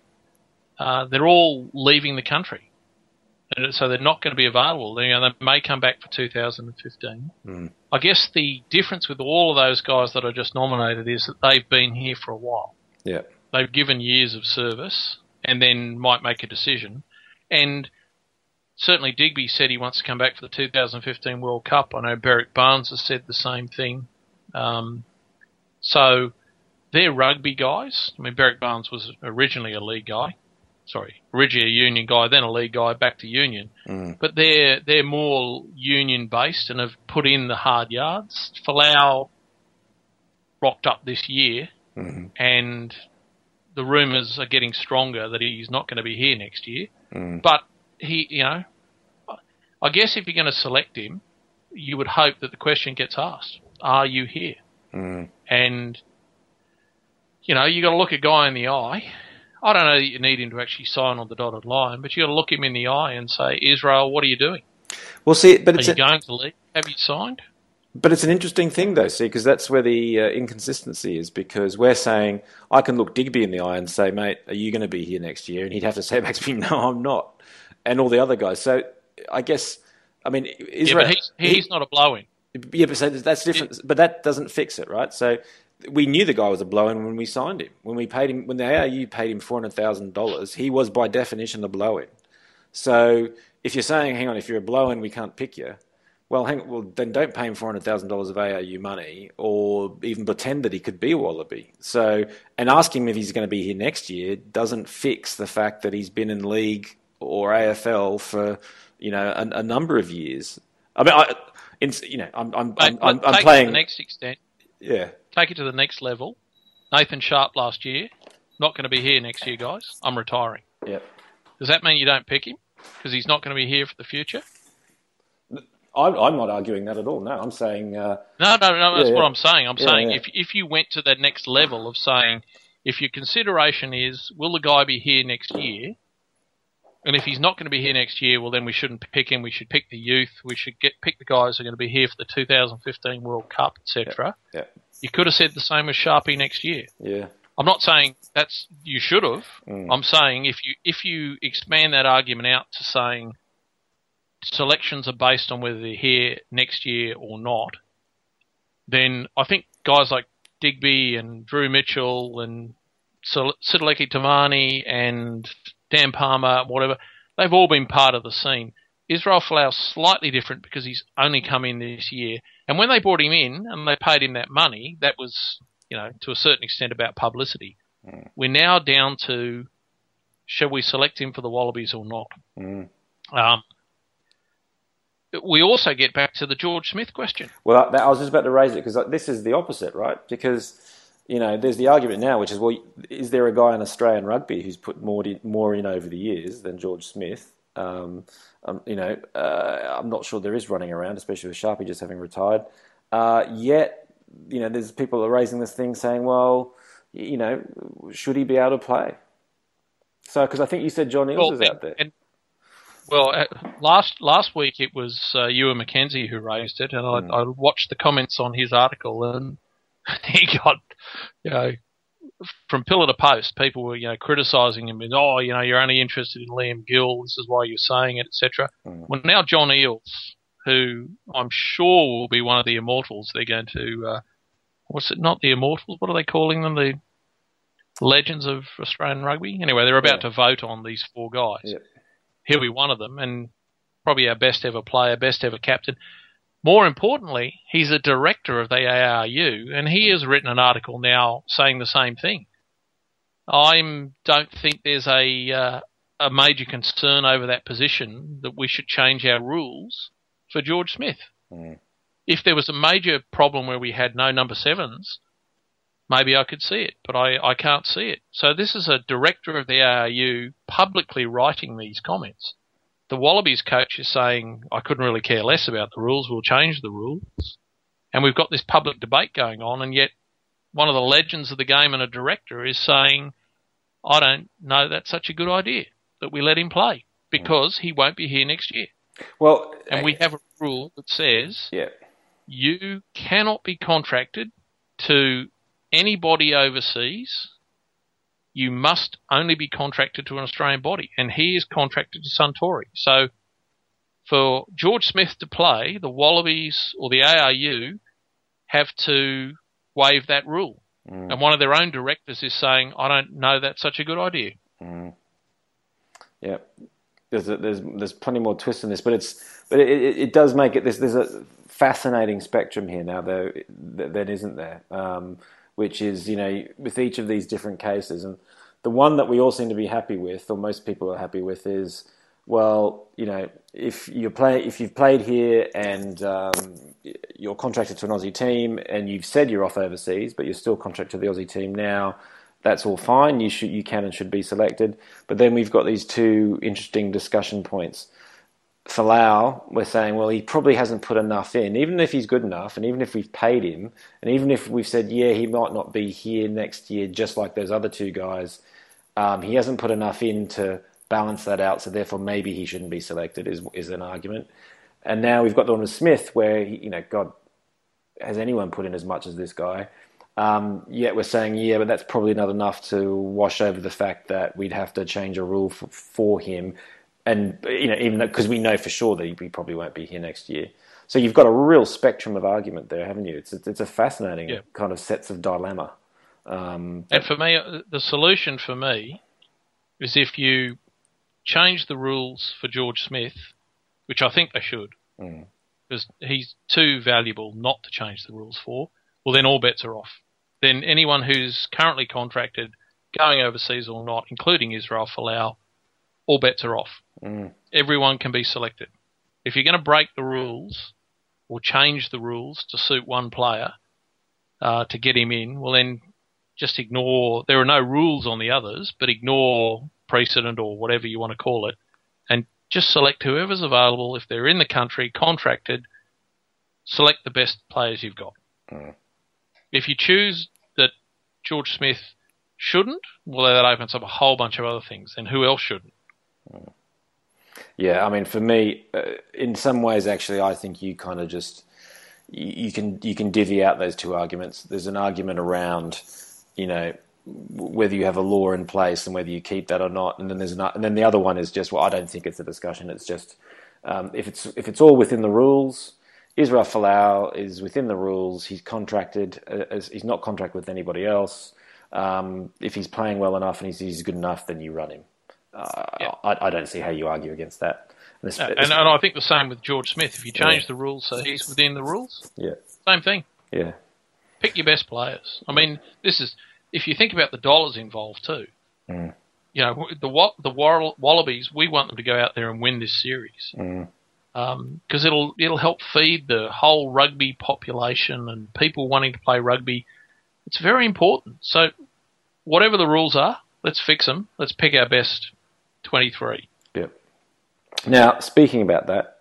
[0.78, 2.70] Uh, they're all leaving the country,
[3.54, 4.94] and so they're not going to be available.
[4.94, 7.30] They, you know, they may come back for 2015.
[7.46, 7.70] Mm.
[7.92, 11.46] I guess the difference with all of those guys that I just nominated is that
[11.46, 12.74] they've been here for a while.
[13.04, 13.22] Yeah.
[13.52, 17.02] They've given years of service and then might make a decision.
[17.50, 17.90] And
[18.80, 21.92] certainly Digby said he wants to come back for the 2015 World Cup.
[21.94, 24.08] I know Berrick Barnes has said the same thing.
[24.54, 25.04] Um,
[25.80, 26.32] so
[26.92, 28.12] they're rugby guys.
[28.18, 30.36] I mean, Berrick Barnes was originally a league guy.
[30.86, 33.70] Sorry, originally a union guy, then a league guy, back to union.
[33.86, 34.18] Mm.
[34.18, 38.50] But they're they're more union based and have put in the hard yards.
[38.66, 39.28] Folau
[40.60, 42.94] rocked up this year, hmm and
[43.76, 46.88] the rumours are getting stronger that he's not going to be here next year.
[47.14, 47.40] Mm.
[47.40, 47.60] But
[48.00, 48.64] he, you know,
[49.82, 51.20] I guess if you're going to select him,
[51.72, 54.56] you would hope that the question gets asked: Are you here?
[54.92, 55.28] Mm.
[55.48, 56.00] And
[57.42, 59.12] you know, you got to look a guy in the eye.
[59.62, 62.16] I don't know that you need him to actually sign on the dotted line, but
[62.16, 64.62] you got to look him in the eye and say, Israel, what are you doing?
[65.24, 66.52] Well, see, but Are it's you a, going to leave?
[66.74, 67.42] Have you signed?
[67.94, 71.28] But it's an interesting thing, though, see, because that's where the uh, inconsistency is.
[71.28, 72.40] Because we're saying,
[72.70, 75.04] I can look Digby in the eye and say, mate, are you going to be
[75.04, 75.64] here next year?
[75.64, 77.42] And he'd have to say back to me, no, I'm not.
[77.84, 78.60] And all the other guys.
[78.60, 78.84] So
[79.30, 79.78] I guess,
[80.24, 81.06] I mean, Israel.
[81.06, 82.24] yeah, but he's, he's not a blow-in.
[82.72, 83.80] Yeah, but so that's different.
[83.84, 85.12] But that doesn't fix it, right?
[85.14, 85.38] So
[85.90, 87.70] we knew the guy was a blow-in when we signed him.
[87.82, 90.90] When we paid him, when the ARU paid him four hundred thousand dollars, he was
[90.90, 92.08] by definition a blow-in.
[92.72, 93.28] So
[93.64, 95.74] if you're saying, hang on, if you're a blow-in, we can't pick you,
[96.28, 99.96] Well, hang, well, then don't pay him four hundred thousand dollars of ARU money, or
[100.02, 101.72] even pretend that he could be a Wallaby.
[101.80, 102.24] So,
[102.58, 105.82] and asking him if he's going to be here next year doesn't fix the fact
[105.82, 108.58] that he's been in league or AFL for
[109.00, 110.60] you know a, a number of years.
[110.94, 111.34] I mean, I,
[111.80, 113.66] in, you know, I'm I'm I'm, I'm, I'm playing.
[113.66, 114.38] the next extent.
[114.80, 116.36] yeah, Take it to the next level.
[116.92, 118.08] Nathan Sharpe last year,
[118.58, 119.96] not going to be here next year, guys.
[120.02, 120.62] I'm retiring.
[120.86, 120.98] yeah.
[121.58, 122.56] Does that mean you don't pick him
[122.98, 124.42] because he's not going to be here for the future?
[125.94, 127.20] I'm, I'm not arguing that at all.
[127.20, 128.96] No, I'm saying uh, No, no, no.
[128.96, 129.24] That's Yeah, what.
[129.24, 129.66] I'm saying.
[129.68, 130.16] I'm Yeah, saying yeah.
[130.16, 132.42] if if you went to the next level of saying,
[132.84, 135.94] if your consideration is, will the guy be here next year?
[137.04, 139.32] And if he's not going to be here next year, well, then we shouldn't pick
[139.32, 139.40] him.
[139.40, 140.28] We should pick the youth.
[140.44, 143.22] We should get pick the guys who are going to be here for the 2015
[143.22, 144.36] World Cup, etc.
[144.52, 144.64] yeah,
[145.00, 146.84] You could have said the same with Sharpie next year.
[146.98, 149.44] yeah, I'm not saying that's you should have.
[149.66, 149.88] Mm.
[149.90, 153.32] I'm saying if you if you expand that argument out to saying
[154.42, 157.76] selections are based on whether they're here next year or not,
[158.88, 160.26] then I think guys like
[160.60, 162.74] Digby and Drew Mitchell and
[163.24, 165.48] Sitaleki Timani and
[165.90, 166.96] Dan Palmer, whatever,
[167.36, 168.72] they've all been part of the scene.
[169.08, 172.38] Israel Folau's slightly different because he's only come in this year.
[172.68, 175.58] And when they brought him in and they paid him that money, that was,
[175.88, 177.76] you know, to a certain extent about publicity.
[178.36, 179.66] We're now down to
[180.46, 182.28] shall we select him for the Wallabies or not?
[182.58, 182.88] Mm.
[183.32, 183.62] Um,
[185.44, 187.50] we also get back to the George Smith question.
[187.64, 190.18] Well, I was just about to raise it because this is the opposite, right?
[190.28, 190.80] Because
[191.30, 192.76] you know, there's the argument now, which is, well,
[193.08, 196.18] is there a guy in Australian rugby who's put more in, more in over the
[196.18, 197.52] years than George Smith?
[197.76, 198.24] Um,
[198.64, 202.00] um, you know, uh, I'm not sure there is running around, especially with Sharpie just
[202.00, 202.62] having retired.
[203.12, 204.08] Uh, yet,
[204.48, 206.74] you know, there's people are raising this thing saying, well,
[207.12, 207.62] you know,
[208.10, 209.14] should he be able to play?
[210.22, 211.94] So, because I think you said John Eales is out there.
[211.98, 212.12] and-
[213.08, 213.46] well, uh,
[213.80, 217.30] last last week it was uh, Ewen McKenzie who raised it, and I, Hmm.
[217.32, 219.58] I watched the comments on his article, and
[220.24, 220.76] he got,
[221.44, 221.72] you know,
[222.68, 225.80] from pillar to post, people were you know criticising him and oh, you know, you're
[225.80, 227.22] only interested in Liam Gill.
[227.22, 228.68] This is why you're saying it, etc.
[228.86, 229.06] Mm.
[229.08, 230.00] Well, now John Eales,
[230.64, 234.06] who I'm sure will be one of the immortals, they're going to.
[234.06, 234.20] Uh,
[234.88, 235.18] what's it?
[235.18, 235.96] Not the immortals.
[235.98, 236.74] What are they calling them?
[236.74, 236.94] The
[238.00, 239.58] legends of Australian rugby.
[239.62, 240.30] Anyway, they're about Yeah.
[240.30, 241.62] to vote on these four guys.
[241.64, 241.82] Yep.
[242.46, 243.50] He'll be one of them, and
[244.04, 245.96] probably our best ever player, best ever captain.
[246.62, 251.44] More importantly, he's a director of the ARU, and he has written an article now
[251.48, 252.46] saying the same thing.
[253.48, 253.80] I
[254.24, 255.80] don't think there's a uh,
[256.20, 260.10] a major concern over that position that we should change our rules
[260.52, 261.16] for George Smith.
[261.50, 261.78] Mm.
[262.26, 265.18] If there was a major problem where we had no number sevens,
[266.10, 268.20] maybe I could see it, but I, I can't see it.
[268.30, 272.54] So this is a director of the ARU publicly writing these comments.
[273.10, 276.80] The Wallabies coach is saying, I couldn't really care less about the rules, we'll change
[276.80, 277.58] the rules.
[278.12, 280.10] And we've got this public debate going on, and yet
[280.72, 283.32] one of the legends of the game and a director is saying,
[284.04, 285.86] I don't know that's such a good idea
[286.20, 288.86] that we let him play because he won't be here next year.
[289.38, 291.88] Well, And we have a rule that says yeah,
[292.46, 294.50] you cannot be contracted
[295.06, 295.46] to
[295.92, 297.48] anybody overseas.
[298.52, 302.84] You must only be contracted to an Australian body, and he is contracted to Suntory.
[302.94, 303.28] So,
[304.28, 307.98] for George Smith to play, the Wallabies or the ARU
[308.66, 309.52] have to
[309.94, 310.82] waive that rule.
[311.08, 311.32] Mm.
[311.32, 314.18] And one of their own directors is saying, "I don't know that's such a good
[314.18, 314.52] idea."
[314.82, 315.14] Mm.
[316.40, 316.58] Yeah,
[317.30, 320.32] there's a, there's there's plenty more twists in this, but it's but it, it, it
[320.32, 320.84] does make it.
[320.84, 323.50] There's there's a fascinating spectrum here now, though
[323.96, 325.38] that, that isn't there, um,
[325.80, 328.36] which is you know with each of these different cases, and
[328.82, 331.40] the one that we all seem to be happy with, or most people are happy
[331.40, 332.04] with, is
[332.46, 336.52] well, you know, if you play if you've played here and um,
[337.34, 340.76] you're contracted to an Aussie team, and you've said you're off overseas, but you're still
[340.76, 342.16] contracted to the Aussie team now
[342.62, 343.40] that's all fine.
[343.40, 344.98] You should, you can and should be selected.
[345.26, 348.08] But then we've got these two interesting discussion points.
[348.88, 352.76] Folau, we're saying, well, he probably hasn't put enough in, even if he's good enough,
[352.76, 353.92] and even if we've paid him,
[354.22, 357.54] and even if we've said, yeah, he might not be here next year, just like
[357.54, 358.60] those other two guys,
[359.16, 362.90] um, he hasn't put enough in to balance that out, so therefore maybe he shouldn't
[362.90, 364.48] be selected, is, is an argument.
[365.04, 367.32] And now we've got the one with Smith, where, he, you know, God,
[368.20, 369.88] has anyone put in as much as this guy?
[370.36, 374.28] Um, yet we're saying, yeah, but that's probably not enough to wash over the fact
[374.28, 376.74] that we'd have to change a rule for, for him,
[377.26, 380.20] and you know, even because we know for sure that he probably won't be here
[380.20, 380.68] next year.
[381.08, 383.36] So you've got a real spectrum of argument there, haven't you?
[383.38, 384.60] It's it's a fascinating Yeah.
[384.72, 385.92] kind of sets of dilemma.
[386.46, 389.22] Um, And for me, uh, the solution for me
[390.00, 390.78] is if you
[391.44, 393.36] change the rules for George Smith,
[394.06, 394.90] which I think they should,
[395.20, 395.46] Mm.
[395.88, 398.90] because he's too valuable not to change the rules for,
[399.24, 400.10] well, then all bets are off.
[400.62, 402.74] Then anyone who's currently contracted,
[403.18, 405.56] going overseas or not, including Israel Folau,
[406.30, 407.02] all bets are off.
[407.24, 407.50] Mm.
[407.72, 408.86] Everyone can be selected.
[409.44, 410.92] If you're going to break the rules
[411.48, 413.72] or change the rules to suit one player
[414.62, 416.00] uh, to get him in, well, then
[416.56, 417.42] just ignore.
[417.48, 421.36] There are no rules on the others, but ignore precedent or whatever you want to
[421.36, 421.74] call it,
[422.28, 424.14] and just select whoever's available.
[424.14, 425.86] If they're in the country, contracted,
[426.84, 428.34] select the best players you've got.
[428.70, 428.94] Mm.
[429.72, 430.90] If you choose that
[431.42, 432.14] George Smith
[432.56, 435.14] shouldn't, well, that opens up a whole bunch of other things.
[435.16, 435.94] And who else shouldn't?
[437.76, 439.02] Yeah, I mean, for me, uh,
[439.34, 441.64] in some ways, actually, I think you kind of just
[442.30, 444.62] you, you can you can divvy out those two arguments.
[444.64, 446.02] There's an argument around,
[446.56, 446.92] you know,
[447.26, 450.30] whether you have a law in place and whether you keep that or not, and
[450.30, 452.40] then there's an, and then the other one is just well, I don't think it's
[452.40, 452.90] a discussion.
[452.90, 453.36] It's just
[453.84, 455.94] um, if it's if it's all within the rules.
[456.36, 458.46] Israel Folau is within the rules.
[458.46, 459.40] He's contracted.
[459.50, 461.54] Uh, as, he's not contracted with anybody else.
[461.92, 465.04] Um, if he's playing well enough and he's, he's good enough, then you run him.
[465.52, 466.14] Uh, Yeah.
[466.24, 467.90] I, I don't see how you argue against that.
[468.22, 470.14] And it's- And, it's- and I think the same with George Smith.
[470.16, 470.68] If you change Yeah.
[470.68, 472.54] the rules so he's within the rules, yeah,
[472.86, 473.24] same thing.
[473.50, 473.72] yeah,
[474.40, 475.42] Pick your best players.
[475.48, 476.34] I mean, this is
[476.72, 478.46] if you think about the dollars involved too.
[478.88, 479.14] Mm.
[479.52, 481.50] You know, the the Wall- Wallabies.
[481.52, 483.88] We want them to go out there and win this series Mm.
[484.32, 489.84] because it'll it'll help feed the whole rugby population and people wanting to play rugby.
[490.46, 491.36] It's very important.
[491.40, 491.70] So,
[492.44, 494.28] whatever the rules are, let's fix them.
[494.38, 495.32] Let's pick our best
[495.90, 496.48] twenty-three.
[496.74, 496.86] yeah.
[497.86, 499.18] Now, speaking about that,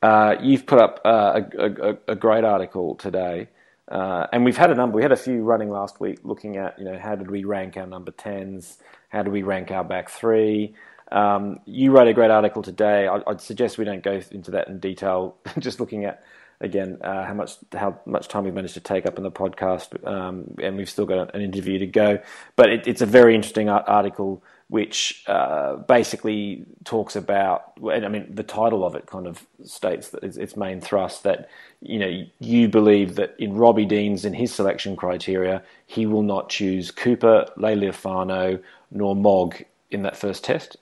[0.00, 3.48] uh, you've put up uh, a, a, a great article today,
[3.90, 4.96] uh, and we've had a number.
[4.96, 7.76] We had a few running last week, looking at you know how did we rank
[7.76, 8.78] our number tens,
[9.08, 10.74] how do we rank our back three.
[11.10, 13.08] Um, you wrote a great article today.
[13.08, 15.36] I, I'd suggest we don't go into that in detail.
[15.58, 16.22] Just looking at
[16.60, 20.06] again uh, how much how much time we've managed to take up in the podcast,
[20.06, 22.18] um, and we've still got an interview to go.
[22.56, 27.72] But it, it's a very interesting article, which uh, basically talks about.
[27.82, 31.22] and I mean, the title of it kind of states that its, its main thrust
[31.24, 31.48] that
[31.80, 36.48] you know you believe that in Robbie Deans and his selection criteria, he will not
[36.48, 40.76] choose Cooper, Leali'ifano, nor Mogg in that first test.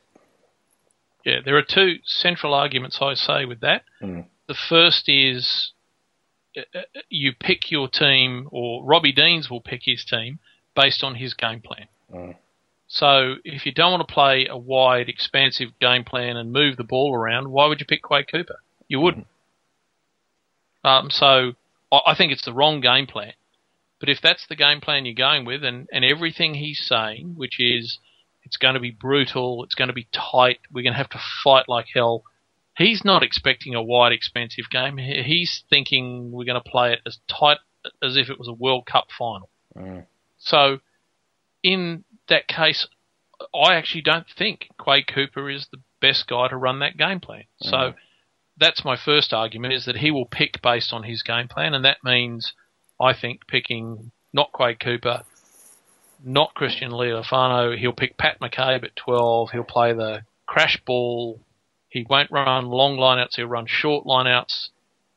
[1.25, 3.83] Yeah, there are two central arguments I say with that.
[4.01, 4.27] Mm.
[4.49, 5.73] The first is
[6.57, 10.39] uh, uh, you pick your team, or Robbie Deans will pick his team
[10.75, 11.87] based on his game plan.
[12.13, 12.37] Mm.
[12.93, 16.85] So if you don't want to play a wide, expansive game plan and move the
[16.85, 18.57] ball around, why would you pick Quade Cooper?
[18.87, 19.27] You wouldn't.
[20.85, 21.53] Um, so
[21.91, 23.33] I I think it's the wrong game plan.
[23.99, 27.59] But if that's the game plan you're going with, and, and everything he's saying, which
[27.59, 27.99] is
[28.43, 31.21] it's going to be brutal, it's going to be tight, we're going to have to
[31.43, 32.25] fight like hell,
[32.77, 34.99] he's not expecting a wide, expansive game.
[34.99, 37.59] He's thinking we're going to play it as tight
[38.03, 39.49] as if it was a World Cup final.
[39.75, 40.05] Mm.
[40.37, 40.81] So,
[41.63, 42.87] in that case,
[43.55, 47.45] I actually don't think Quade Cooper is the best guy to run that game plan.
[47.61, 47.95] So,
[48.59, 51.85] that's my first argument is that he will pick based on his game plan, and
[51.85, 52.53] that means
[53.01, 55.23] I think picking not Quade Cooper,
[56.25, 57.77] not Christian Leali'ifano.
[57.77, 59.51] He'll pick Pat McCabe at 12.
[59.51, 61.41] He'll play the crash ball.
[61.89, 63.37] He won't run long lineouts.
[63.37, 64.69] He'll run short lineouts.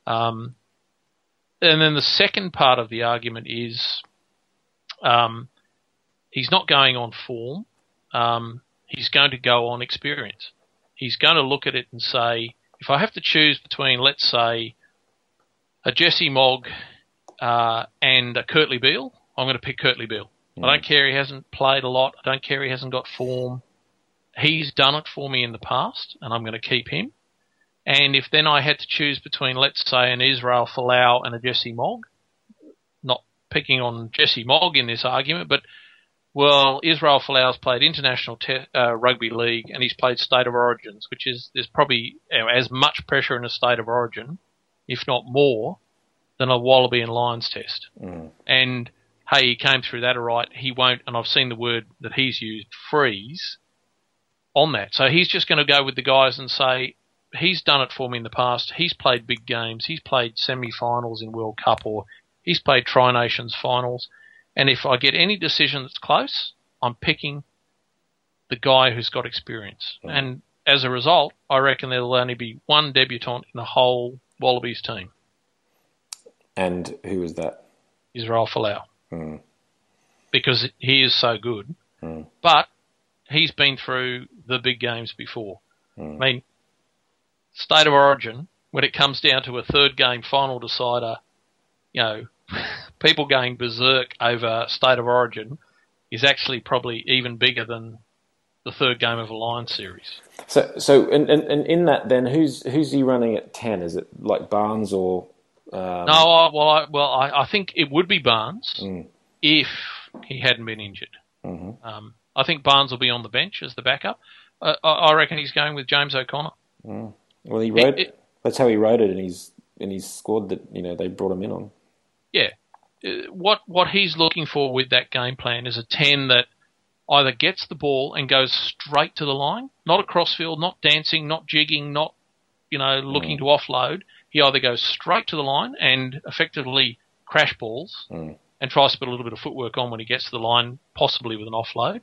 [0.07, 0.55] Um,
[1.61, 4.01] and then the second part of the argument is
[5.01, 5.47] um,
[6.35, 7.65] he's not going on form.
[8.13, 10.51] Um, he's going to go on experience.
[10.93, 14.29] He's going to look at it and say, if I have to choose between, let's
[14.29, 14.75] say,
[15.85, 16.67] a Jesse Mogg
[17.41, 20.29] uh, and a Kurtley Beale, I'm going to pick Kurtley Beale.
[20.61, 22.15] I don't care he hasn't played a lot.
[22.23, 23.61] I don't care he hasn't got form.
[24.37, 27.11] He's done it for me in the past, and I'm going to keep him.
[27.85, 31.39] And if then I had to choose between, let's say, an Israel Folau and a
[31.39, 32.05] Jesse Mogg,
[33.03, 35.61] not picking on Jesse Mogg in this argument, but
[36.35, 41.07] well, Israel Folau's played international te- uh, rugby league and he's played state of origins,
[41.09, 44.37] which is there's probably you know, as much pressure in a state of origin,
[44.85, 45.79] if not more,
[46.37, 47.87] than a Wallaby and Lions test.
[48.03, 48.31] Mm.
[48.45, 48.91] And
[49.31, 50.49] hey, he came through that all right.
[50.51, 53.57] He won't, and I've seen the word that he's used, freeze,
[54.53, 54.89] on that.
[54.93, 56.95] So he's just going to go with the guys and say,
[57.33, 58.73] he's done it for me in the past.
[58.75, 59.85] He's played big games.
[59.85, 62.03] He's played semi-finals in World Cup or
[62.43, 64.09] he's played Tri Nations finals.
[64.55, 67.43] And if I get any decision that's close, I'm picking
[68.49, 69.97] the guy who's got experience.
[70.03, 70.09] Mm.
[70.09, 74.81] And as a result, I reckon there'll only be one debutant in the whole Wallabies
[74.81, 75.11] team,
[76.57, 77.65] And who was that?
[78.13, 79.41] Israel Folau, Mm.
[80.31, 81.75] because he is so good.
[82.01, 82.27] Mm.
[82.41, 82.67] But
[83.29, 85.59] he's been through the big games before.
[85.97, 86.15] Mm.
[86.15, 86.43] I mean,
[87.53, 91.17] state of origin, when it comes down to a third game final decider,
[91.93, 92.27] you know,
[92.99, 95.57] people going berserk over state of origin
[96.11, 97.97] is actually probably even bigger than
[98.63, 100.21] the third game of a Lions series.
[100.47, 103.81] So, so, and, and, and in that, then who's who's he running at ten?
[103.81, 105.27] Is it like Barnes or?
[105.71, 106.05] Um...
[106.05, 109.05] No, I, well, I, well, I, I think it would be Barnes mm.
[109.41, 109.67] if
[110.25, 111.15] he hadn't been injured.
[111.43, 111.87] Mm-hmm.
[111.87, 114.19] Um, I think Barnes will be on the bench as the backup.
[114.61, 116.51] Uh, I reckon he's going with James O'Connor.
[116.85, 117.13] Mm.
[117.45, 117.99] Well, he wrote.
[117.99, 120.95] It, it, that's how he wrote it, and he's in his squad that you know
[120.95, 121.71] they brought him in on.
[122.35, 122.49] Yeah,
[123.05, 126.47] uh, what what he's looking for with that game plan is a ten that
[127.09, 131.29] either gets the ball and goes straight to the line, not a crossfield, not dancing,
[131.29, 132.13] not jigging, not
[132.69, 133.39] you know looking mm.
[133.39, 134.01] to offload.
[134.29, 138.35] He either goes straight to the line and effectively crash balls mm.
[138.59, 140.39] and tries to put a little bit of footwork on when he gets to the
[140.39, 142.01] line, possibly with an offload,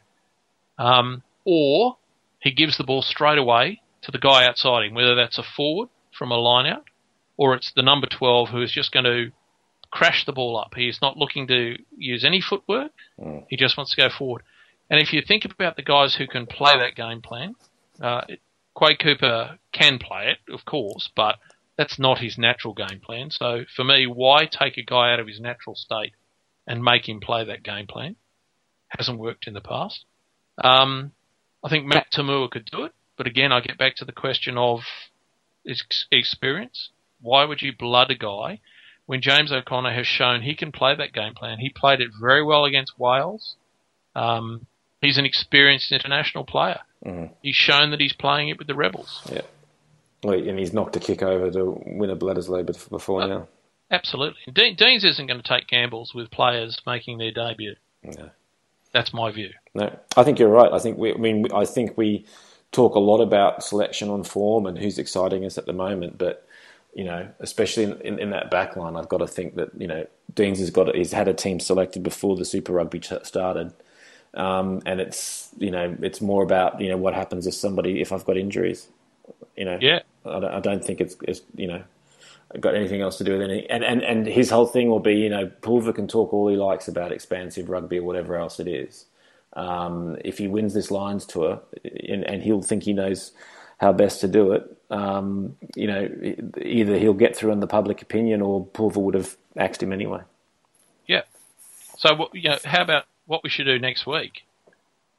[0.79, 1.99] um, or
[2.41, 5.91] he gives the ball straight away to the guy outside him, whether that's a forward
[6.17, 6.85] from a line out
[7.37, 9.33] or it's the number 12 who is just going to
[9.93, 10.73] crash the ball up.
[10.75, 12.91] He's not looking to use any footwork.
[13.21, 13.45] Mm.
[13.49, 14.43] He just wants to go forward.
[14.91, 17.55] And if you think about the guys who can play that game plan,
[18.01, 18.23] uh,
[18.75, 21.37] Quade Cooper can play it, of course, but
[21.77, 23.31] that's not his natural game plan.
[23.31, 26.13] So for me, why take a guy out of his natural state
[26.67, 28.17] and make him play that game plan?
[28.89, 30.05] Hasn't worked in the past.
[30.63, 31.13] Um,
[31.65, 34.59] I think Matt Toomua could do it, but again, I get back to the question
[34.59, 34.81] of
[36.11, 36.91] experience.
[37.21, 38.61] Why would you blood a guy
[39.07, 41.59] when James O'Connor has shown he can play that game plan?
[41.59, 43.57] He played it very well against Wales.
[44.15, 44.67] Um,
[45.03, 46.79] He's an experienced international player.
[47.05, 47.35] Mm-hmm.
[47.43, 49.21] He's shown that he's playing it with the Rebels.
[49.31, 49.43] Yeah.
[50.23, 53.49] And he's knocked a kick over to win a Bledisloe before uh, now.
[53.91, 54.41] Absolutely.
[54.53, 57.75] De- Deans isn't going to take gambles with players making their debut.
[58.05, 58.31] No.
[58.93, 59.51] That's my view.
[59.75, 60.71] No, I think you're right.
[60.73, 61.13] I think we.
[61.13, 62.27] I mean, I think we
[62.73, 66.47] talk a lot about selection on form and who's exciting us at the moment, but
[66.95, 69.87] you know, especially in, in, in, that back line, I've got to think that, you
[69.87, 73.73] know, Deans has got, he's had a team selected before the Super Rugby started.
[74.35, 78.13] Um, and it's you know it's more about you know what happens if somebody if
[78.13, 78.89] I've got injuries,
[79.57, 79.79] you know.
[79.81, 80.01] Yeah.
[80.25, 81.83] I don't, I don't think it's, it's you know
[82.61, 85.17] got anything else to do with any and, and and his whole thing will be
[85.17, 88.69] you know Pulver can talk all he likes about expansive rugby or whatever else it
[88.69, 89.07] is.
[89.55, 93.33] Um, if he wins this Lions tour and, and, he'll think he knows
[93.83, 96.09] how best to do it, um, you know,
[96.63, 100.21] either he'll get through in the public opinion or Pulver would have axed him anyway.
[101.09, 101.23] Yeah.
[101.99, 104.43] So, you know, how about what we should do next week,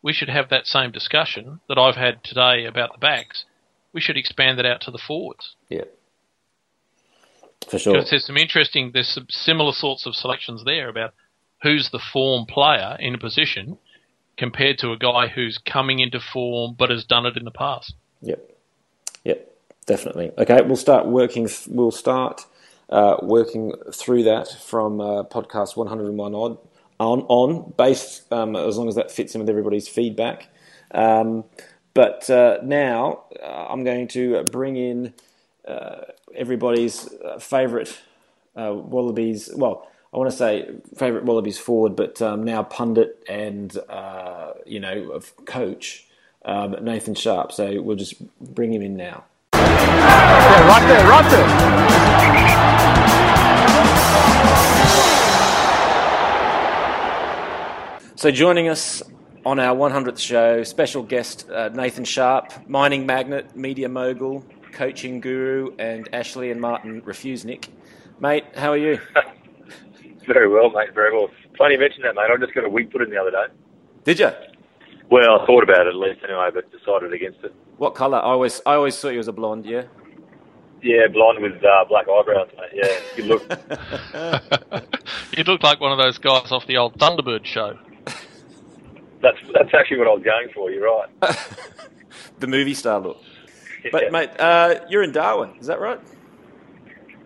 [0.01, 3.43] we should have that same discussion that I've had today about the backs.
[3.91, 5.55] We should expand that out to the forwards.
[5.67, 5.83] Yeah.
[7.69, 7.95] For sure.
[7.95, 11.13] Because there's some interesting, there's some similar sorts of selections there about
[11.63, 13.77] who's the form player in a position
[14.37, 17.93] compared to a guy who's coming into form but has done it in the past.
[18.21, 18.51] Yep.
[19.85, 20.31] Definitely.
[20.37, 21.49] Okay, we'll start working.
[21.67, 22.45] We'll start
[22.89, 26.57] uh, working through that from uh, podcast 101 odd
[26.99, 30.47] on, on based um, as long as that fits in with everybody's feedback.
[30.91, 31.43] Um,
[31.93, 35.13] but uh, now uh, I'm going to bring in
[35.67, 36.01] uh,
[36.35, 37.99] everybody's uh, favourite
[38.55, 39.49] Wallabies.
[39.55, 43.75] Well, I want to say favourite Wallabies forward, but um, now pundit and
[44.65, 46.07] you know coach
[46.45, 47.51] um, Nathan Sharpe.
[47.51, 49.25] So we'll just bring him in now.
[49.87, 51.73] Yeah, right there, right there.
[58.15, 59.03] So, joining us
[59.45, 65.75] on our 100th show, special guest uh, Nathan Sharpe, mining magnate, media mogul, coaching guru,
[65.77, 67.67] and Ashley and Martin Refusnik.
[68.19, 68.99] Mate, how are you?
[70.25, 71.29] very well, mate, very well.
[71.57, 72.29] Funny you mentioned that, mate.
[72.31, 73.45] I just got a wig put in the other day.
[74.05, 74.31] Did you?
[75.09, 77.53] Well, I thought about it at least anyway, but decided against it.
[77.77, 78.17] What colour?
[78.17, 79.83] I always, I always thought you was a blonde, yeah?
[80.81, 82.71] Yeah, blonde with uh, black eyebrows, mate.
[82.73, 83.43] Yeah, good look.
[85.37, 87.77] you look like one of those guys off the old Thunderbird show.
[89.21, 90.69] That's that's actually what I was going for.
[90.69, 91.09] You're right.
[92.39, 93.21] the movie star look.
[93.83, 93.89] Yeah.
[93.93, 95.99] But mate, uh, you're in Darwin, is that right?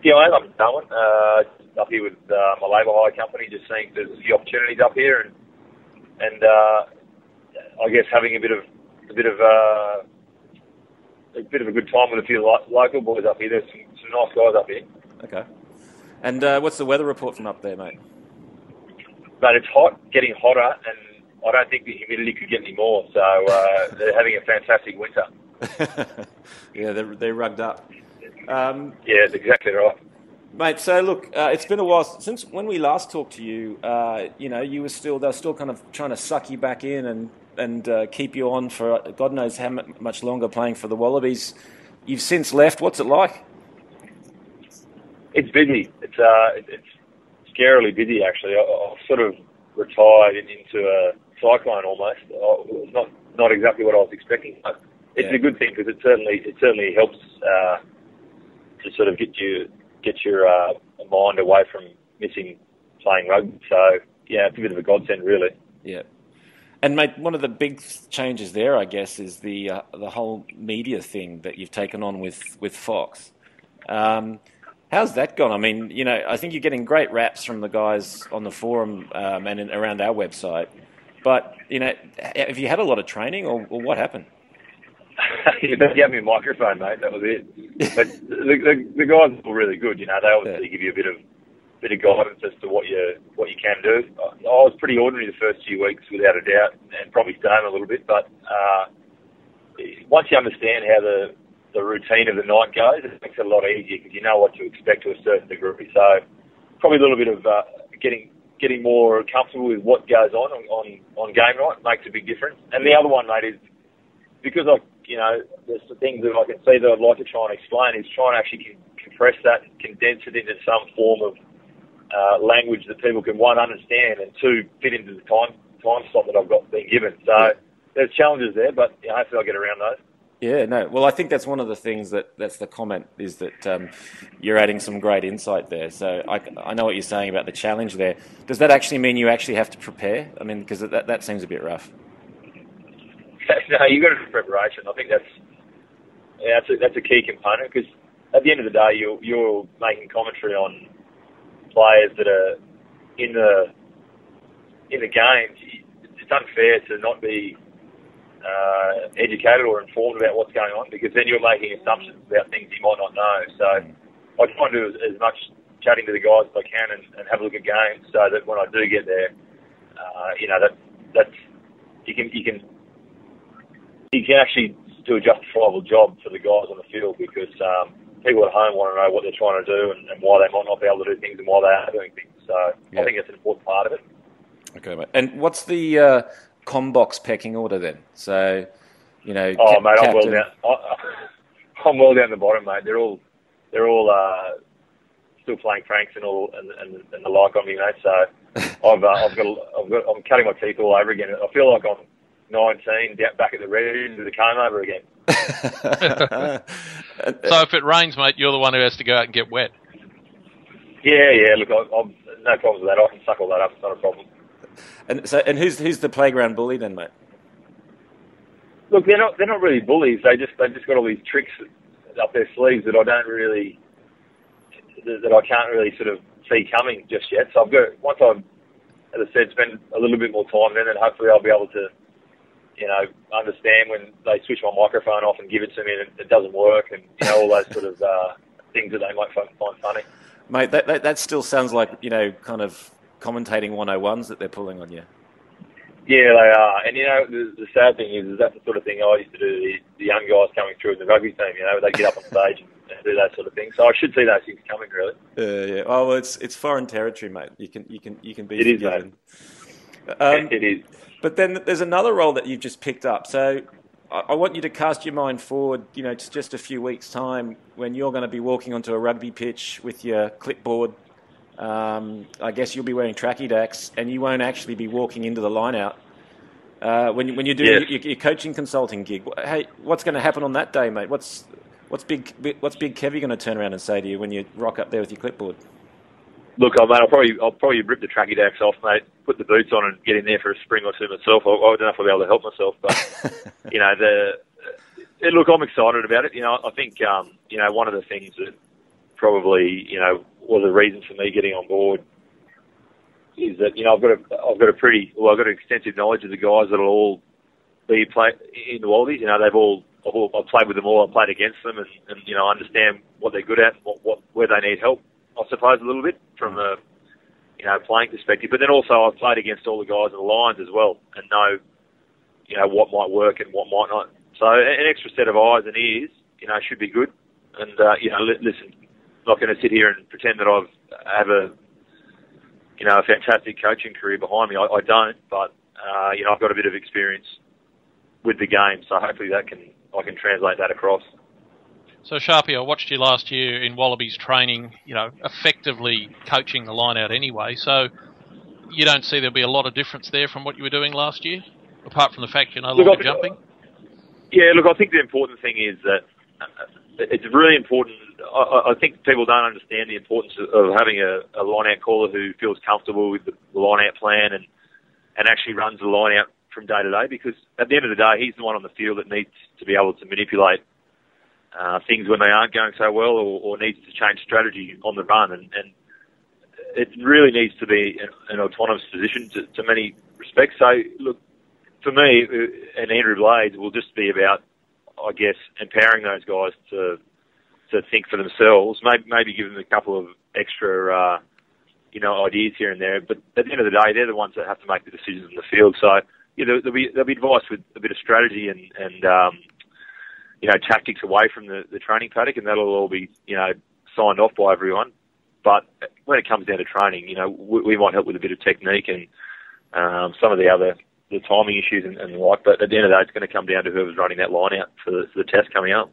[0.04, 0.34] Yeah, I am.
[0.34, 0.84] I'm in Darwin.
[0.92, 4.78] Uh, up here with uh, my labour hire company, just seeing there's a few opportunities
[4.84, 5.34] up here, and
[6.20, 6.86] and uh,
[7.84, 8.64] I guess having a bit of
[9.10, 10.02] a bit of uh,
[11.38, 13.48] a bit of a good time with a few lo- local boys up here.
[13.50, 14.82] There's some, some nice guys up here.
[15.24, 15.44] Okay.
[16.22, 17.98] And uh, what's the weather report from up there, mate?
[19.40, 23.08] Mate, it's hot, getting hotter, and I don't think the humidity could get any more.
[23.14, 25.24] So uh, they're having a fantastic winter.
[26.74, 27.90] yeah, they're, they're rugged up.
[28.48, 29.96] Um, yeah, that's exactly right.
[30.54, 33.78] Mate, so look, uh, it's been a while since when we last talked to you.
[33.82, 36.56] Uh, you know, you were still they were still kind of trying to suck you
[36.56, 39.68] back in and and uh, keep you on for God knows how
[40.00, 41.54] much longer playing for the Wallabies.
[42.06, 42.80] You've since left.
[42.80, 43.44] What's it like?
[45.34, 45.90] It's busy.
[46.02, 46.86] It's uh, it- it's
[47.58, 48.54] scarily busy actually.
[48.54, 49.34] I, I've sort of
[49.76, 52.20] retired into a cyclone almost.
[52.30, 54.80] It's not not exactly what I was expecting, but
[55.16, 55.34] it's Yeah.
[55.36, 57.78] a good thing because it certainly it certainly helps uh,
[58.84, 59.68] to sort of get you
[60.02, 60.72] get your uh,
[61.10, 61.84] mind away from
[62.20, 62.58] missing
[63.02, 63.58] playing rugby.
[63.68, 63.98] So
[64.28, 65.50] yeah, it's a bit of a godsend really.
[65.84, 66.02] Yeah.
[66.80, 70.46] And mate, one of the big changes there, I guess, is the uh, the whole
[70.54, 73.32] media thing that you've taken on with with Fox.
[73.88, 74.38] Um,
[74.92, 75.50] how's that gone?
[75.50, 78.52] I mean, you know, I think you're getting great raps from the guys on the
[78.52, 80.68] forum um, and in, around our website.
[81.24, 81.92] But you know,
[82.36, 84.26] have you had a lot of training, or, or what happened?
[85.62, 87.00] you gave me a microphone, mate.
[87.00, 87.96] That was it.
[87.96, 89.98] But the, the, the guys were really good.
[89.98, 91.16] You know, they obviously give you a bit of
[91.80, 94.08] bit of guidance as to what you what you can do.
[94.18, 97.66] I, I was pretty ordinary the first few weeks, without a doubt, and probably staying
[97.66, 98.06] a little bit.
[98.06, 98.90] But uh,
[100.08, 101.18] once you understand how the
[101.74, 104.38] the routine of the night goes, it makes it a lot easier because you know
[104.38, 105.90] what to expect to a certain degree.
[105.94, 106.24] So
[106.80, 107.62] probably a little bit of uh,
[108.00, 112.26] getting getting more comfortable with what goes on on, on game night makes a big
[112.26, 112.58] difference.
[112.72, 113.58] And the other one, mate, is
[114.42, 117.28] because I, you know, there's some things that I can see that I'd like to
[117.28, 121.22] try and explain is try and actually compress that and condense it into some form
[121.22, 121.38] of
[122.14, 126.26] uh, language that people can one understand and two fit into the time time slot
[126.26, 127.14] that I've got been given.
[127.24, 127.52] So
[127.94, 129.98] there's challenges there, but you know, hopefully I'll get around those.
[130.40, 130.86] Yeah, no.
[130.86, 133.90] Well, I think that's one of the things that that's the comment is that um,
[134.40, 135.90] you're adding some great insight there.
[135.90, 138.14] So I, I know what you're saying about the challenge there.
[138.46, 140.30] Does that actually mean you actually have to prepare?
[140.40, 141.90] I mean, because that that seems a bit rough.
[143.68, 144.84] no, you've got to do preparation.
[144.88, 145.24] I think that's
[146.38, 147.90] yeah, that's a, that's a key component because
[148.32, 150.86] at the end of the day, you're you're making commentary on
[151.72, 152.56] players that are
[153.18, 153.72] in the
[154.90, 155.56] in the games.
[156.18, 157.56] It's unfair to not be
[158.44, 162.70] uh, educated or informed about what's going on because then you're making assumptions about things
[162.70, 163.36] you might not know.
[163.56, 163.66] So
[164.38, 165.36] I try and do as, as much
[165.82, 168.28] chatting to the guys as I can and, and have a look at games so
[168.30, 169.30] that when I do get there,
[169.98, 170.74] uh, you know that
[171.14, 171.36] that's
[172.06, 172.62] you can you can
[174.12, 174.76] you can actually
[175.06, 178.74] do a justifiable job for the guys on the field because um, people at home
[178.76, 180.86] want to know what they're trying to do and, and why they might not be
[180.86, 182.32] able to do things and why they are doing things.
[182.46, 183.00] So Yeah.
[183.00, 184.00] I think that's an important part of it.
[184.76, 185.08] Okay, mate.
[185.14, 186.22] And what's the uh,
[186.66, 187.98] Combox pecking order then?
[188.14, 188.66] So,
[189.22, 190.44] you know, Oh, cap- mate, I'm well down.
[190.64, 190.96] I,
[191.88, 192.84] I'm well down the bottom, mate.
[192.84, 193.20] They're all
[193.70, 194.58] they're all uh,
[195.42, 197.94] still playing pranks and all and, and, and the like on me, mate.
[198.02, 198.10] So
[198.88, 199.46] I've uh, I've got
[199.78, 201.28] I've got I'm cutting my teeth all over again.
[201.34, 202.04] I feel like I'm
[202.50, 205.02] 19 da- back at the red into the comb over again.
[207.20, 209.50] So if it rains, mate, you're the one who has to go out and get
[209.50, 209.72] wet.
[211.02, 211.56] Yeah, yeah.
[211.56, 212.14] Look, I, I'm
[212.44, 212.98] no problems with that.
[212.98, 213.72] I can suck all that up.
[213.72, 214.26] It's not a problem.
[215.08, 217.10] and so, and who's who's the playground bully then, mate?
[218.90, 220.20] Look, they're not they're not really bullies.
[220.22, 221.50] They just they've just got all these tricks
[222.22, 223.78] up their sleeves that I don't really
[225.04, 226.18] that that I can't really sort of
[226.48, 227.48] see coming just yet.
[227.52, 228.42] So I've got once I've,
[229.14, 231.68] as I said, spend a little bit more time then, and hopefully I'll be able
[231.68, 231.88] to,
[232.80, 236.20] you know, understand when they switch my microphone off and give it to me and
[236.20, 238.34] it, doesn't work, and you know all those sort of uh,
[238.72, 239.48] things that they might find,
[239.80, 240.02] funny.
[240.48, 242.90] Mate, that, that that still sounds like you know, kind of
[243.20, 245.02] commentating 101s that they're pulling on you.
[246.08, 246.86] Yeah, they are.
[246.86, 249.18] And, you know, the, the sad thing is, is that's the sort of thing I
[249.18, 251.64] used to do to the, the young guys coming through in the rugby team, you
[251.64, 253.70] know, they get up on stage and, and do that sort of thing.
[253.76, 255.12] So I should see those things coming, really.
[255.36, 255.82] Uh, yeah.
[255.84, 257.50] Oh, well, it's it's foreign territory, mate.
[257.58, 259.12] You can you can you can be It is, forgiven.
[260.20, 260.84] Um, it is.
[261.20, 263.26] But then there's another role that you've just picked up.
[263.26, 263.62] So
[264.10, 266.80] I, I want you to cast your mind forward, you know, to just a few
[266.82, 270.94] weeks' time when you're going to be walking onto a rugby pitch with your clipboard.
[271.58, 275.40] Um, I guess you'll be wearing tracky dacks, and you won't actually be walking into
[275.40, 275.96] the line out.
[276.80, 277.82] Uh, when you, when you do Yes.
[277.88, 281.08] your, your coaching consulting gig, hey, what's going to happen on that day, mate?
[281.10, 281.44] What's
[281.88, 284.46] what's big what's big Kevy going to turn around and say to you when you
[284.54, 285.56] rock up there with your clipboard?
[286.58, 289.04] Look, oh, mate, I'll probably I'll probably rip the tracky dacks off, mate.
[289.26, 291.44] Put the boots on and get in there for a spring or two myself.
[291.46, 292.94] I, I don't know if I'll be able to help myself, but
[293.72, 294.32] you know the.
[295.22, 296.34] eh, Look, I'm excited about it.
[296.34, 298.54] You know, I think um, you know one of the things that
[299.16, 302.02] probably you know was a reason for me getting on board
[303.38, 305.54] is that you know I've got a I've got a pretty well I've got an
[305.54, 307.22] extensive knowledge of the guys that'll all
[307.88, 308.30] be play
[308.70, 309.20] in the Wallabies.
[309.20, 311.06] You know, they've all I've, all, I've played with them all.
[311.06, 314.04] I've played against them, and, and you know I understand what they're good at, what,
[314.04, 315.02] what where they need help.
[315.38, 316.76] I suppose a little bit from a
[317.58, 320.26] you know playing perspective, but then also I've played against all the guys in the
[320.26, 321.58] lines as well, and know
[322.46, 324.10] you know what might work and what might not.
[324.38, 326.10] So an extra set of eyes and ears,
[326.40, 327.10] you know, should be good.
[327.58, 330.46] And uh, you know, li- listen, I'm not going to sit here and pretend that
[330.46, 330.70] I've
[331.06, 331.50] have a
[332.78, 334.56] you know a fantastic coaching career behind me.
[334.56, 337.26] I, I don't, but uh, you know, I've got a bit of experience
[338.24, 341.02] with the game, so hopefully that can I can translate that across.
[342.04, 344.74] So Sharpie, I watched you last year in Wallabies training.
[344.84, 347.54] You know, effectively coaching the line out anyway.
[347.54, 347.88] So
[348.70, 350.92] you don't see there'll be a lot of difference there from what you were doing
[350.92, 351.42] last year,
[351.84, 353.36] apart from the fact you're no longer I- jumping.
[354.30, 356.04] Yeah, look, I think the important thing is that
[356.40, 356.46] uh,
[356.98, 357.96] it's really important.
[358.20, 362.10] I, I- think people don't understand the importance of, of having a, a line-out caller
[362.12, 364.44] who feels comfortable with the, line-out plan and
[365.16, 367.06] and actually runs the line out from day to day.
[367.08, 369.32] Because at the end of the day, he's the one on the field that needs
[369.58, 370.60] to be able to manipulate
[371.58, 374.96] uh, things when they aren't going so well, or, or needs to change strategy on
[374.96, 375.32] the run.
[375.32, 375.72] And, and
[376.76, 380.56] it really needs to be an, an autonomous position to, to many respects.
[380.58, 381.20] So, look,
[381.82, 384.42] for me uh, and Andrew Blades will just be about,
[384.98, 386.98] I guess, empowering those guys to
[387.70, 388.80] to think for themselves.
[388.82, 391.18] Maybe maybe give them a couple of extra, uh,
[391.92, 393.00] you know, ideas here and there.
[393.00, 394.90] But at the end of the day, they're the ones that have to make the
[394.90, 395.76] decisions in the field.
[395.80, 396.00] So,
[396.36, 399.38] yeah, there'll, there'll be there'll be advice with a bit of strategy and and um,
[400.40, 403.52] you know tactics away from the, the training paddock, and that'll all be you know
[403.96, 404.92] signed off by everyone.
[405.44, 405.64] But
[406.04, 408.32] when it comes down to training, you know, we, we might help with a bit
[408.32, 409.06] of technique and
[409.72, 410.74] um, some of the other
[411.10, 412.44] the timing issues and, and the like.
[412.44, 414.18] But at the end of the day, it's going to come down to whoever's running
[414.18, 415.90] that line out for the, for the test coming up.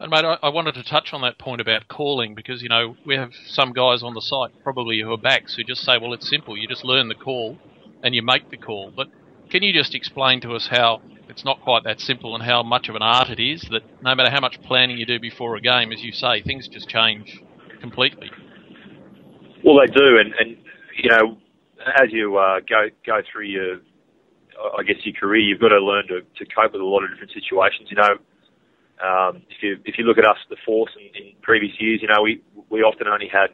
[0.00, 2.96] And mate, I, I wanted to touch on that point about calling because you know
[3.04, 6.12] we have some guys on the site probably who are backs who just say, well,
[6.12, 6.56] it's simple.
[6.56, 7.58] You just learn the call
[8.02, 8.92] and you make the call.
[8.94, 9.08] But
[9.50, 12.88] can you just explain to us how it's not quite that simple and how much
[12.88, 15.60] of an art it is that no matter how much planning you do before a
[15.60, 17.40] game, as you say, things just change
[17.80, 18.30] completely.
[19.64, 20.56] Well, they do, and, and
[20.96, 21.38] you know,
[22.00, 23.76] as you uh, go go through your,
[24.78, 27.10] I guess your career, you've got to learn to, to cope with a lot of
[27.10, 27.88] different situations.
[27.90, 28.14] You know,
[29.04, 32.08] um, if you if you look at us, the force in, in previous years, you
[32.08, 32.40] know, we
[32.70, 33.50] we often only had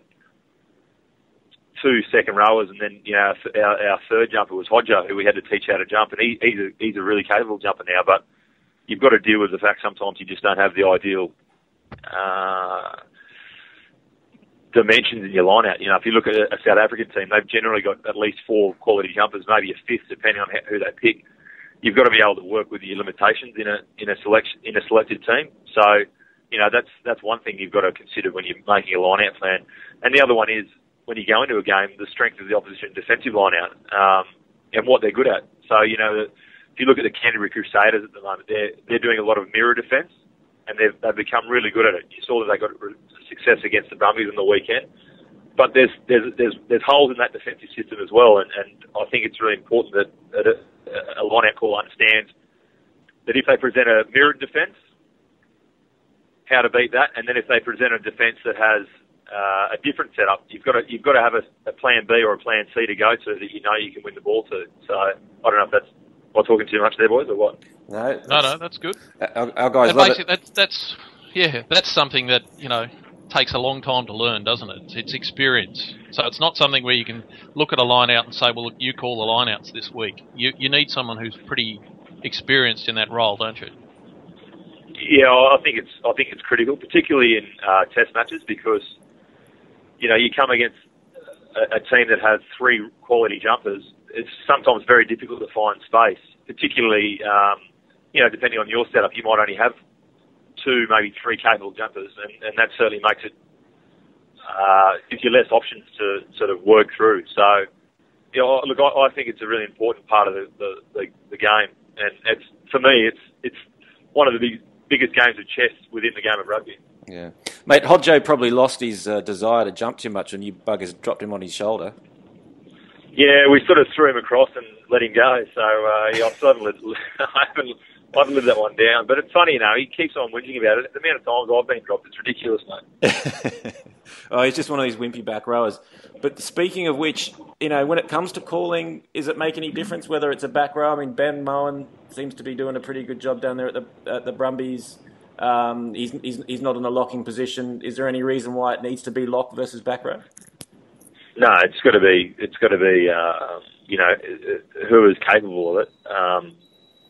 [1.83, 5.25] two second rowers, and then you know our, our, third jumper was Hodger, who we
[5.25, 7.85] had to teach how to jump, and he, he's a he's a really capable jumper
[7.85, 8.25] now, but
[8.87, 11.31] you've got to deal with the fact sometimes you just don't have the ideal.
[12.05, 12.97] Uh,
[14.75, 15.81] dimensions in your line out.
[15.81, 18.39] You know, if you look at a South African team, they've generally got at least
[18.47, 21.25] four quality jumpers, maybe a fifth, depending on who they pick.
[21.81, 24.61] You've got to be able to work with your limitations in a in a selection
[24.65, 25.49] in a selected team.
[25.73, 26.05] So,
[26.51, 29.25] you know, that's that's one thing you've got to consider when you're making a line
[29.25, 29.65] out plan.
[30.03, 30.67] And the other one is
[31.05, 34.25] when you go into a game, the strength of the opposition defensive line out um,
[34.73, 35.45] and what they're good at.
[35.69, 39.03] So, you know, if you look at the Canterbury Crusaders at the moment, they're they're
[39.03, 40.11] doing a lot of mirror defence
[40.67, 42.09] and they've, they've become really good at it.
[42.09, 42.73] You saw that they got
[43.29, 44.89] success against the Brumbies on the weekend.
[45.57, 49.07] But there's there's there's there's holes in that defensive system as well, and, and I
[49.07, 50.59] think it's really important that, that a,
[51.23, 52.35] a line-out call understands
[53.27, 54.75] that if they present a mirrored defence,
[56.51, 58.91] how to beat that, and then if they present a defence that has
[59.33, 62.23] uh, a different setup, you've got to you've got to have a, a plan B
[62.23, 64.45] or a plan C to go to that you know you can win the ball
[64.45, 64.65] to.
[64.87, 65.13] So I
[65.45, 65.89] don't know if that's
[66.35, 67.63] am I talking too much there, boys, or what?
[67.89, 68.97] No, No, no, that's good.
[69.21, 70.27] Our, our guys And love it.
[70.27, 70.97] that's that's
[71.35, 72.87] yeah, that's something that you know
[73.31, 74.77] takes a long time to learn, doesn't it?
[74.85, 75.95] It's, it's experience.
[76.13, 77.25] So it's not something where you can
[77.55, 79.91] look at a line out and say, "Well, look, you call the line outs this
[79.93, 81.81] week." You you need someone who's pretty
[82.23, 83.69] experienced in that role, don't you?
[85.09, 88.83] Yeah, I think it's I think it's critical, particularly in uh, test matches, because
[89.99, 90.79] you know you come against
[91.57, 93.83] a, a team that has three quality jumpers.
[94.15, 97.59] It's sometimes very difficult to find space, particularly um,
[98.13, 99.13] you know depending on your setup.
[99.15, 99.73] You might only have
[100.63, 103.35] two, maybe three capable jumpers, and, and that certainly makes it
[104.45, 107.25] uh, gives you less options to sort of work through.
[107.35, 107.65] So,
[108.33, 111.05] you know, look, I, I think it's a really important part of the, the, the,
[111.31, 113.61] the game, and it's for me, it's it's
[114.13, 116.79] one of the big, biggest games of chess within the game of rugby.
[117.07, 117.31] Yeah,
[117.67, 117.83] mate.
[117.85, 121.33] Hodjo probably lost his uh, desire to jump too much, and you buggers dropped him
[121.33, 121.93] on his shoulder.
[123.13, 125.45] Yeah, we sort of threw him across and let him go.
[125.55, 126.79] So uh, yeah, I still haven't, lived,
[127.19, 127.77] I haven't,
[128.15, 129.07] I haven't lived that one down.
[129.07, 130.93] But it's funny, you know, he keeps on whinging about it.
[130.93, 133.75] The amount of times I've been dropped, it's ridiculous, mate.
[134.31, 135.79] oh, he's just one of these wimpy back rowers.
[136.21, 139.71] But speaking of which, you know, when it comes to calling, is it make any
[139.71, 140.93] difference whether it's a back row?
[140.93, 143.75] I mean, Ben Mowen seems to be doing a pretty good job down there at
[143.75, 144.99] the at the Brumbies.
[145.39, 147.81] Um, he's, he's he's not in a locking position.
[147.83, 150.23] Is there any reason why it needs to be lock versus back row?
[151.37, 152.35] No, it's got to be.
[152.39, 153.11] It's got to be.
[153.11, 154.13] Uh, you know,
[154.89, 155.93] who is capable of it.
[156.11, 156.57] Um,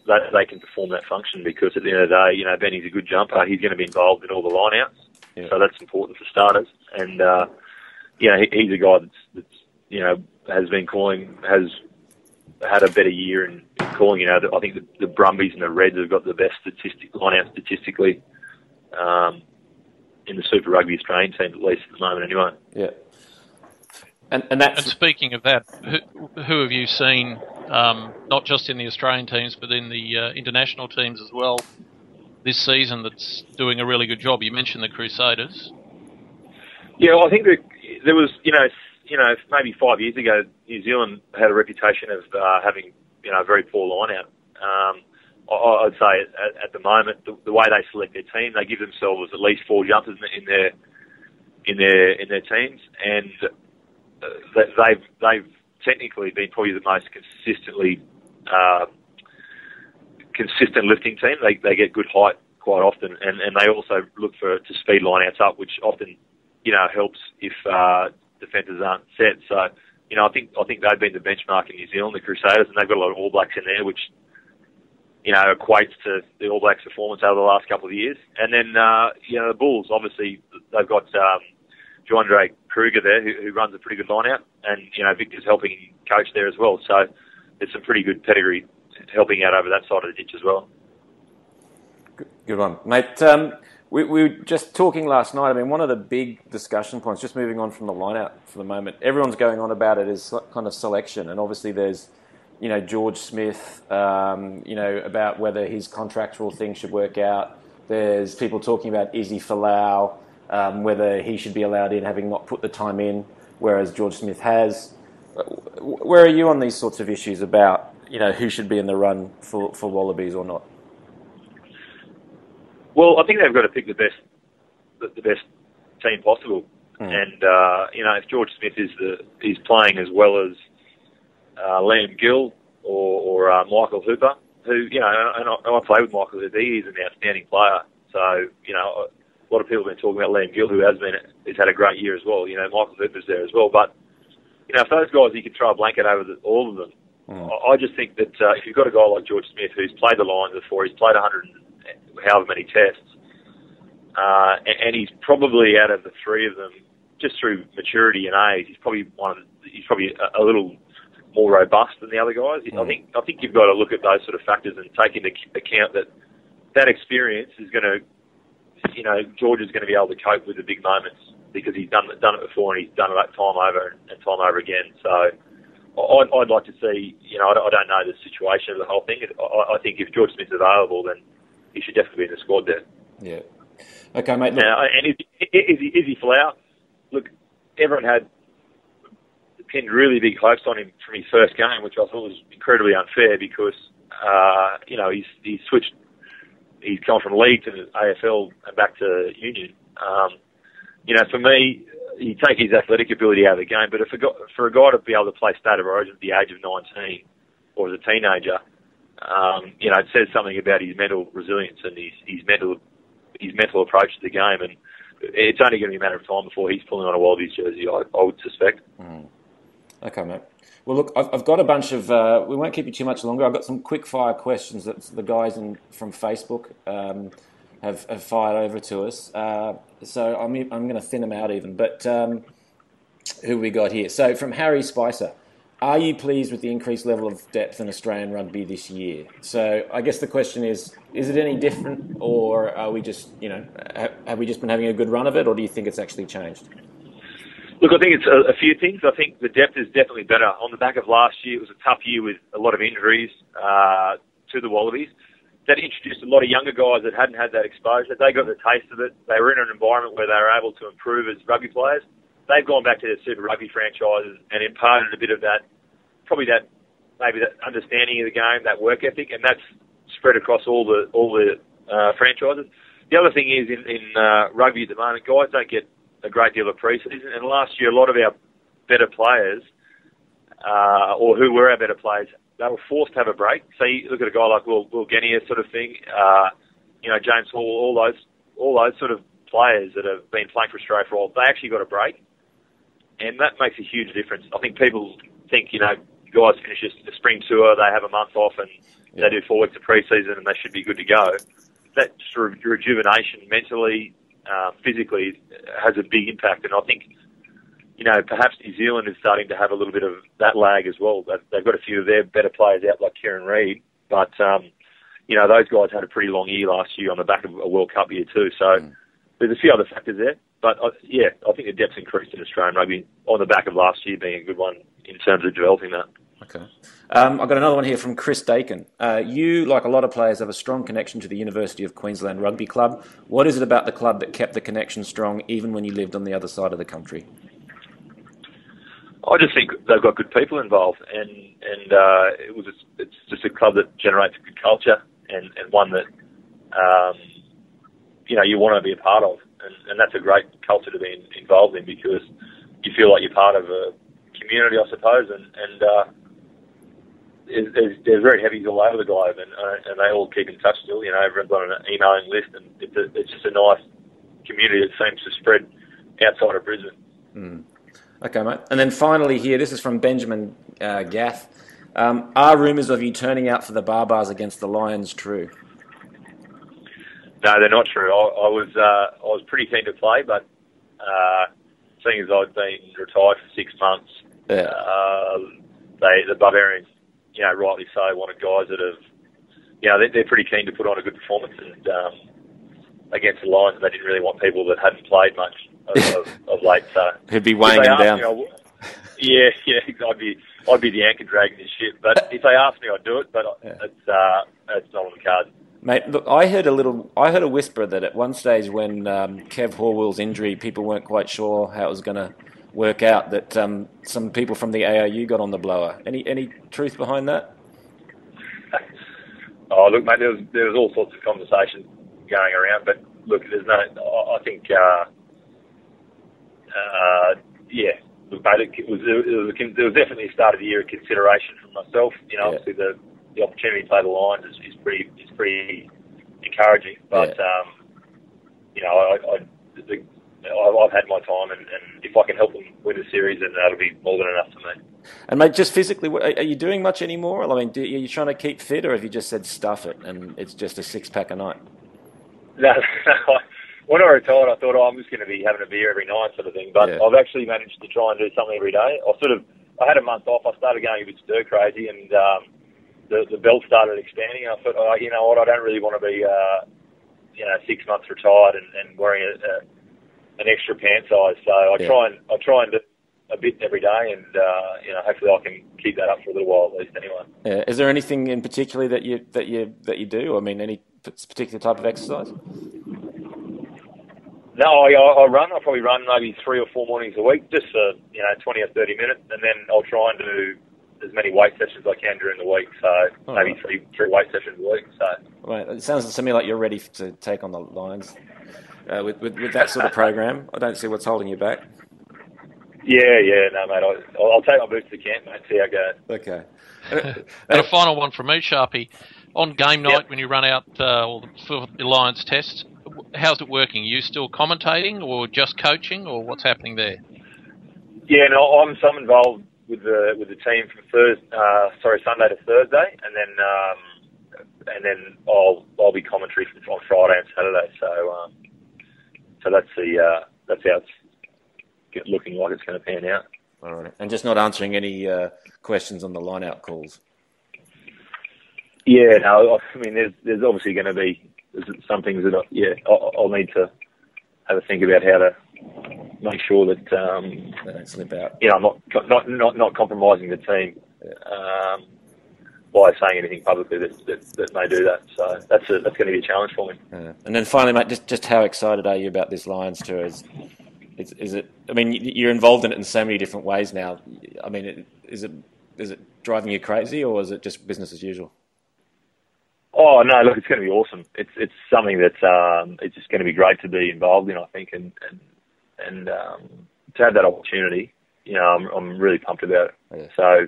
[0.06, 2.56] that they can perform that function because at the end of the day, you know,
[2.58, 3.44] Benny's a good jumper.
[3.46, 5.00] He's going to be involved in all the lineouts,
[5.34, 5.48] Yeah.
[5.48, 6.66] so that's important for starters.
[6.98, 7.46] And uh,
[8.18, 9.56] you know, he, he's a guy that's, that's
[9.88, 11.70] you know has been calling has
[12.62, 14.20] had a better year in, in calling.
[14.20, 17.14] You know, I think the, the Brumbies and the Reds have got the best statistic
[17.14, 18.22] line out statistically
[18.98, 19.42] um,
[20.26, 22.50] in the Super Rugby Australian team, at least at the moment, anyway.
[22.74, 22.90] Yeah.
[24.30, 28.78] And and And speaking of that, who, who have you seen, um, not just in
[28.78, 31.58] the Australian teams, but in the uh, international teams as well,
[32.44, 34.42] this season that's doing a really good job.
[34.42, 35.72] You mentioned the Crusaders.
[36.98, 37.58] Yeah, well, I think that
[38.04, 38.66] there was, you know,
[39.06, 43.30] you know, maybe five years ago, New Zealand had a reputation of uh, having, you
[43.30, 44.30] know, a very poor line out.
[44.60, 45.02] Um,
[45.50, 48.78] I'd say at, at the moment, the, the way they select their team, they give
[48.78, 50.72] themselves at least four jumpers in their
[51.66, 53.30] in their in their teams, and
[54.22, 55.52] uh, they've they've
[55.84, 58.00] technically been probably the most consistently
[58.46, 58.86] uh,
[60.34, 61.36] consistent lifting team.
[61.42, 65.02] They they get good height quite often, and, and they also look for to speed
[65.02, 66.16] lineouts up, which often
[66.64, 68.08] you know helps if uh,
[68.44, 69.40] defenders aren't set.
[69.48, 69.68] So
[70.10, 72.68] you know I think I think they've been the benchmark in New Zealand, the Crusaders,
[72.68, 74.00] and they've got a lot of All Blacks in there, which
[75.24, 78.18] you know equates to the All Blacks' performance over the last couple of years.
[78.38, 80.42] And then uh, you know the Bulls, obviously
[80.72, 81.08] they've got.
[81.14, 81.40] Um,
[82.10, 85.44] Juandre Kruger there, who, who runs a pretty good line out, and you know Victor's
[85.44, 86.78] helping coach there as well.
[86.86, 87.06] So
[87.58, 88.66] there's some pretty good pedigree
[89.12, 90.68] helping out over that side of the ditch as well.
[92.16, 93.20] Good, good one, mate.
[93.22, 93.54] Um,
[93.94, 95.50] we, we, were just talking last night.
[95.50, 98.36] I mean, one of the big discussion points, just moving on from the line out
[98.44, 102.08] for the moment, everyone's going on about it is kind of selection, and obviously there's
[102.58, 107.56] you know George Smith, um, you know about whether his contractual thing should work out.
[107.86, 110.16] There's people talking about Izzy Folau
[110.50, 113.24] um, whether he should be allowed in having not put the time in,
[113.60, 114.92] whereas George Smith has.
[115.80, 118.86] Where are you on these sorts of issues about you know who should be in
[118.86, 120.62] the run for, for Wallabies or not?
[122.94, 124.14] Well, I think they've got to pick the best
[125.00, 125.42] the, the best
[126.02, 126.64] team possible,
[127.00, 127.10] mm.
[127.10, 130.56] and uh, you know if George Smith is the is playing as well as
[131.58, 134.34] uh, Liam Gill or, or uh, Michael Hooper,
[134.64, 137.82] who you know, and I, and I play with Michael Hooper, he's an outstanding player.
[138.12, 140.98] So you know, a lot of people have been talking about Liam Gill, who has
[140.98, 141.14] been
[141.46, 142.46] has had a great year as well.
[142.46, 143.68] You know, Michael Hooper's there as well.
[143.72, 143.94] But
[144.68, 146.92] you know, if those guys, you can throw a blanket over the, all of them.
[147.28, 147.50] Mm.
[147.50, 149.92] I, I just think that uh, if you've got a guy like George Smith who's
[149.98, 151.48] played the lines before, he's played 100
[152.24, 153.06] however many tests,
[154.16, 156.70] uh, and, and he's probably out of the three of them,
[157.20, 160.76] just through maturity and age, he's probably one of he's probably a, a little
[161.34, 162.62] more robust than the other guys.
[162.62, 162.82] Mm.
[162.82, 165.16] I think I think you've got to look at those sort of factors and take
[165.16, 166.12] into account that
[166.74, 168.04] that experience is going to
[168.92, 171.18] you know, George is going to be able to cope with the big moments
[171.52, 174.58] because he's done done it before and he's done it time over and time over
[174.58, 174.92] again.
[175.00, 175.32] So
[175.96, 179.06] I'd, I'd like to see, you know, I don't know the situation of the whole
[179.06, 179.24] thing.
[179.24, 181.22] I, I think if George Smith's available, then
[181.74, 182.82] he should definitely be in the squad there.
[183.20, 183.42] Yeah.
[184.14, 184.54] Okay, mate.
[184.54, 184.64] Look.
[184.64, 185.16] Now, and is,
[185.52, 186.52] is, he, Izzy Folau?
[187.12, 187.28] Look,
[187.78, 188.28] everyone had
[189.68, 192.92] pinned really big hopes on him from his first game, which I thought was incredibly
[192.94, 193.74] unfair because,
[194.22, 195.92] uh, you know, he's, he's switched
[196.84, 199.72] he's gone from league to AFL and back to union.
[199.96, 200.38] Um,
[201.06, 201.82] you know, for me,
[202.18, 204.18] you take his athletic ability out of the game, but if a,
[204.54, 206.62] for a guy to be able to play state of origin at the age of
[206.62, 207.24] 19
[207.74, 208.60] or as a teenager,
[209.24, 212.76] um, you know, it says something about his mental resilience and his, his mental
[213.40, 214.60] his mental approach to the game.
[214.60, 214.76] And
[215.20, 217.52] it's only going to be a matter of time before he's pulling on a Wallabies
[217.56, 218.80] jersey, I, I would suspect.
[219.00, 219.26] Mm.
[220.02, 220.42] Okay, mate.
[220.84, 222.10] Well, look, I've, I've got a bunch of.
[222.10, 223.44] Uh, we won't keep you too much longer.
[223.44, 227.30] I've got some quick fire questions that the guys in, from Facebook um,
[227.82, 229.34] have, have, fired over to us.
[229.34, 231.74] Uh, so I'm, I'm going to thin them out even.
[231.74, 232.44] But um,
[233.46, 234.10] who we got here?
[234.10, 235.32] So from Harry Spicer.
[235.82, 239.26] Are you pleased with the increased level of depth in Australian rugby this year?
[239.40, 243.48] So I guess the question is: Is it any different, or are we just, you
[243.48, 243.66] know,
[244.26, 245.98] have, we just been having a good run of it, or do you think it's
[245.98, 246.68] actually changed?
[247.82, 249.02] Look, I think it's a, a, few things.
[249.04, 250.46] I think the depth is definitely better.
[250.62, 252.80] On the back of last year, it was a tough year with a lot of
[252.80, 254.16] injuries uh,
[254.52, 255.08] to the Wallabies.
[255.66, 258.16] That introduced a lot of younger guys that hadn't had that exposure.
[258.16, 259.12] They got the taste of it.
[259.26, 262.04] They were in an environment where they were able to improve as rugby players.
[262.48, 265.64] They've gone back to their Super Rugby franchises and imparted a bit of that,
[266.26, 266.68] probably that,
[267.18, 269.62] maybe that understanding of the game, that work ethic, and that's
[270.16, 271.56] spread across all the all the
[271.88, 272.68] uh, franchises.
[273.10, 275.88] The other thing is in, in uh, rugby at the moment, guys don't get
[276.24, 277.24] a great deal of preseason.
[277.24, 278.32] And last year, a lot of our
[278.88, 279.62] better players,
[280.64, 283.62] uh, or who were our better players, they were forced to have a break.
[283.78, 286.48] So you look at a guy like Will, Will Genia sort of thing, uh,
[287.02, 288.20] you know, James Hall, all those,
[288.56, 291.44] all those sort of players that have been playing for Australia for a while, they
[291.48, 292.22] actually got a break.
[293.20, 294.44] And that makes a huge difference.
[294.54, 295.16] I think people
[295.50, 295.94] think, you know,
[296.34, 298.68] guys finish the spring tour, they have a month off and
[299.14, 299.28] yeah.
[299.28, 301.30] they do four weeks of preseason and they should be good to go.
[301.96, 304.14] That sort of rejuvenation mentally,
[304.50, 305.40] uh, physically
[305.82, 306.64] has a big impact.
[306.64, 307.04] And I think,
[307.96, 310.86] you know, perhaps New Zealand is starting to have a little bit of that lag
[310.86, 311.24] as well.
[311.52, 313.80] They've got a few of their better players out, like Kieran Read,
[314.10, 314.70] but um,
[315.28, 317.54] you know those guys had a pretty long year last year on the back of
[317.54, 318.50] a World Cup year too.
[318.58, 318.92] So mm.
[319.38, 322.40] There's a few other factors there, but uh, yeah, I think the depth's increased in
[322.40, 325.54] Australian rugby on the back of last year being a good one in terms of
[325.54, 326.06] developing that.
[326.42, 326.66] Okay.
[327.10, 328.86] Um, I've got another one here from Chris Dakin.
[329.00, 331.94] Uh, you, like a lot of players, have a strong connection to the University of
[331.94, 333.04] Queensland Rugby Club.
[333.28, 336.14] What is it about the club that kept the connection strong even when you lived
[336.14, 337.24] on the other side of the country?
[339.26, 343.14] I just think they've got good people involved, and and uh, it was just, it's
[343.30, 346.04] just a club that generates a good culture and, and one that
[346.76, 347.16] um,
[348.26, 350.90] you know you want to be a part of, and, and that's a great culture
[350.90, 352.22] to be involved in because
[352.82, 353.92] you feel like you're part of a
[354.38, 356.04] community, I suppose, and and uh,
[357.46, 360.58] there's, there's very heavies all over the globe, and uh, and they all keep in
[360.58, 361.04] touch still.
[361.04, 363.82] You know, everyone's on an emailing list, and it's, a, it's just a nice
[364.46, 365.66] community that seems to spread
[366.26, 366.90] outside of Brisbane.
[367.36, 367.64] Mm.
[368.24, 368.60] Okay, mate.
[368.70, 371.48] And then finally, here, this is from Benjamin uh, Gath.
[371.96, 375.50] Um, are rumours of you turning out for the Baa-Baas against the Lions true?
[377.44, 378.08] No, they're not true.
[378.08, 380.46] I, I was uh, I was pretty keen to play, but
[380.98, 381.52] uh,
[382.02, 384.08] seeing as I'd been retired for six months,
[384.48, 384.72] yeah.
[384.72, 385.38] uh,
[386.00, 386.88] they the Barbarians,
[387.34, 389.02] you know, rightly so, wanted guys that have,
[389.82, 392.12] you know, they're, they're pretty keen to put on a good performance, and um,
[393.12, 396.62] against the Lions, they didn't really want people that hadn't played much of, of, of
[396.62, 396.84] late.
[396.94, 398.20] So he'd be weighing him down.
[398.20, 398.48] Me,
[399.20, 400.38] yeah, yeah, I'd be
[400.70, 402.00] I'd be the anchor dragging this ship.
[402.00, 403.32] But if they asked me, I'd do it.
[403.32, 403.76] But yeah.
[403.82, 405.50] it's uh, it's not on the cards.
[405.86, 407.10] Mate, look, I heard a little.
[407.14, 411.04] I heard a whisper that at one stage when um, Kev Horwill's injury, people weren't
[411.04, 412.34] quite sure how it was going to
[412.72, 413.30] work out.
[413.30, 416.00] That um, some people from the ARU got on the blower.
[416.06, 417.54] Any any truth behind that?
[419.70, 421.84] oh, look, mate, there was there was all sorts of conversation
[422.30, 423.74] going around, but look, there's no.
[423.74, 425.04] I think, uh,
[426.72, 427.34] uh,
[427.70, 427.92] yeah,
[428.30, 430.84] look, mate, it was, it was, it was definitely a start of the year a
[430.84, 432.14] consideration for myself.
[432.30, 432.58] You know, yeah.
[432.58, 432.98] obviously the
[433.36, 435.90] the opportunity to play the Lions is, is pretty is pretty
[436.42, 436.96] encouraging.
[437.10, 437.44] But yeah.
[437.44, 437.86] um,
[438.74, 439.38] you know, I, I,
[439.86, 440.02] the,
[440.44, 443.50] I've had my time, and, and, if I can help them win the series, then
[443.54, 444.84] that'll be more than enough for me.
[445.28, 447.50] And mate, just physically, are you doing much anymore?
[447.50, 449.86] I mean, do, are you trying to keep fit, or have you just said stuff
[449.86, 451.56] it and it's just a six pack a night?
[452.58, 452.72] No,
[453.06, 453.38] no.
[453.86, 456.06] When I retired, I thought, oh, I'm just going to be having a beer every
[456.06, 456.70] night, sort of thing.
[456.72, 457.00] But yeah.
[457.00, 459.00] I've actually managed to try and do something every day.
[459.00, 459.44] I sort of,
[459.80, 460.46] I had a month off.
[460.46, 462.53] I started going a bit stir crazy, and um,
[463.08, 464.46] the, the belt started expanding.
[464.48, 466.66] I thought, oh, you know what, I don't really want to be, uh,
[467.34, 469.54] you know, six months retired and, and wearing a, a,
[470.40, 471.36] an extra pant size.
[471.44, 471.86] So I yeah.
[471.86, 472.80] try and I try and do
[473.30, 476.30] a bit every day, and uh, you know, hopefully I can keep that up for
[476.30, 476.96] a little while at least.
[476.96, 477.24] Anyway.
[477.44, 477.64] Yeah.
[477.66, 480.36] Is there anything in particular that you that you that you do?
[480.36, 482.32] I mean, any particular type of exercise?
[484.56, 485.50] No, I, I run.
[485.52, 488.60] I probably run maybe three or four mornings a week, just for you know twenty
[488.60, 490.56] or thirty minutes, and then I'll try and do
[491.04, 492.68] as many weight sessions as I can during the week.
[492.80, 492.88] So
[493.28, 493.60] oh, maybe right.
[493.60, 494.84] three three weight sessions a week.
[494.98, 495.68] So right.
[495.68, 498.14] it sounds to me like you're ready to take on the Lions
[498.88, 500.48] uh, with, with, with that sort of program.
[500.52, 501.60] I don't see what's holding you back.
[502.86, 503.82] Yeah, yeah, no, mate.
[503.82, 505.40] I'll, I'll take my boots to camp, mate.
[505.48, 506.20] See how it goes.
[506.20, 506.44] Okay.
[507.48, 508.90] and a final one from me, Sharpie.
[509.34, 510.10] On game night, yep.
[510.10, 512.66] when you run out uh, or for the Lions test,
[513.14, 513.82] how's it working?
[513.82, 516.96] Are you still commentating, or just coaching, or what's happening there?
[518.06, 522.28] Yeah, no, I'm some involved with the with the team from Thursday, uh, sorry, Sunday
[522.28, 523.78] to Thursday, and then um,
[524.66, 527.72] and then I'll I'll be commentary on Friday and Saturday.
[527.80, 528.32] So um,
[529.42, 533.24] so that's the uh, that's how it's looking like it's going to pan out.
[533.62, 535.30] All right, and just not answering any uh,
[535.62, 537.00] questions on the line out calls.
[538.86, 541.30] Yeah, no, I mean, there's there's obviously going to be
[541.88, 543.70] some things that I, yeah I'll, I'll need to
[544.44, 545.36] have a think about how to
[546.20, 548.36] make sure that um, they don't slip out.
[548.40, 550.80] You know, not not not not compromising the team
[551.26, 551.84] um,
[552.72, 555.02] by saying anything publicly that, that, that may do that.
[555.16, 556.78] So that's a, that's going to be a challenge for me.
[556.92, 557.12] Yeah.
[557.24, 560.04] And then finally, mate, just just how excited are you about this Lions tour?
[560.04, 560.24] Is
[560.96, 561.50] is, is it?
[561.68, 564.00] I mean, you're involved in it in so many different ways now.
[564.42, 565.32] I mean, is it
[565.78, 568.32] is it driving you crazy, or is it just business as usual?
[569.72, 570.22] Oh no!
[570.22, 571.04] Look, it's going to be awesome.
[571.16, 574.36] It's it's something that um, it's just going to be great to be involved in.
[574.36, 575.18] I think, and and
[575.78, 576.48] and um,
[576.96, 577.92] to have that opportunity,
[578.24, 579.74] you know, I'm I'm really pumped about it.
[579.96, 580.06] Yeah.
[580.16, 580.46] So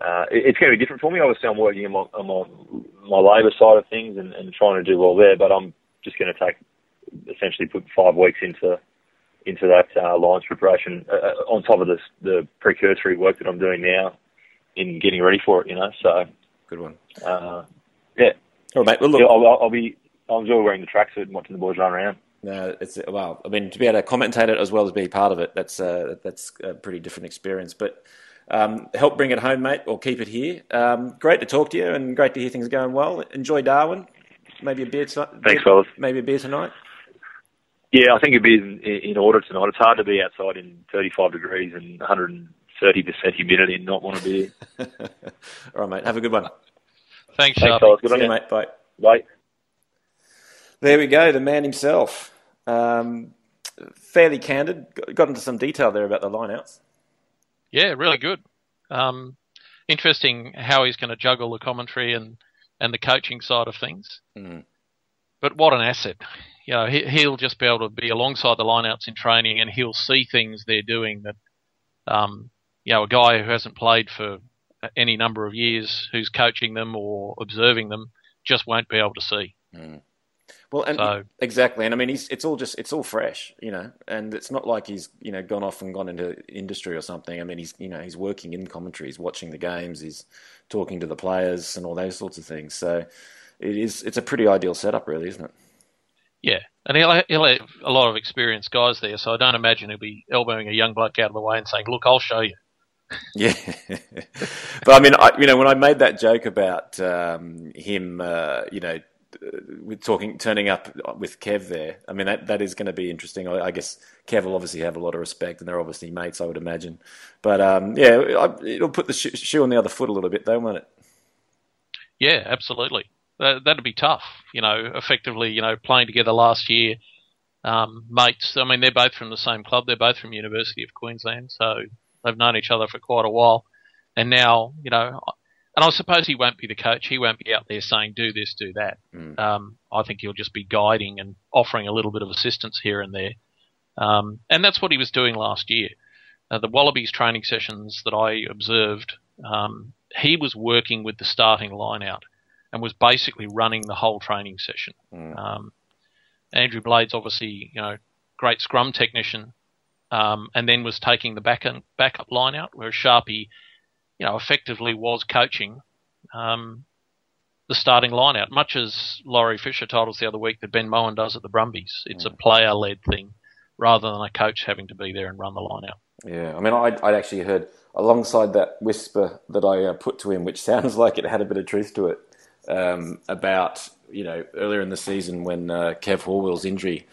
[0.00, 1.20] uh, it, it's going to be different for me.
[1.20, 4.82] Obviously, I'm working on my, on my, my labour side of things and, and trying
[4.82, 5.36] to do well there.
[5.36, 6.56] But I'm just going to take
[7.34, 8.78] essentially put five weeks into
[9.46, 13.48] into that uh, Lions preparation uh, uh, on top of this the precursory work that
[13.48, 14.16] I'm doing now
[14.76, 15.68] in getting ready for it.
[15.68, 16.24] You know, so
[16.68, 16.94] good one.
[17.24, 17.64] Uh,
[18.16, 18.32] yeah.
[18.76, 19.00] All right, mate.
[19.00, 19.96] Well, look, yeah, I'll, I'll, be.
[20.28, 22.16] I'll enjoy wearing the tracksuit and watching the boys run around.
[22.42, 23.42] No, it's well.
[23.44, 25.52] I mean, to be able to commentate it as well as be part of it,
[25.54, 27.74] that's uh, that's a pretty different experience.
[27.74, 28.04] But
[28.50, 30.62] um, help bring it home, mate, or keep it here.
[30.70, 33.20] Um, great to talk to you, and great to hear things going well.
[33.34, 34.06] Enjoy Darwin.
[34.62, 35.28] Maybe a beer tonight.
[35.44, 35.86] Thanks, fellas.
[35.98, 36.72] Maybe a beer tonight.
[37.92, 39.66] Yeah, I think it'd be in, in, order tonight.
[39.68, 44.16] It's hard to be outside in 35 degrees and 130 percent humidity and not want
[44.18, 44.50] to be.
[44.78, 46.06] All right, mate.
[46.06, 46.46] Have a good one.
[47.36, 48.00] Thanks, Thanks, fellas.
[48.00, 48.48] Good on See you, you, mate.
[48.48, 48.66] Bye.
[48.98, 49.24] Bye.
[50.80, 51.32] There we go.
[51.32, 52.32] The man himself.
[52.66, 53.34] Um,
[53.94, 54.86] fairly candid.
[55.14, 56.80] Got- into some detail there about the lineouts.
[57.70, 58.40] Yeah, really good.
[58.90, 59.36] Um,
[59.88, 62.36] interesting how he's going to juggle the commentary and,
[62.80, 64.20] and the coaching side of things.
[64.36, 64.64] Mm.
[65.40, 66.16] But what an asset!
[66.66, 69.70] You know, he, he'll just be able to be alongside the lineouts in training, and
[69.70, 71.36] he'll see things they're doing that,
[72.06, 72.50] um,
[72.84, 74.38] you know, a guy who hasn't played for
[74.96, 78.10] any number of years, who's coaching them or observing them,
[78.44, 79.54] just won't be able to see.
[80.72, 83.70] Well, and So- exactly, and I mean, he's it's all just it's all fresh, you
[83.70, 87.00] know, and it's not like he's you know gone off and gone into industry or
[87.00, 87.40] something.
[87.40, 90.24] I mean, he's you know he's working in commentary, he's watching the games, he's
[90.68, 92.74] talking to the players and all those sorts of things.
[92.74, 93.04] So
[93.58, 95.50] it is it's a pretty ideal setup, really, isn't it?
[96.42, 99.90] Yeah, and he'll, he'll have a lot of experienced guys there, so I don't imagine
[99.90, 102.40] he'll be elbowing a young bloke out of the way and saying, "Look, I'll show
[102.40, 102.54] you."
[103.34, 103.52] Yeah,
[104.84, 108.62] but I mean, I, you know, when I made that joke about um, him, uh,
[108.70, 109.00] you know,
[109.82, 113.10] with talking, turning up with Kev there, I mean, that that is going to be
[113.10, 113.48] interesting.
[113.48, 116.40] I, I guess Kev will obviously have a lot of respect, and they're obviously mates,
[116.40, 116.98] I would imagine.
[117.42, 120.30] But um, yeah, I, it'll put the sh- shoe on the other foot a little
[120.30, 120.88] bit, though, won't it?
[122.18, 123.04] Yeah, absolutely.
[123.38, 124.22] That, that'd be tough.
[124.52, 126.96] You know, effectively, you know, playing together last year,
[127.64, 128.56] um, mates.
[128.56, 129.84] I mean, they're both from the same club.
[129.86, 131.76] They're both from University of Queensland, so
[132.24, 133.64] they've known each other for quite a while.
[134.16, 135.20] And now, you know,
[135.80, 137.06] and I suppose he won't be the coach.
[137.06, 138.98] He won't be out there saying, "Do this, do that."
[139.38, 143.00] Um, I think he'll just be guiding and offering a little bit of assistance here
[143.00, 143.30] and there.
[143.96, 145.88] Um, and that's what he was doing last year.
[146.50, 151.72] Uh, the Wallabies training sessions that I observed, um, he was working with the starting
[151.72, 152.24] line out
[152.74, 154.92] and was basically running the whole training session.
[155.38, 155.72] Um,
[156.52, 157.96] Andrew Blades, obviously, you know,
[158.36, 159.54] great scrum technician,
[160.10, 161.64] um, and then was taking the back
[161.96, 163.48] backup line out, whereas Sharpie,
[164.20, 165.80] you know, effectively was coaching
[166.34, 166.84] um,
[167.70, 170.88] the starting line out, much as Laurie Fisher told us the other week that Ben
[170.88, 172.02] Mowen does at the Brumbies.
[172.04, 173.32] It's a player led thing
[173.78, 175.98] rather than a coach having to be there and run the line out.
[176.26, 180.30] Yeah, I mean, I'd, I'd actually heard alongside that whisper that I uh, put to
[180.30, 182.18] him, which sounds like it had a bit of truth to it,
[182.68, 187.06] um, about you know earlier in the season when uh, Kev Horwill's injury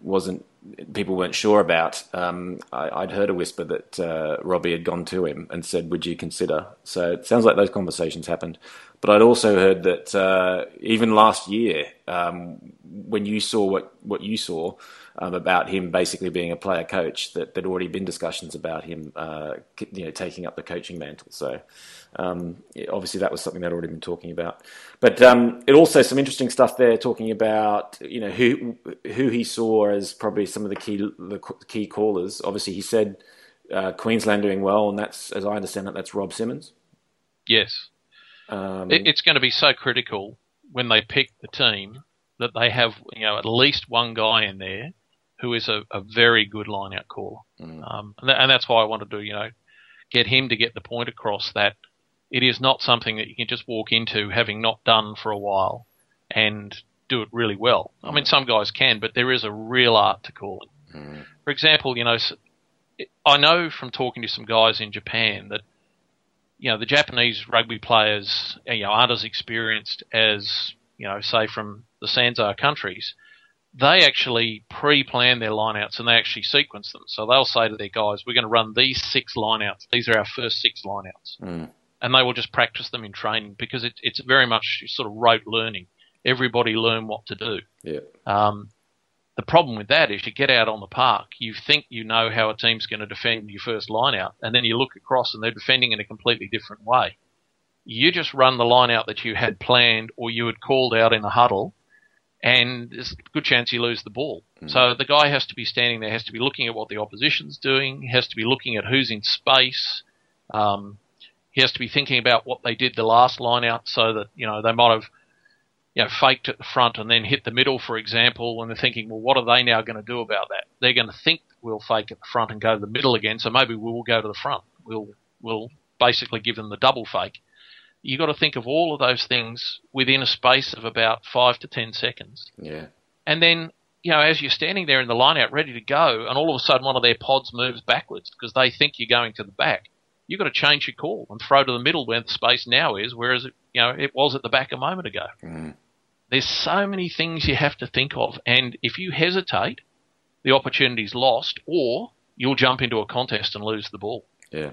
[0.00, 0.44] wasn't
[0.92, 2.02] people weren't sure about.
[2.12, 5.90] Um, I, I'd heard a whisper that uh, Robbie had gone to him and said,
[5.90, 8.58] "Would you consider?" So it sounds like those conversations happened.
[9.00, 14.22] But I'd also heard that uh, even last year, um, when you saw what what
[14.22, 14.74] you saw
[15.18, 19.12] um, about him basically being a player coach, that there'd already been discussions about him,
[19.16, 19.54] uh,
[19.92, 21.28] you know, taking up the coaching mantle.
[21.30, 21.60] So
[22.16, 24.62] um, obviously that was something they'd already been talking about.
[25.00, 28.76] But um, it also some interesting stuff there, talking about you know who
[29.06, 32.40] who he saw as probably some of the key the key callers.
[32.42, 33.16] Obviously, he said
[33.72, 36.72] uh, Queensland doing well, and that's as I understand it, that's Rob Simmons.
[37.46, 37.88] Yes.
[38.48, 40.38] Um, It, it's going to be so critical
[40.70, 42.02] when they pick the team
[42.38, 44.92] that they have, you know, at least one guy in there
[45.42, 47.82] who is a, a very good line-out caller, mm.
[47.86, 49.50] um, and, that, and that's why I wanted to, you know,
[50.10, 51.76] get him to get the point across that
[52.32, 55.38] it is not something that you can just walk into having not done for a
[55.38, 55.86] while
[56.30, 56.74] and
[57.08, 57.92] do it really well.
[58.02, 58.28] I mean, mm.
[58.28, 60.70] some guys can, but there is a real art to calling.
[60.94, 61.26] Mm.
[61.44, 62.16] For example, you know,
[63.26, 65.60] I know from talking to some guys in Japan that
[66.58, 71.46] you know the Japanese rugby players you know aren't as experienced as you know say
[71.46, 73.14] from the Sanzar countries.
[73.74, 77.02] They actually pre-plan their lineouts and they actually sequence them.
[77.06, 79.86] So they'll say to their guys, "We're going to run these six lineouts.
[79.90, 81.38] These are our first six lineouts,"
[82.02, 85.14] and they will just practice them in training because it, it's very much sort of
[85.14, 85.86] rote learning.
[86.24, 87.60] Everybody learn what to do.
[87.82, 88.68] yeah, Um,
[89.36, 92.30] the problem with that is you get out on the park, you think you know
[92.30, 95.42] how a team's going to defend your first lineout, and then you look across and
[95.42, 97.16] they're defending in a completely different way.
[97.84, 101.24] You just run the lineout that you had planned or you had called out in
[101.24, 101.74] a huddle,
[102.42, 104.42] and there's a good chance you lose the ball.
[104.66, 106.98] So the guy has to be standing there, has to be looking at what the
[106.98, 110.02] opposition's doing, has to be looking at who's in space.
[110.50, 110.98] Um,
[111.50, 114.26] he has to be thinking about what they did the last line out so that,
[114.34, 115.04] you know, they might have
[115.94, 118.76] you know, faked at the front and then hit the middle, for example, and they're
[118.76, 120.64] thinking, well, what are they now going to do about that?
[120.80, 123.38] They're going to think we'll fake at the front and go to the middle again,
[123.38, 124.62] so maybe we'll go to the front.
[124.84, 125.08] We'll
[125.40, 125.68] we'll
[126.00, 127.40] basically give them the double fake.
[128.02, 131.58] You got to think of all of those things within a space of about five
[131.60, 132.86] to ten seconds, yeah,
[133.26, 133.70] and then
[134.02, 136.50] you know, as you're standing there in the line out ready to go, and all
[136.50, 139.44] of a sudden one of their pods moves backwards because they think you're going to
[139.44, 139.84] the back.
[140.26, 142.96] You've got to change your call and throw to the middle where the space now
[142.96, 145.26] is, whereas it, you know it was at the back a moment ago.
[145.42, 145.74] Mm.
[146.30, 149.80] There's so many things you have to think of, and if you hesitate,
[150.42, 154.24] the opportunity's lost, or you'll jump into a contest and lose the ball.
[154.50, 154.70] yeah.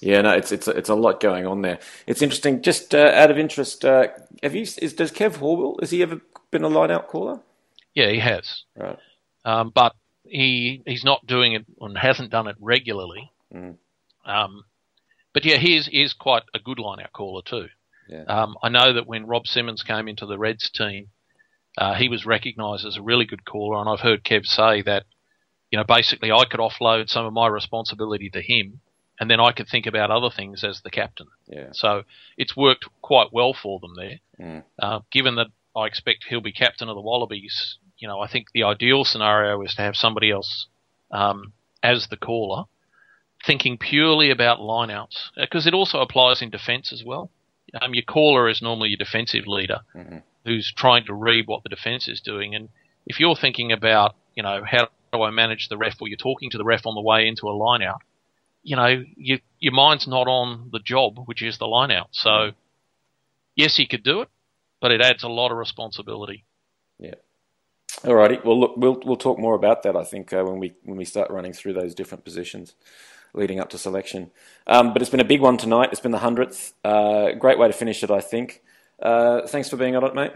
[0.00, 1.78] Yeah, no, it's it's it's a lot going on there.
[2.06, 2.62] It's interesting.
[2.62, 4.08] Just uh, out of interest, uh,
[4.42, 4.62] have you?
[4.62, 5.80] Is, does Kev Horwill?
[5.80, 6.20] Has he ever
[6.50, 7.40] been a line out caller?
[7.94, 8.62] Yeah, he has.
[8.76, 8.98] Right.
[9.44, 9.94] Um, but
[10.24, 13.32] he he's not doing it and hasn't done it regularly.
[13.54, 13.76] Mm.
[14.24, 14.64] Um,
[15.32, 17.68] but yeah, he is, he is quite a good line out caller too.
[18.08, 18.24] Yeah.
[18.24, 21.08] Um, I know that when Rob Simmons came into the Reds team,
[21.76, 25.04] uh, he was recognised as a really good caller, and I've heard Kev say that,
[25.70, 28.80] you know, basically I could offload some of my responsibility to him,
[29.18, 31.26] and then I could think about other things as the captain.
[31.46, 31.68] Yeah.
[31.72, 32.02] So
[32.36, 34.20] it's worked quite well for them there.
[34.38, 34.64] Mm.
[34.78, 38.48] Uh, given that I expect he'll be captain of the Wallabies, you know, I think
[38.52, 40.66] the ideal scenario is to have somebody else
[41.10, 41.52] um,
[41.82, 42.64] as the caller,
[43.46, 47.30] thinking purely about lineouts, because it also applies in defence as well.
[47.80, 50.22] Um, your caller is normally your defensive leader Mhm.
[50.44, 52.68] who's trying to read what the defence is doing, and
[53.06, 56.50] if you're thinking about, you know, how do I manage the ref, or you're talking
[56.50, 58.00] to the ref on the way into a lineout,
[58.66, 62.08] you know, you, your mind's not on the job, which is the lineout.
[62.10, 62.50] So,
[63.54, 64.28] yes, he could do it,
[64.80, 66.44] but it adds a lot of responsibility.
[66.98, 67.14] Yeah.
[68.00, 68.44] Alrighty.
[68.44, 69.96] Well, look, we'll we'll talk more about that.
[69.96, 72.74] I think uh, when we when we start running through those different positions
[73.34, 74.32] leading up to selection.
[74.66, 75.90] Um, but it's been a big one tonight.
[75.92, 76.72] It's been the hundredth.
[76.84, 78.62] Uh, great way to finish it, I think.
[79.00, 80.32] Uh, thanks for being on it, mate.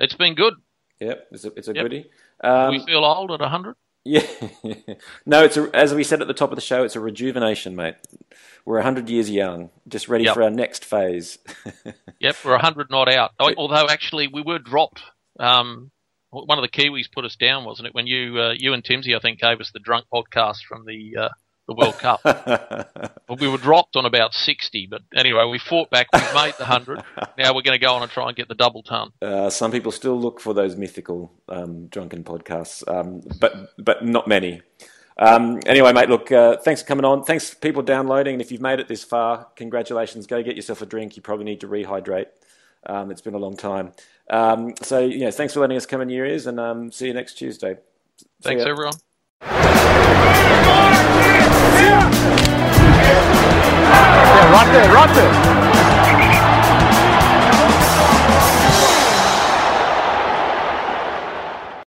[0.00, 0.54] It's been good.
[0.98, 1.82] Yep, it's a, it's a Yep.
[1.84, 2.10] goodie.
[2.42, 3.76] Um, we feel old at 100.
[4.06, 4.24] Yeah.
[5.26, 7.74] no, it's a, as we said at the top of the show, it's a rejuvenation,
[7.74, 7.96] mate.
[8.64, 10.34] We're 100 years young, just ready Yep.
[10.34, 11.38] for our next phase.
[12.18, 13.32] Yep, we're 100 not out.
[13.38, 15.02] Although, actually, we were dropped.
[15.38, 15.90] Um,
[16.30, 17.94] one of the Kiwis put us down, wasn't it?
[17.94, 21.16] When you uh, you and Timsey, I think, gave us the drunk podcast from the
[21.24, 21.28] uh,
[21.66, 22.20] the World Cup.
[23.28, 26.06] Well, we were dropped on about 60, but anyway, we fought back.
[26.12, 27.02] We've made the 100.
[27.36, 29.10] Now we're going to go on and try and get the double ton.
[29.20, 34.28] uh, some people still look for those mythical um, drunken podcasts, um, but but not
[34.28, 34.62] many.
[35.18, 37.24] Um, anyway, mate, look, uh, thanks for coming on.
[37.24, 38.34] Thanks for people downloading.
[38.34, 40.28] And if you've made it this far, congratulations.
[40.28, 41.16] Go get yourself a drink.
[41.16, 42.26] You probably need to rehydrate.
[42.86, 43.92] Um, it's been a long time.
[44.30, 47.08] Um, so, you know, thanks for letting us come in your ears and um, see
[47.08, 47.74] you next Tuesday.
[48.18, 48.70] See Thanks, ya.
[48.70, 48.94] everyone.
[51.86, 52.10] Yeah,
[54.52, 55.65] right there, right there.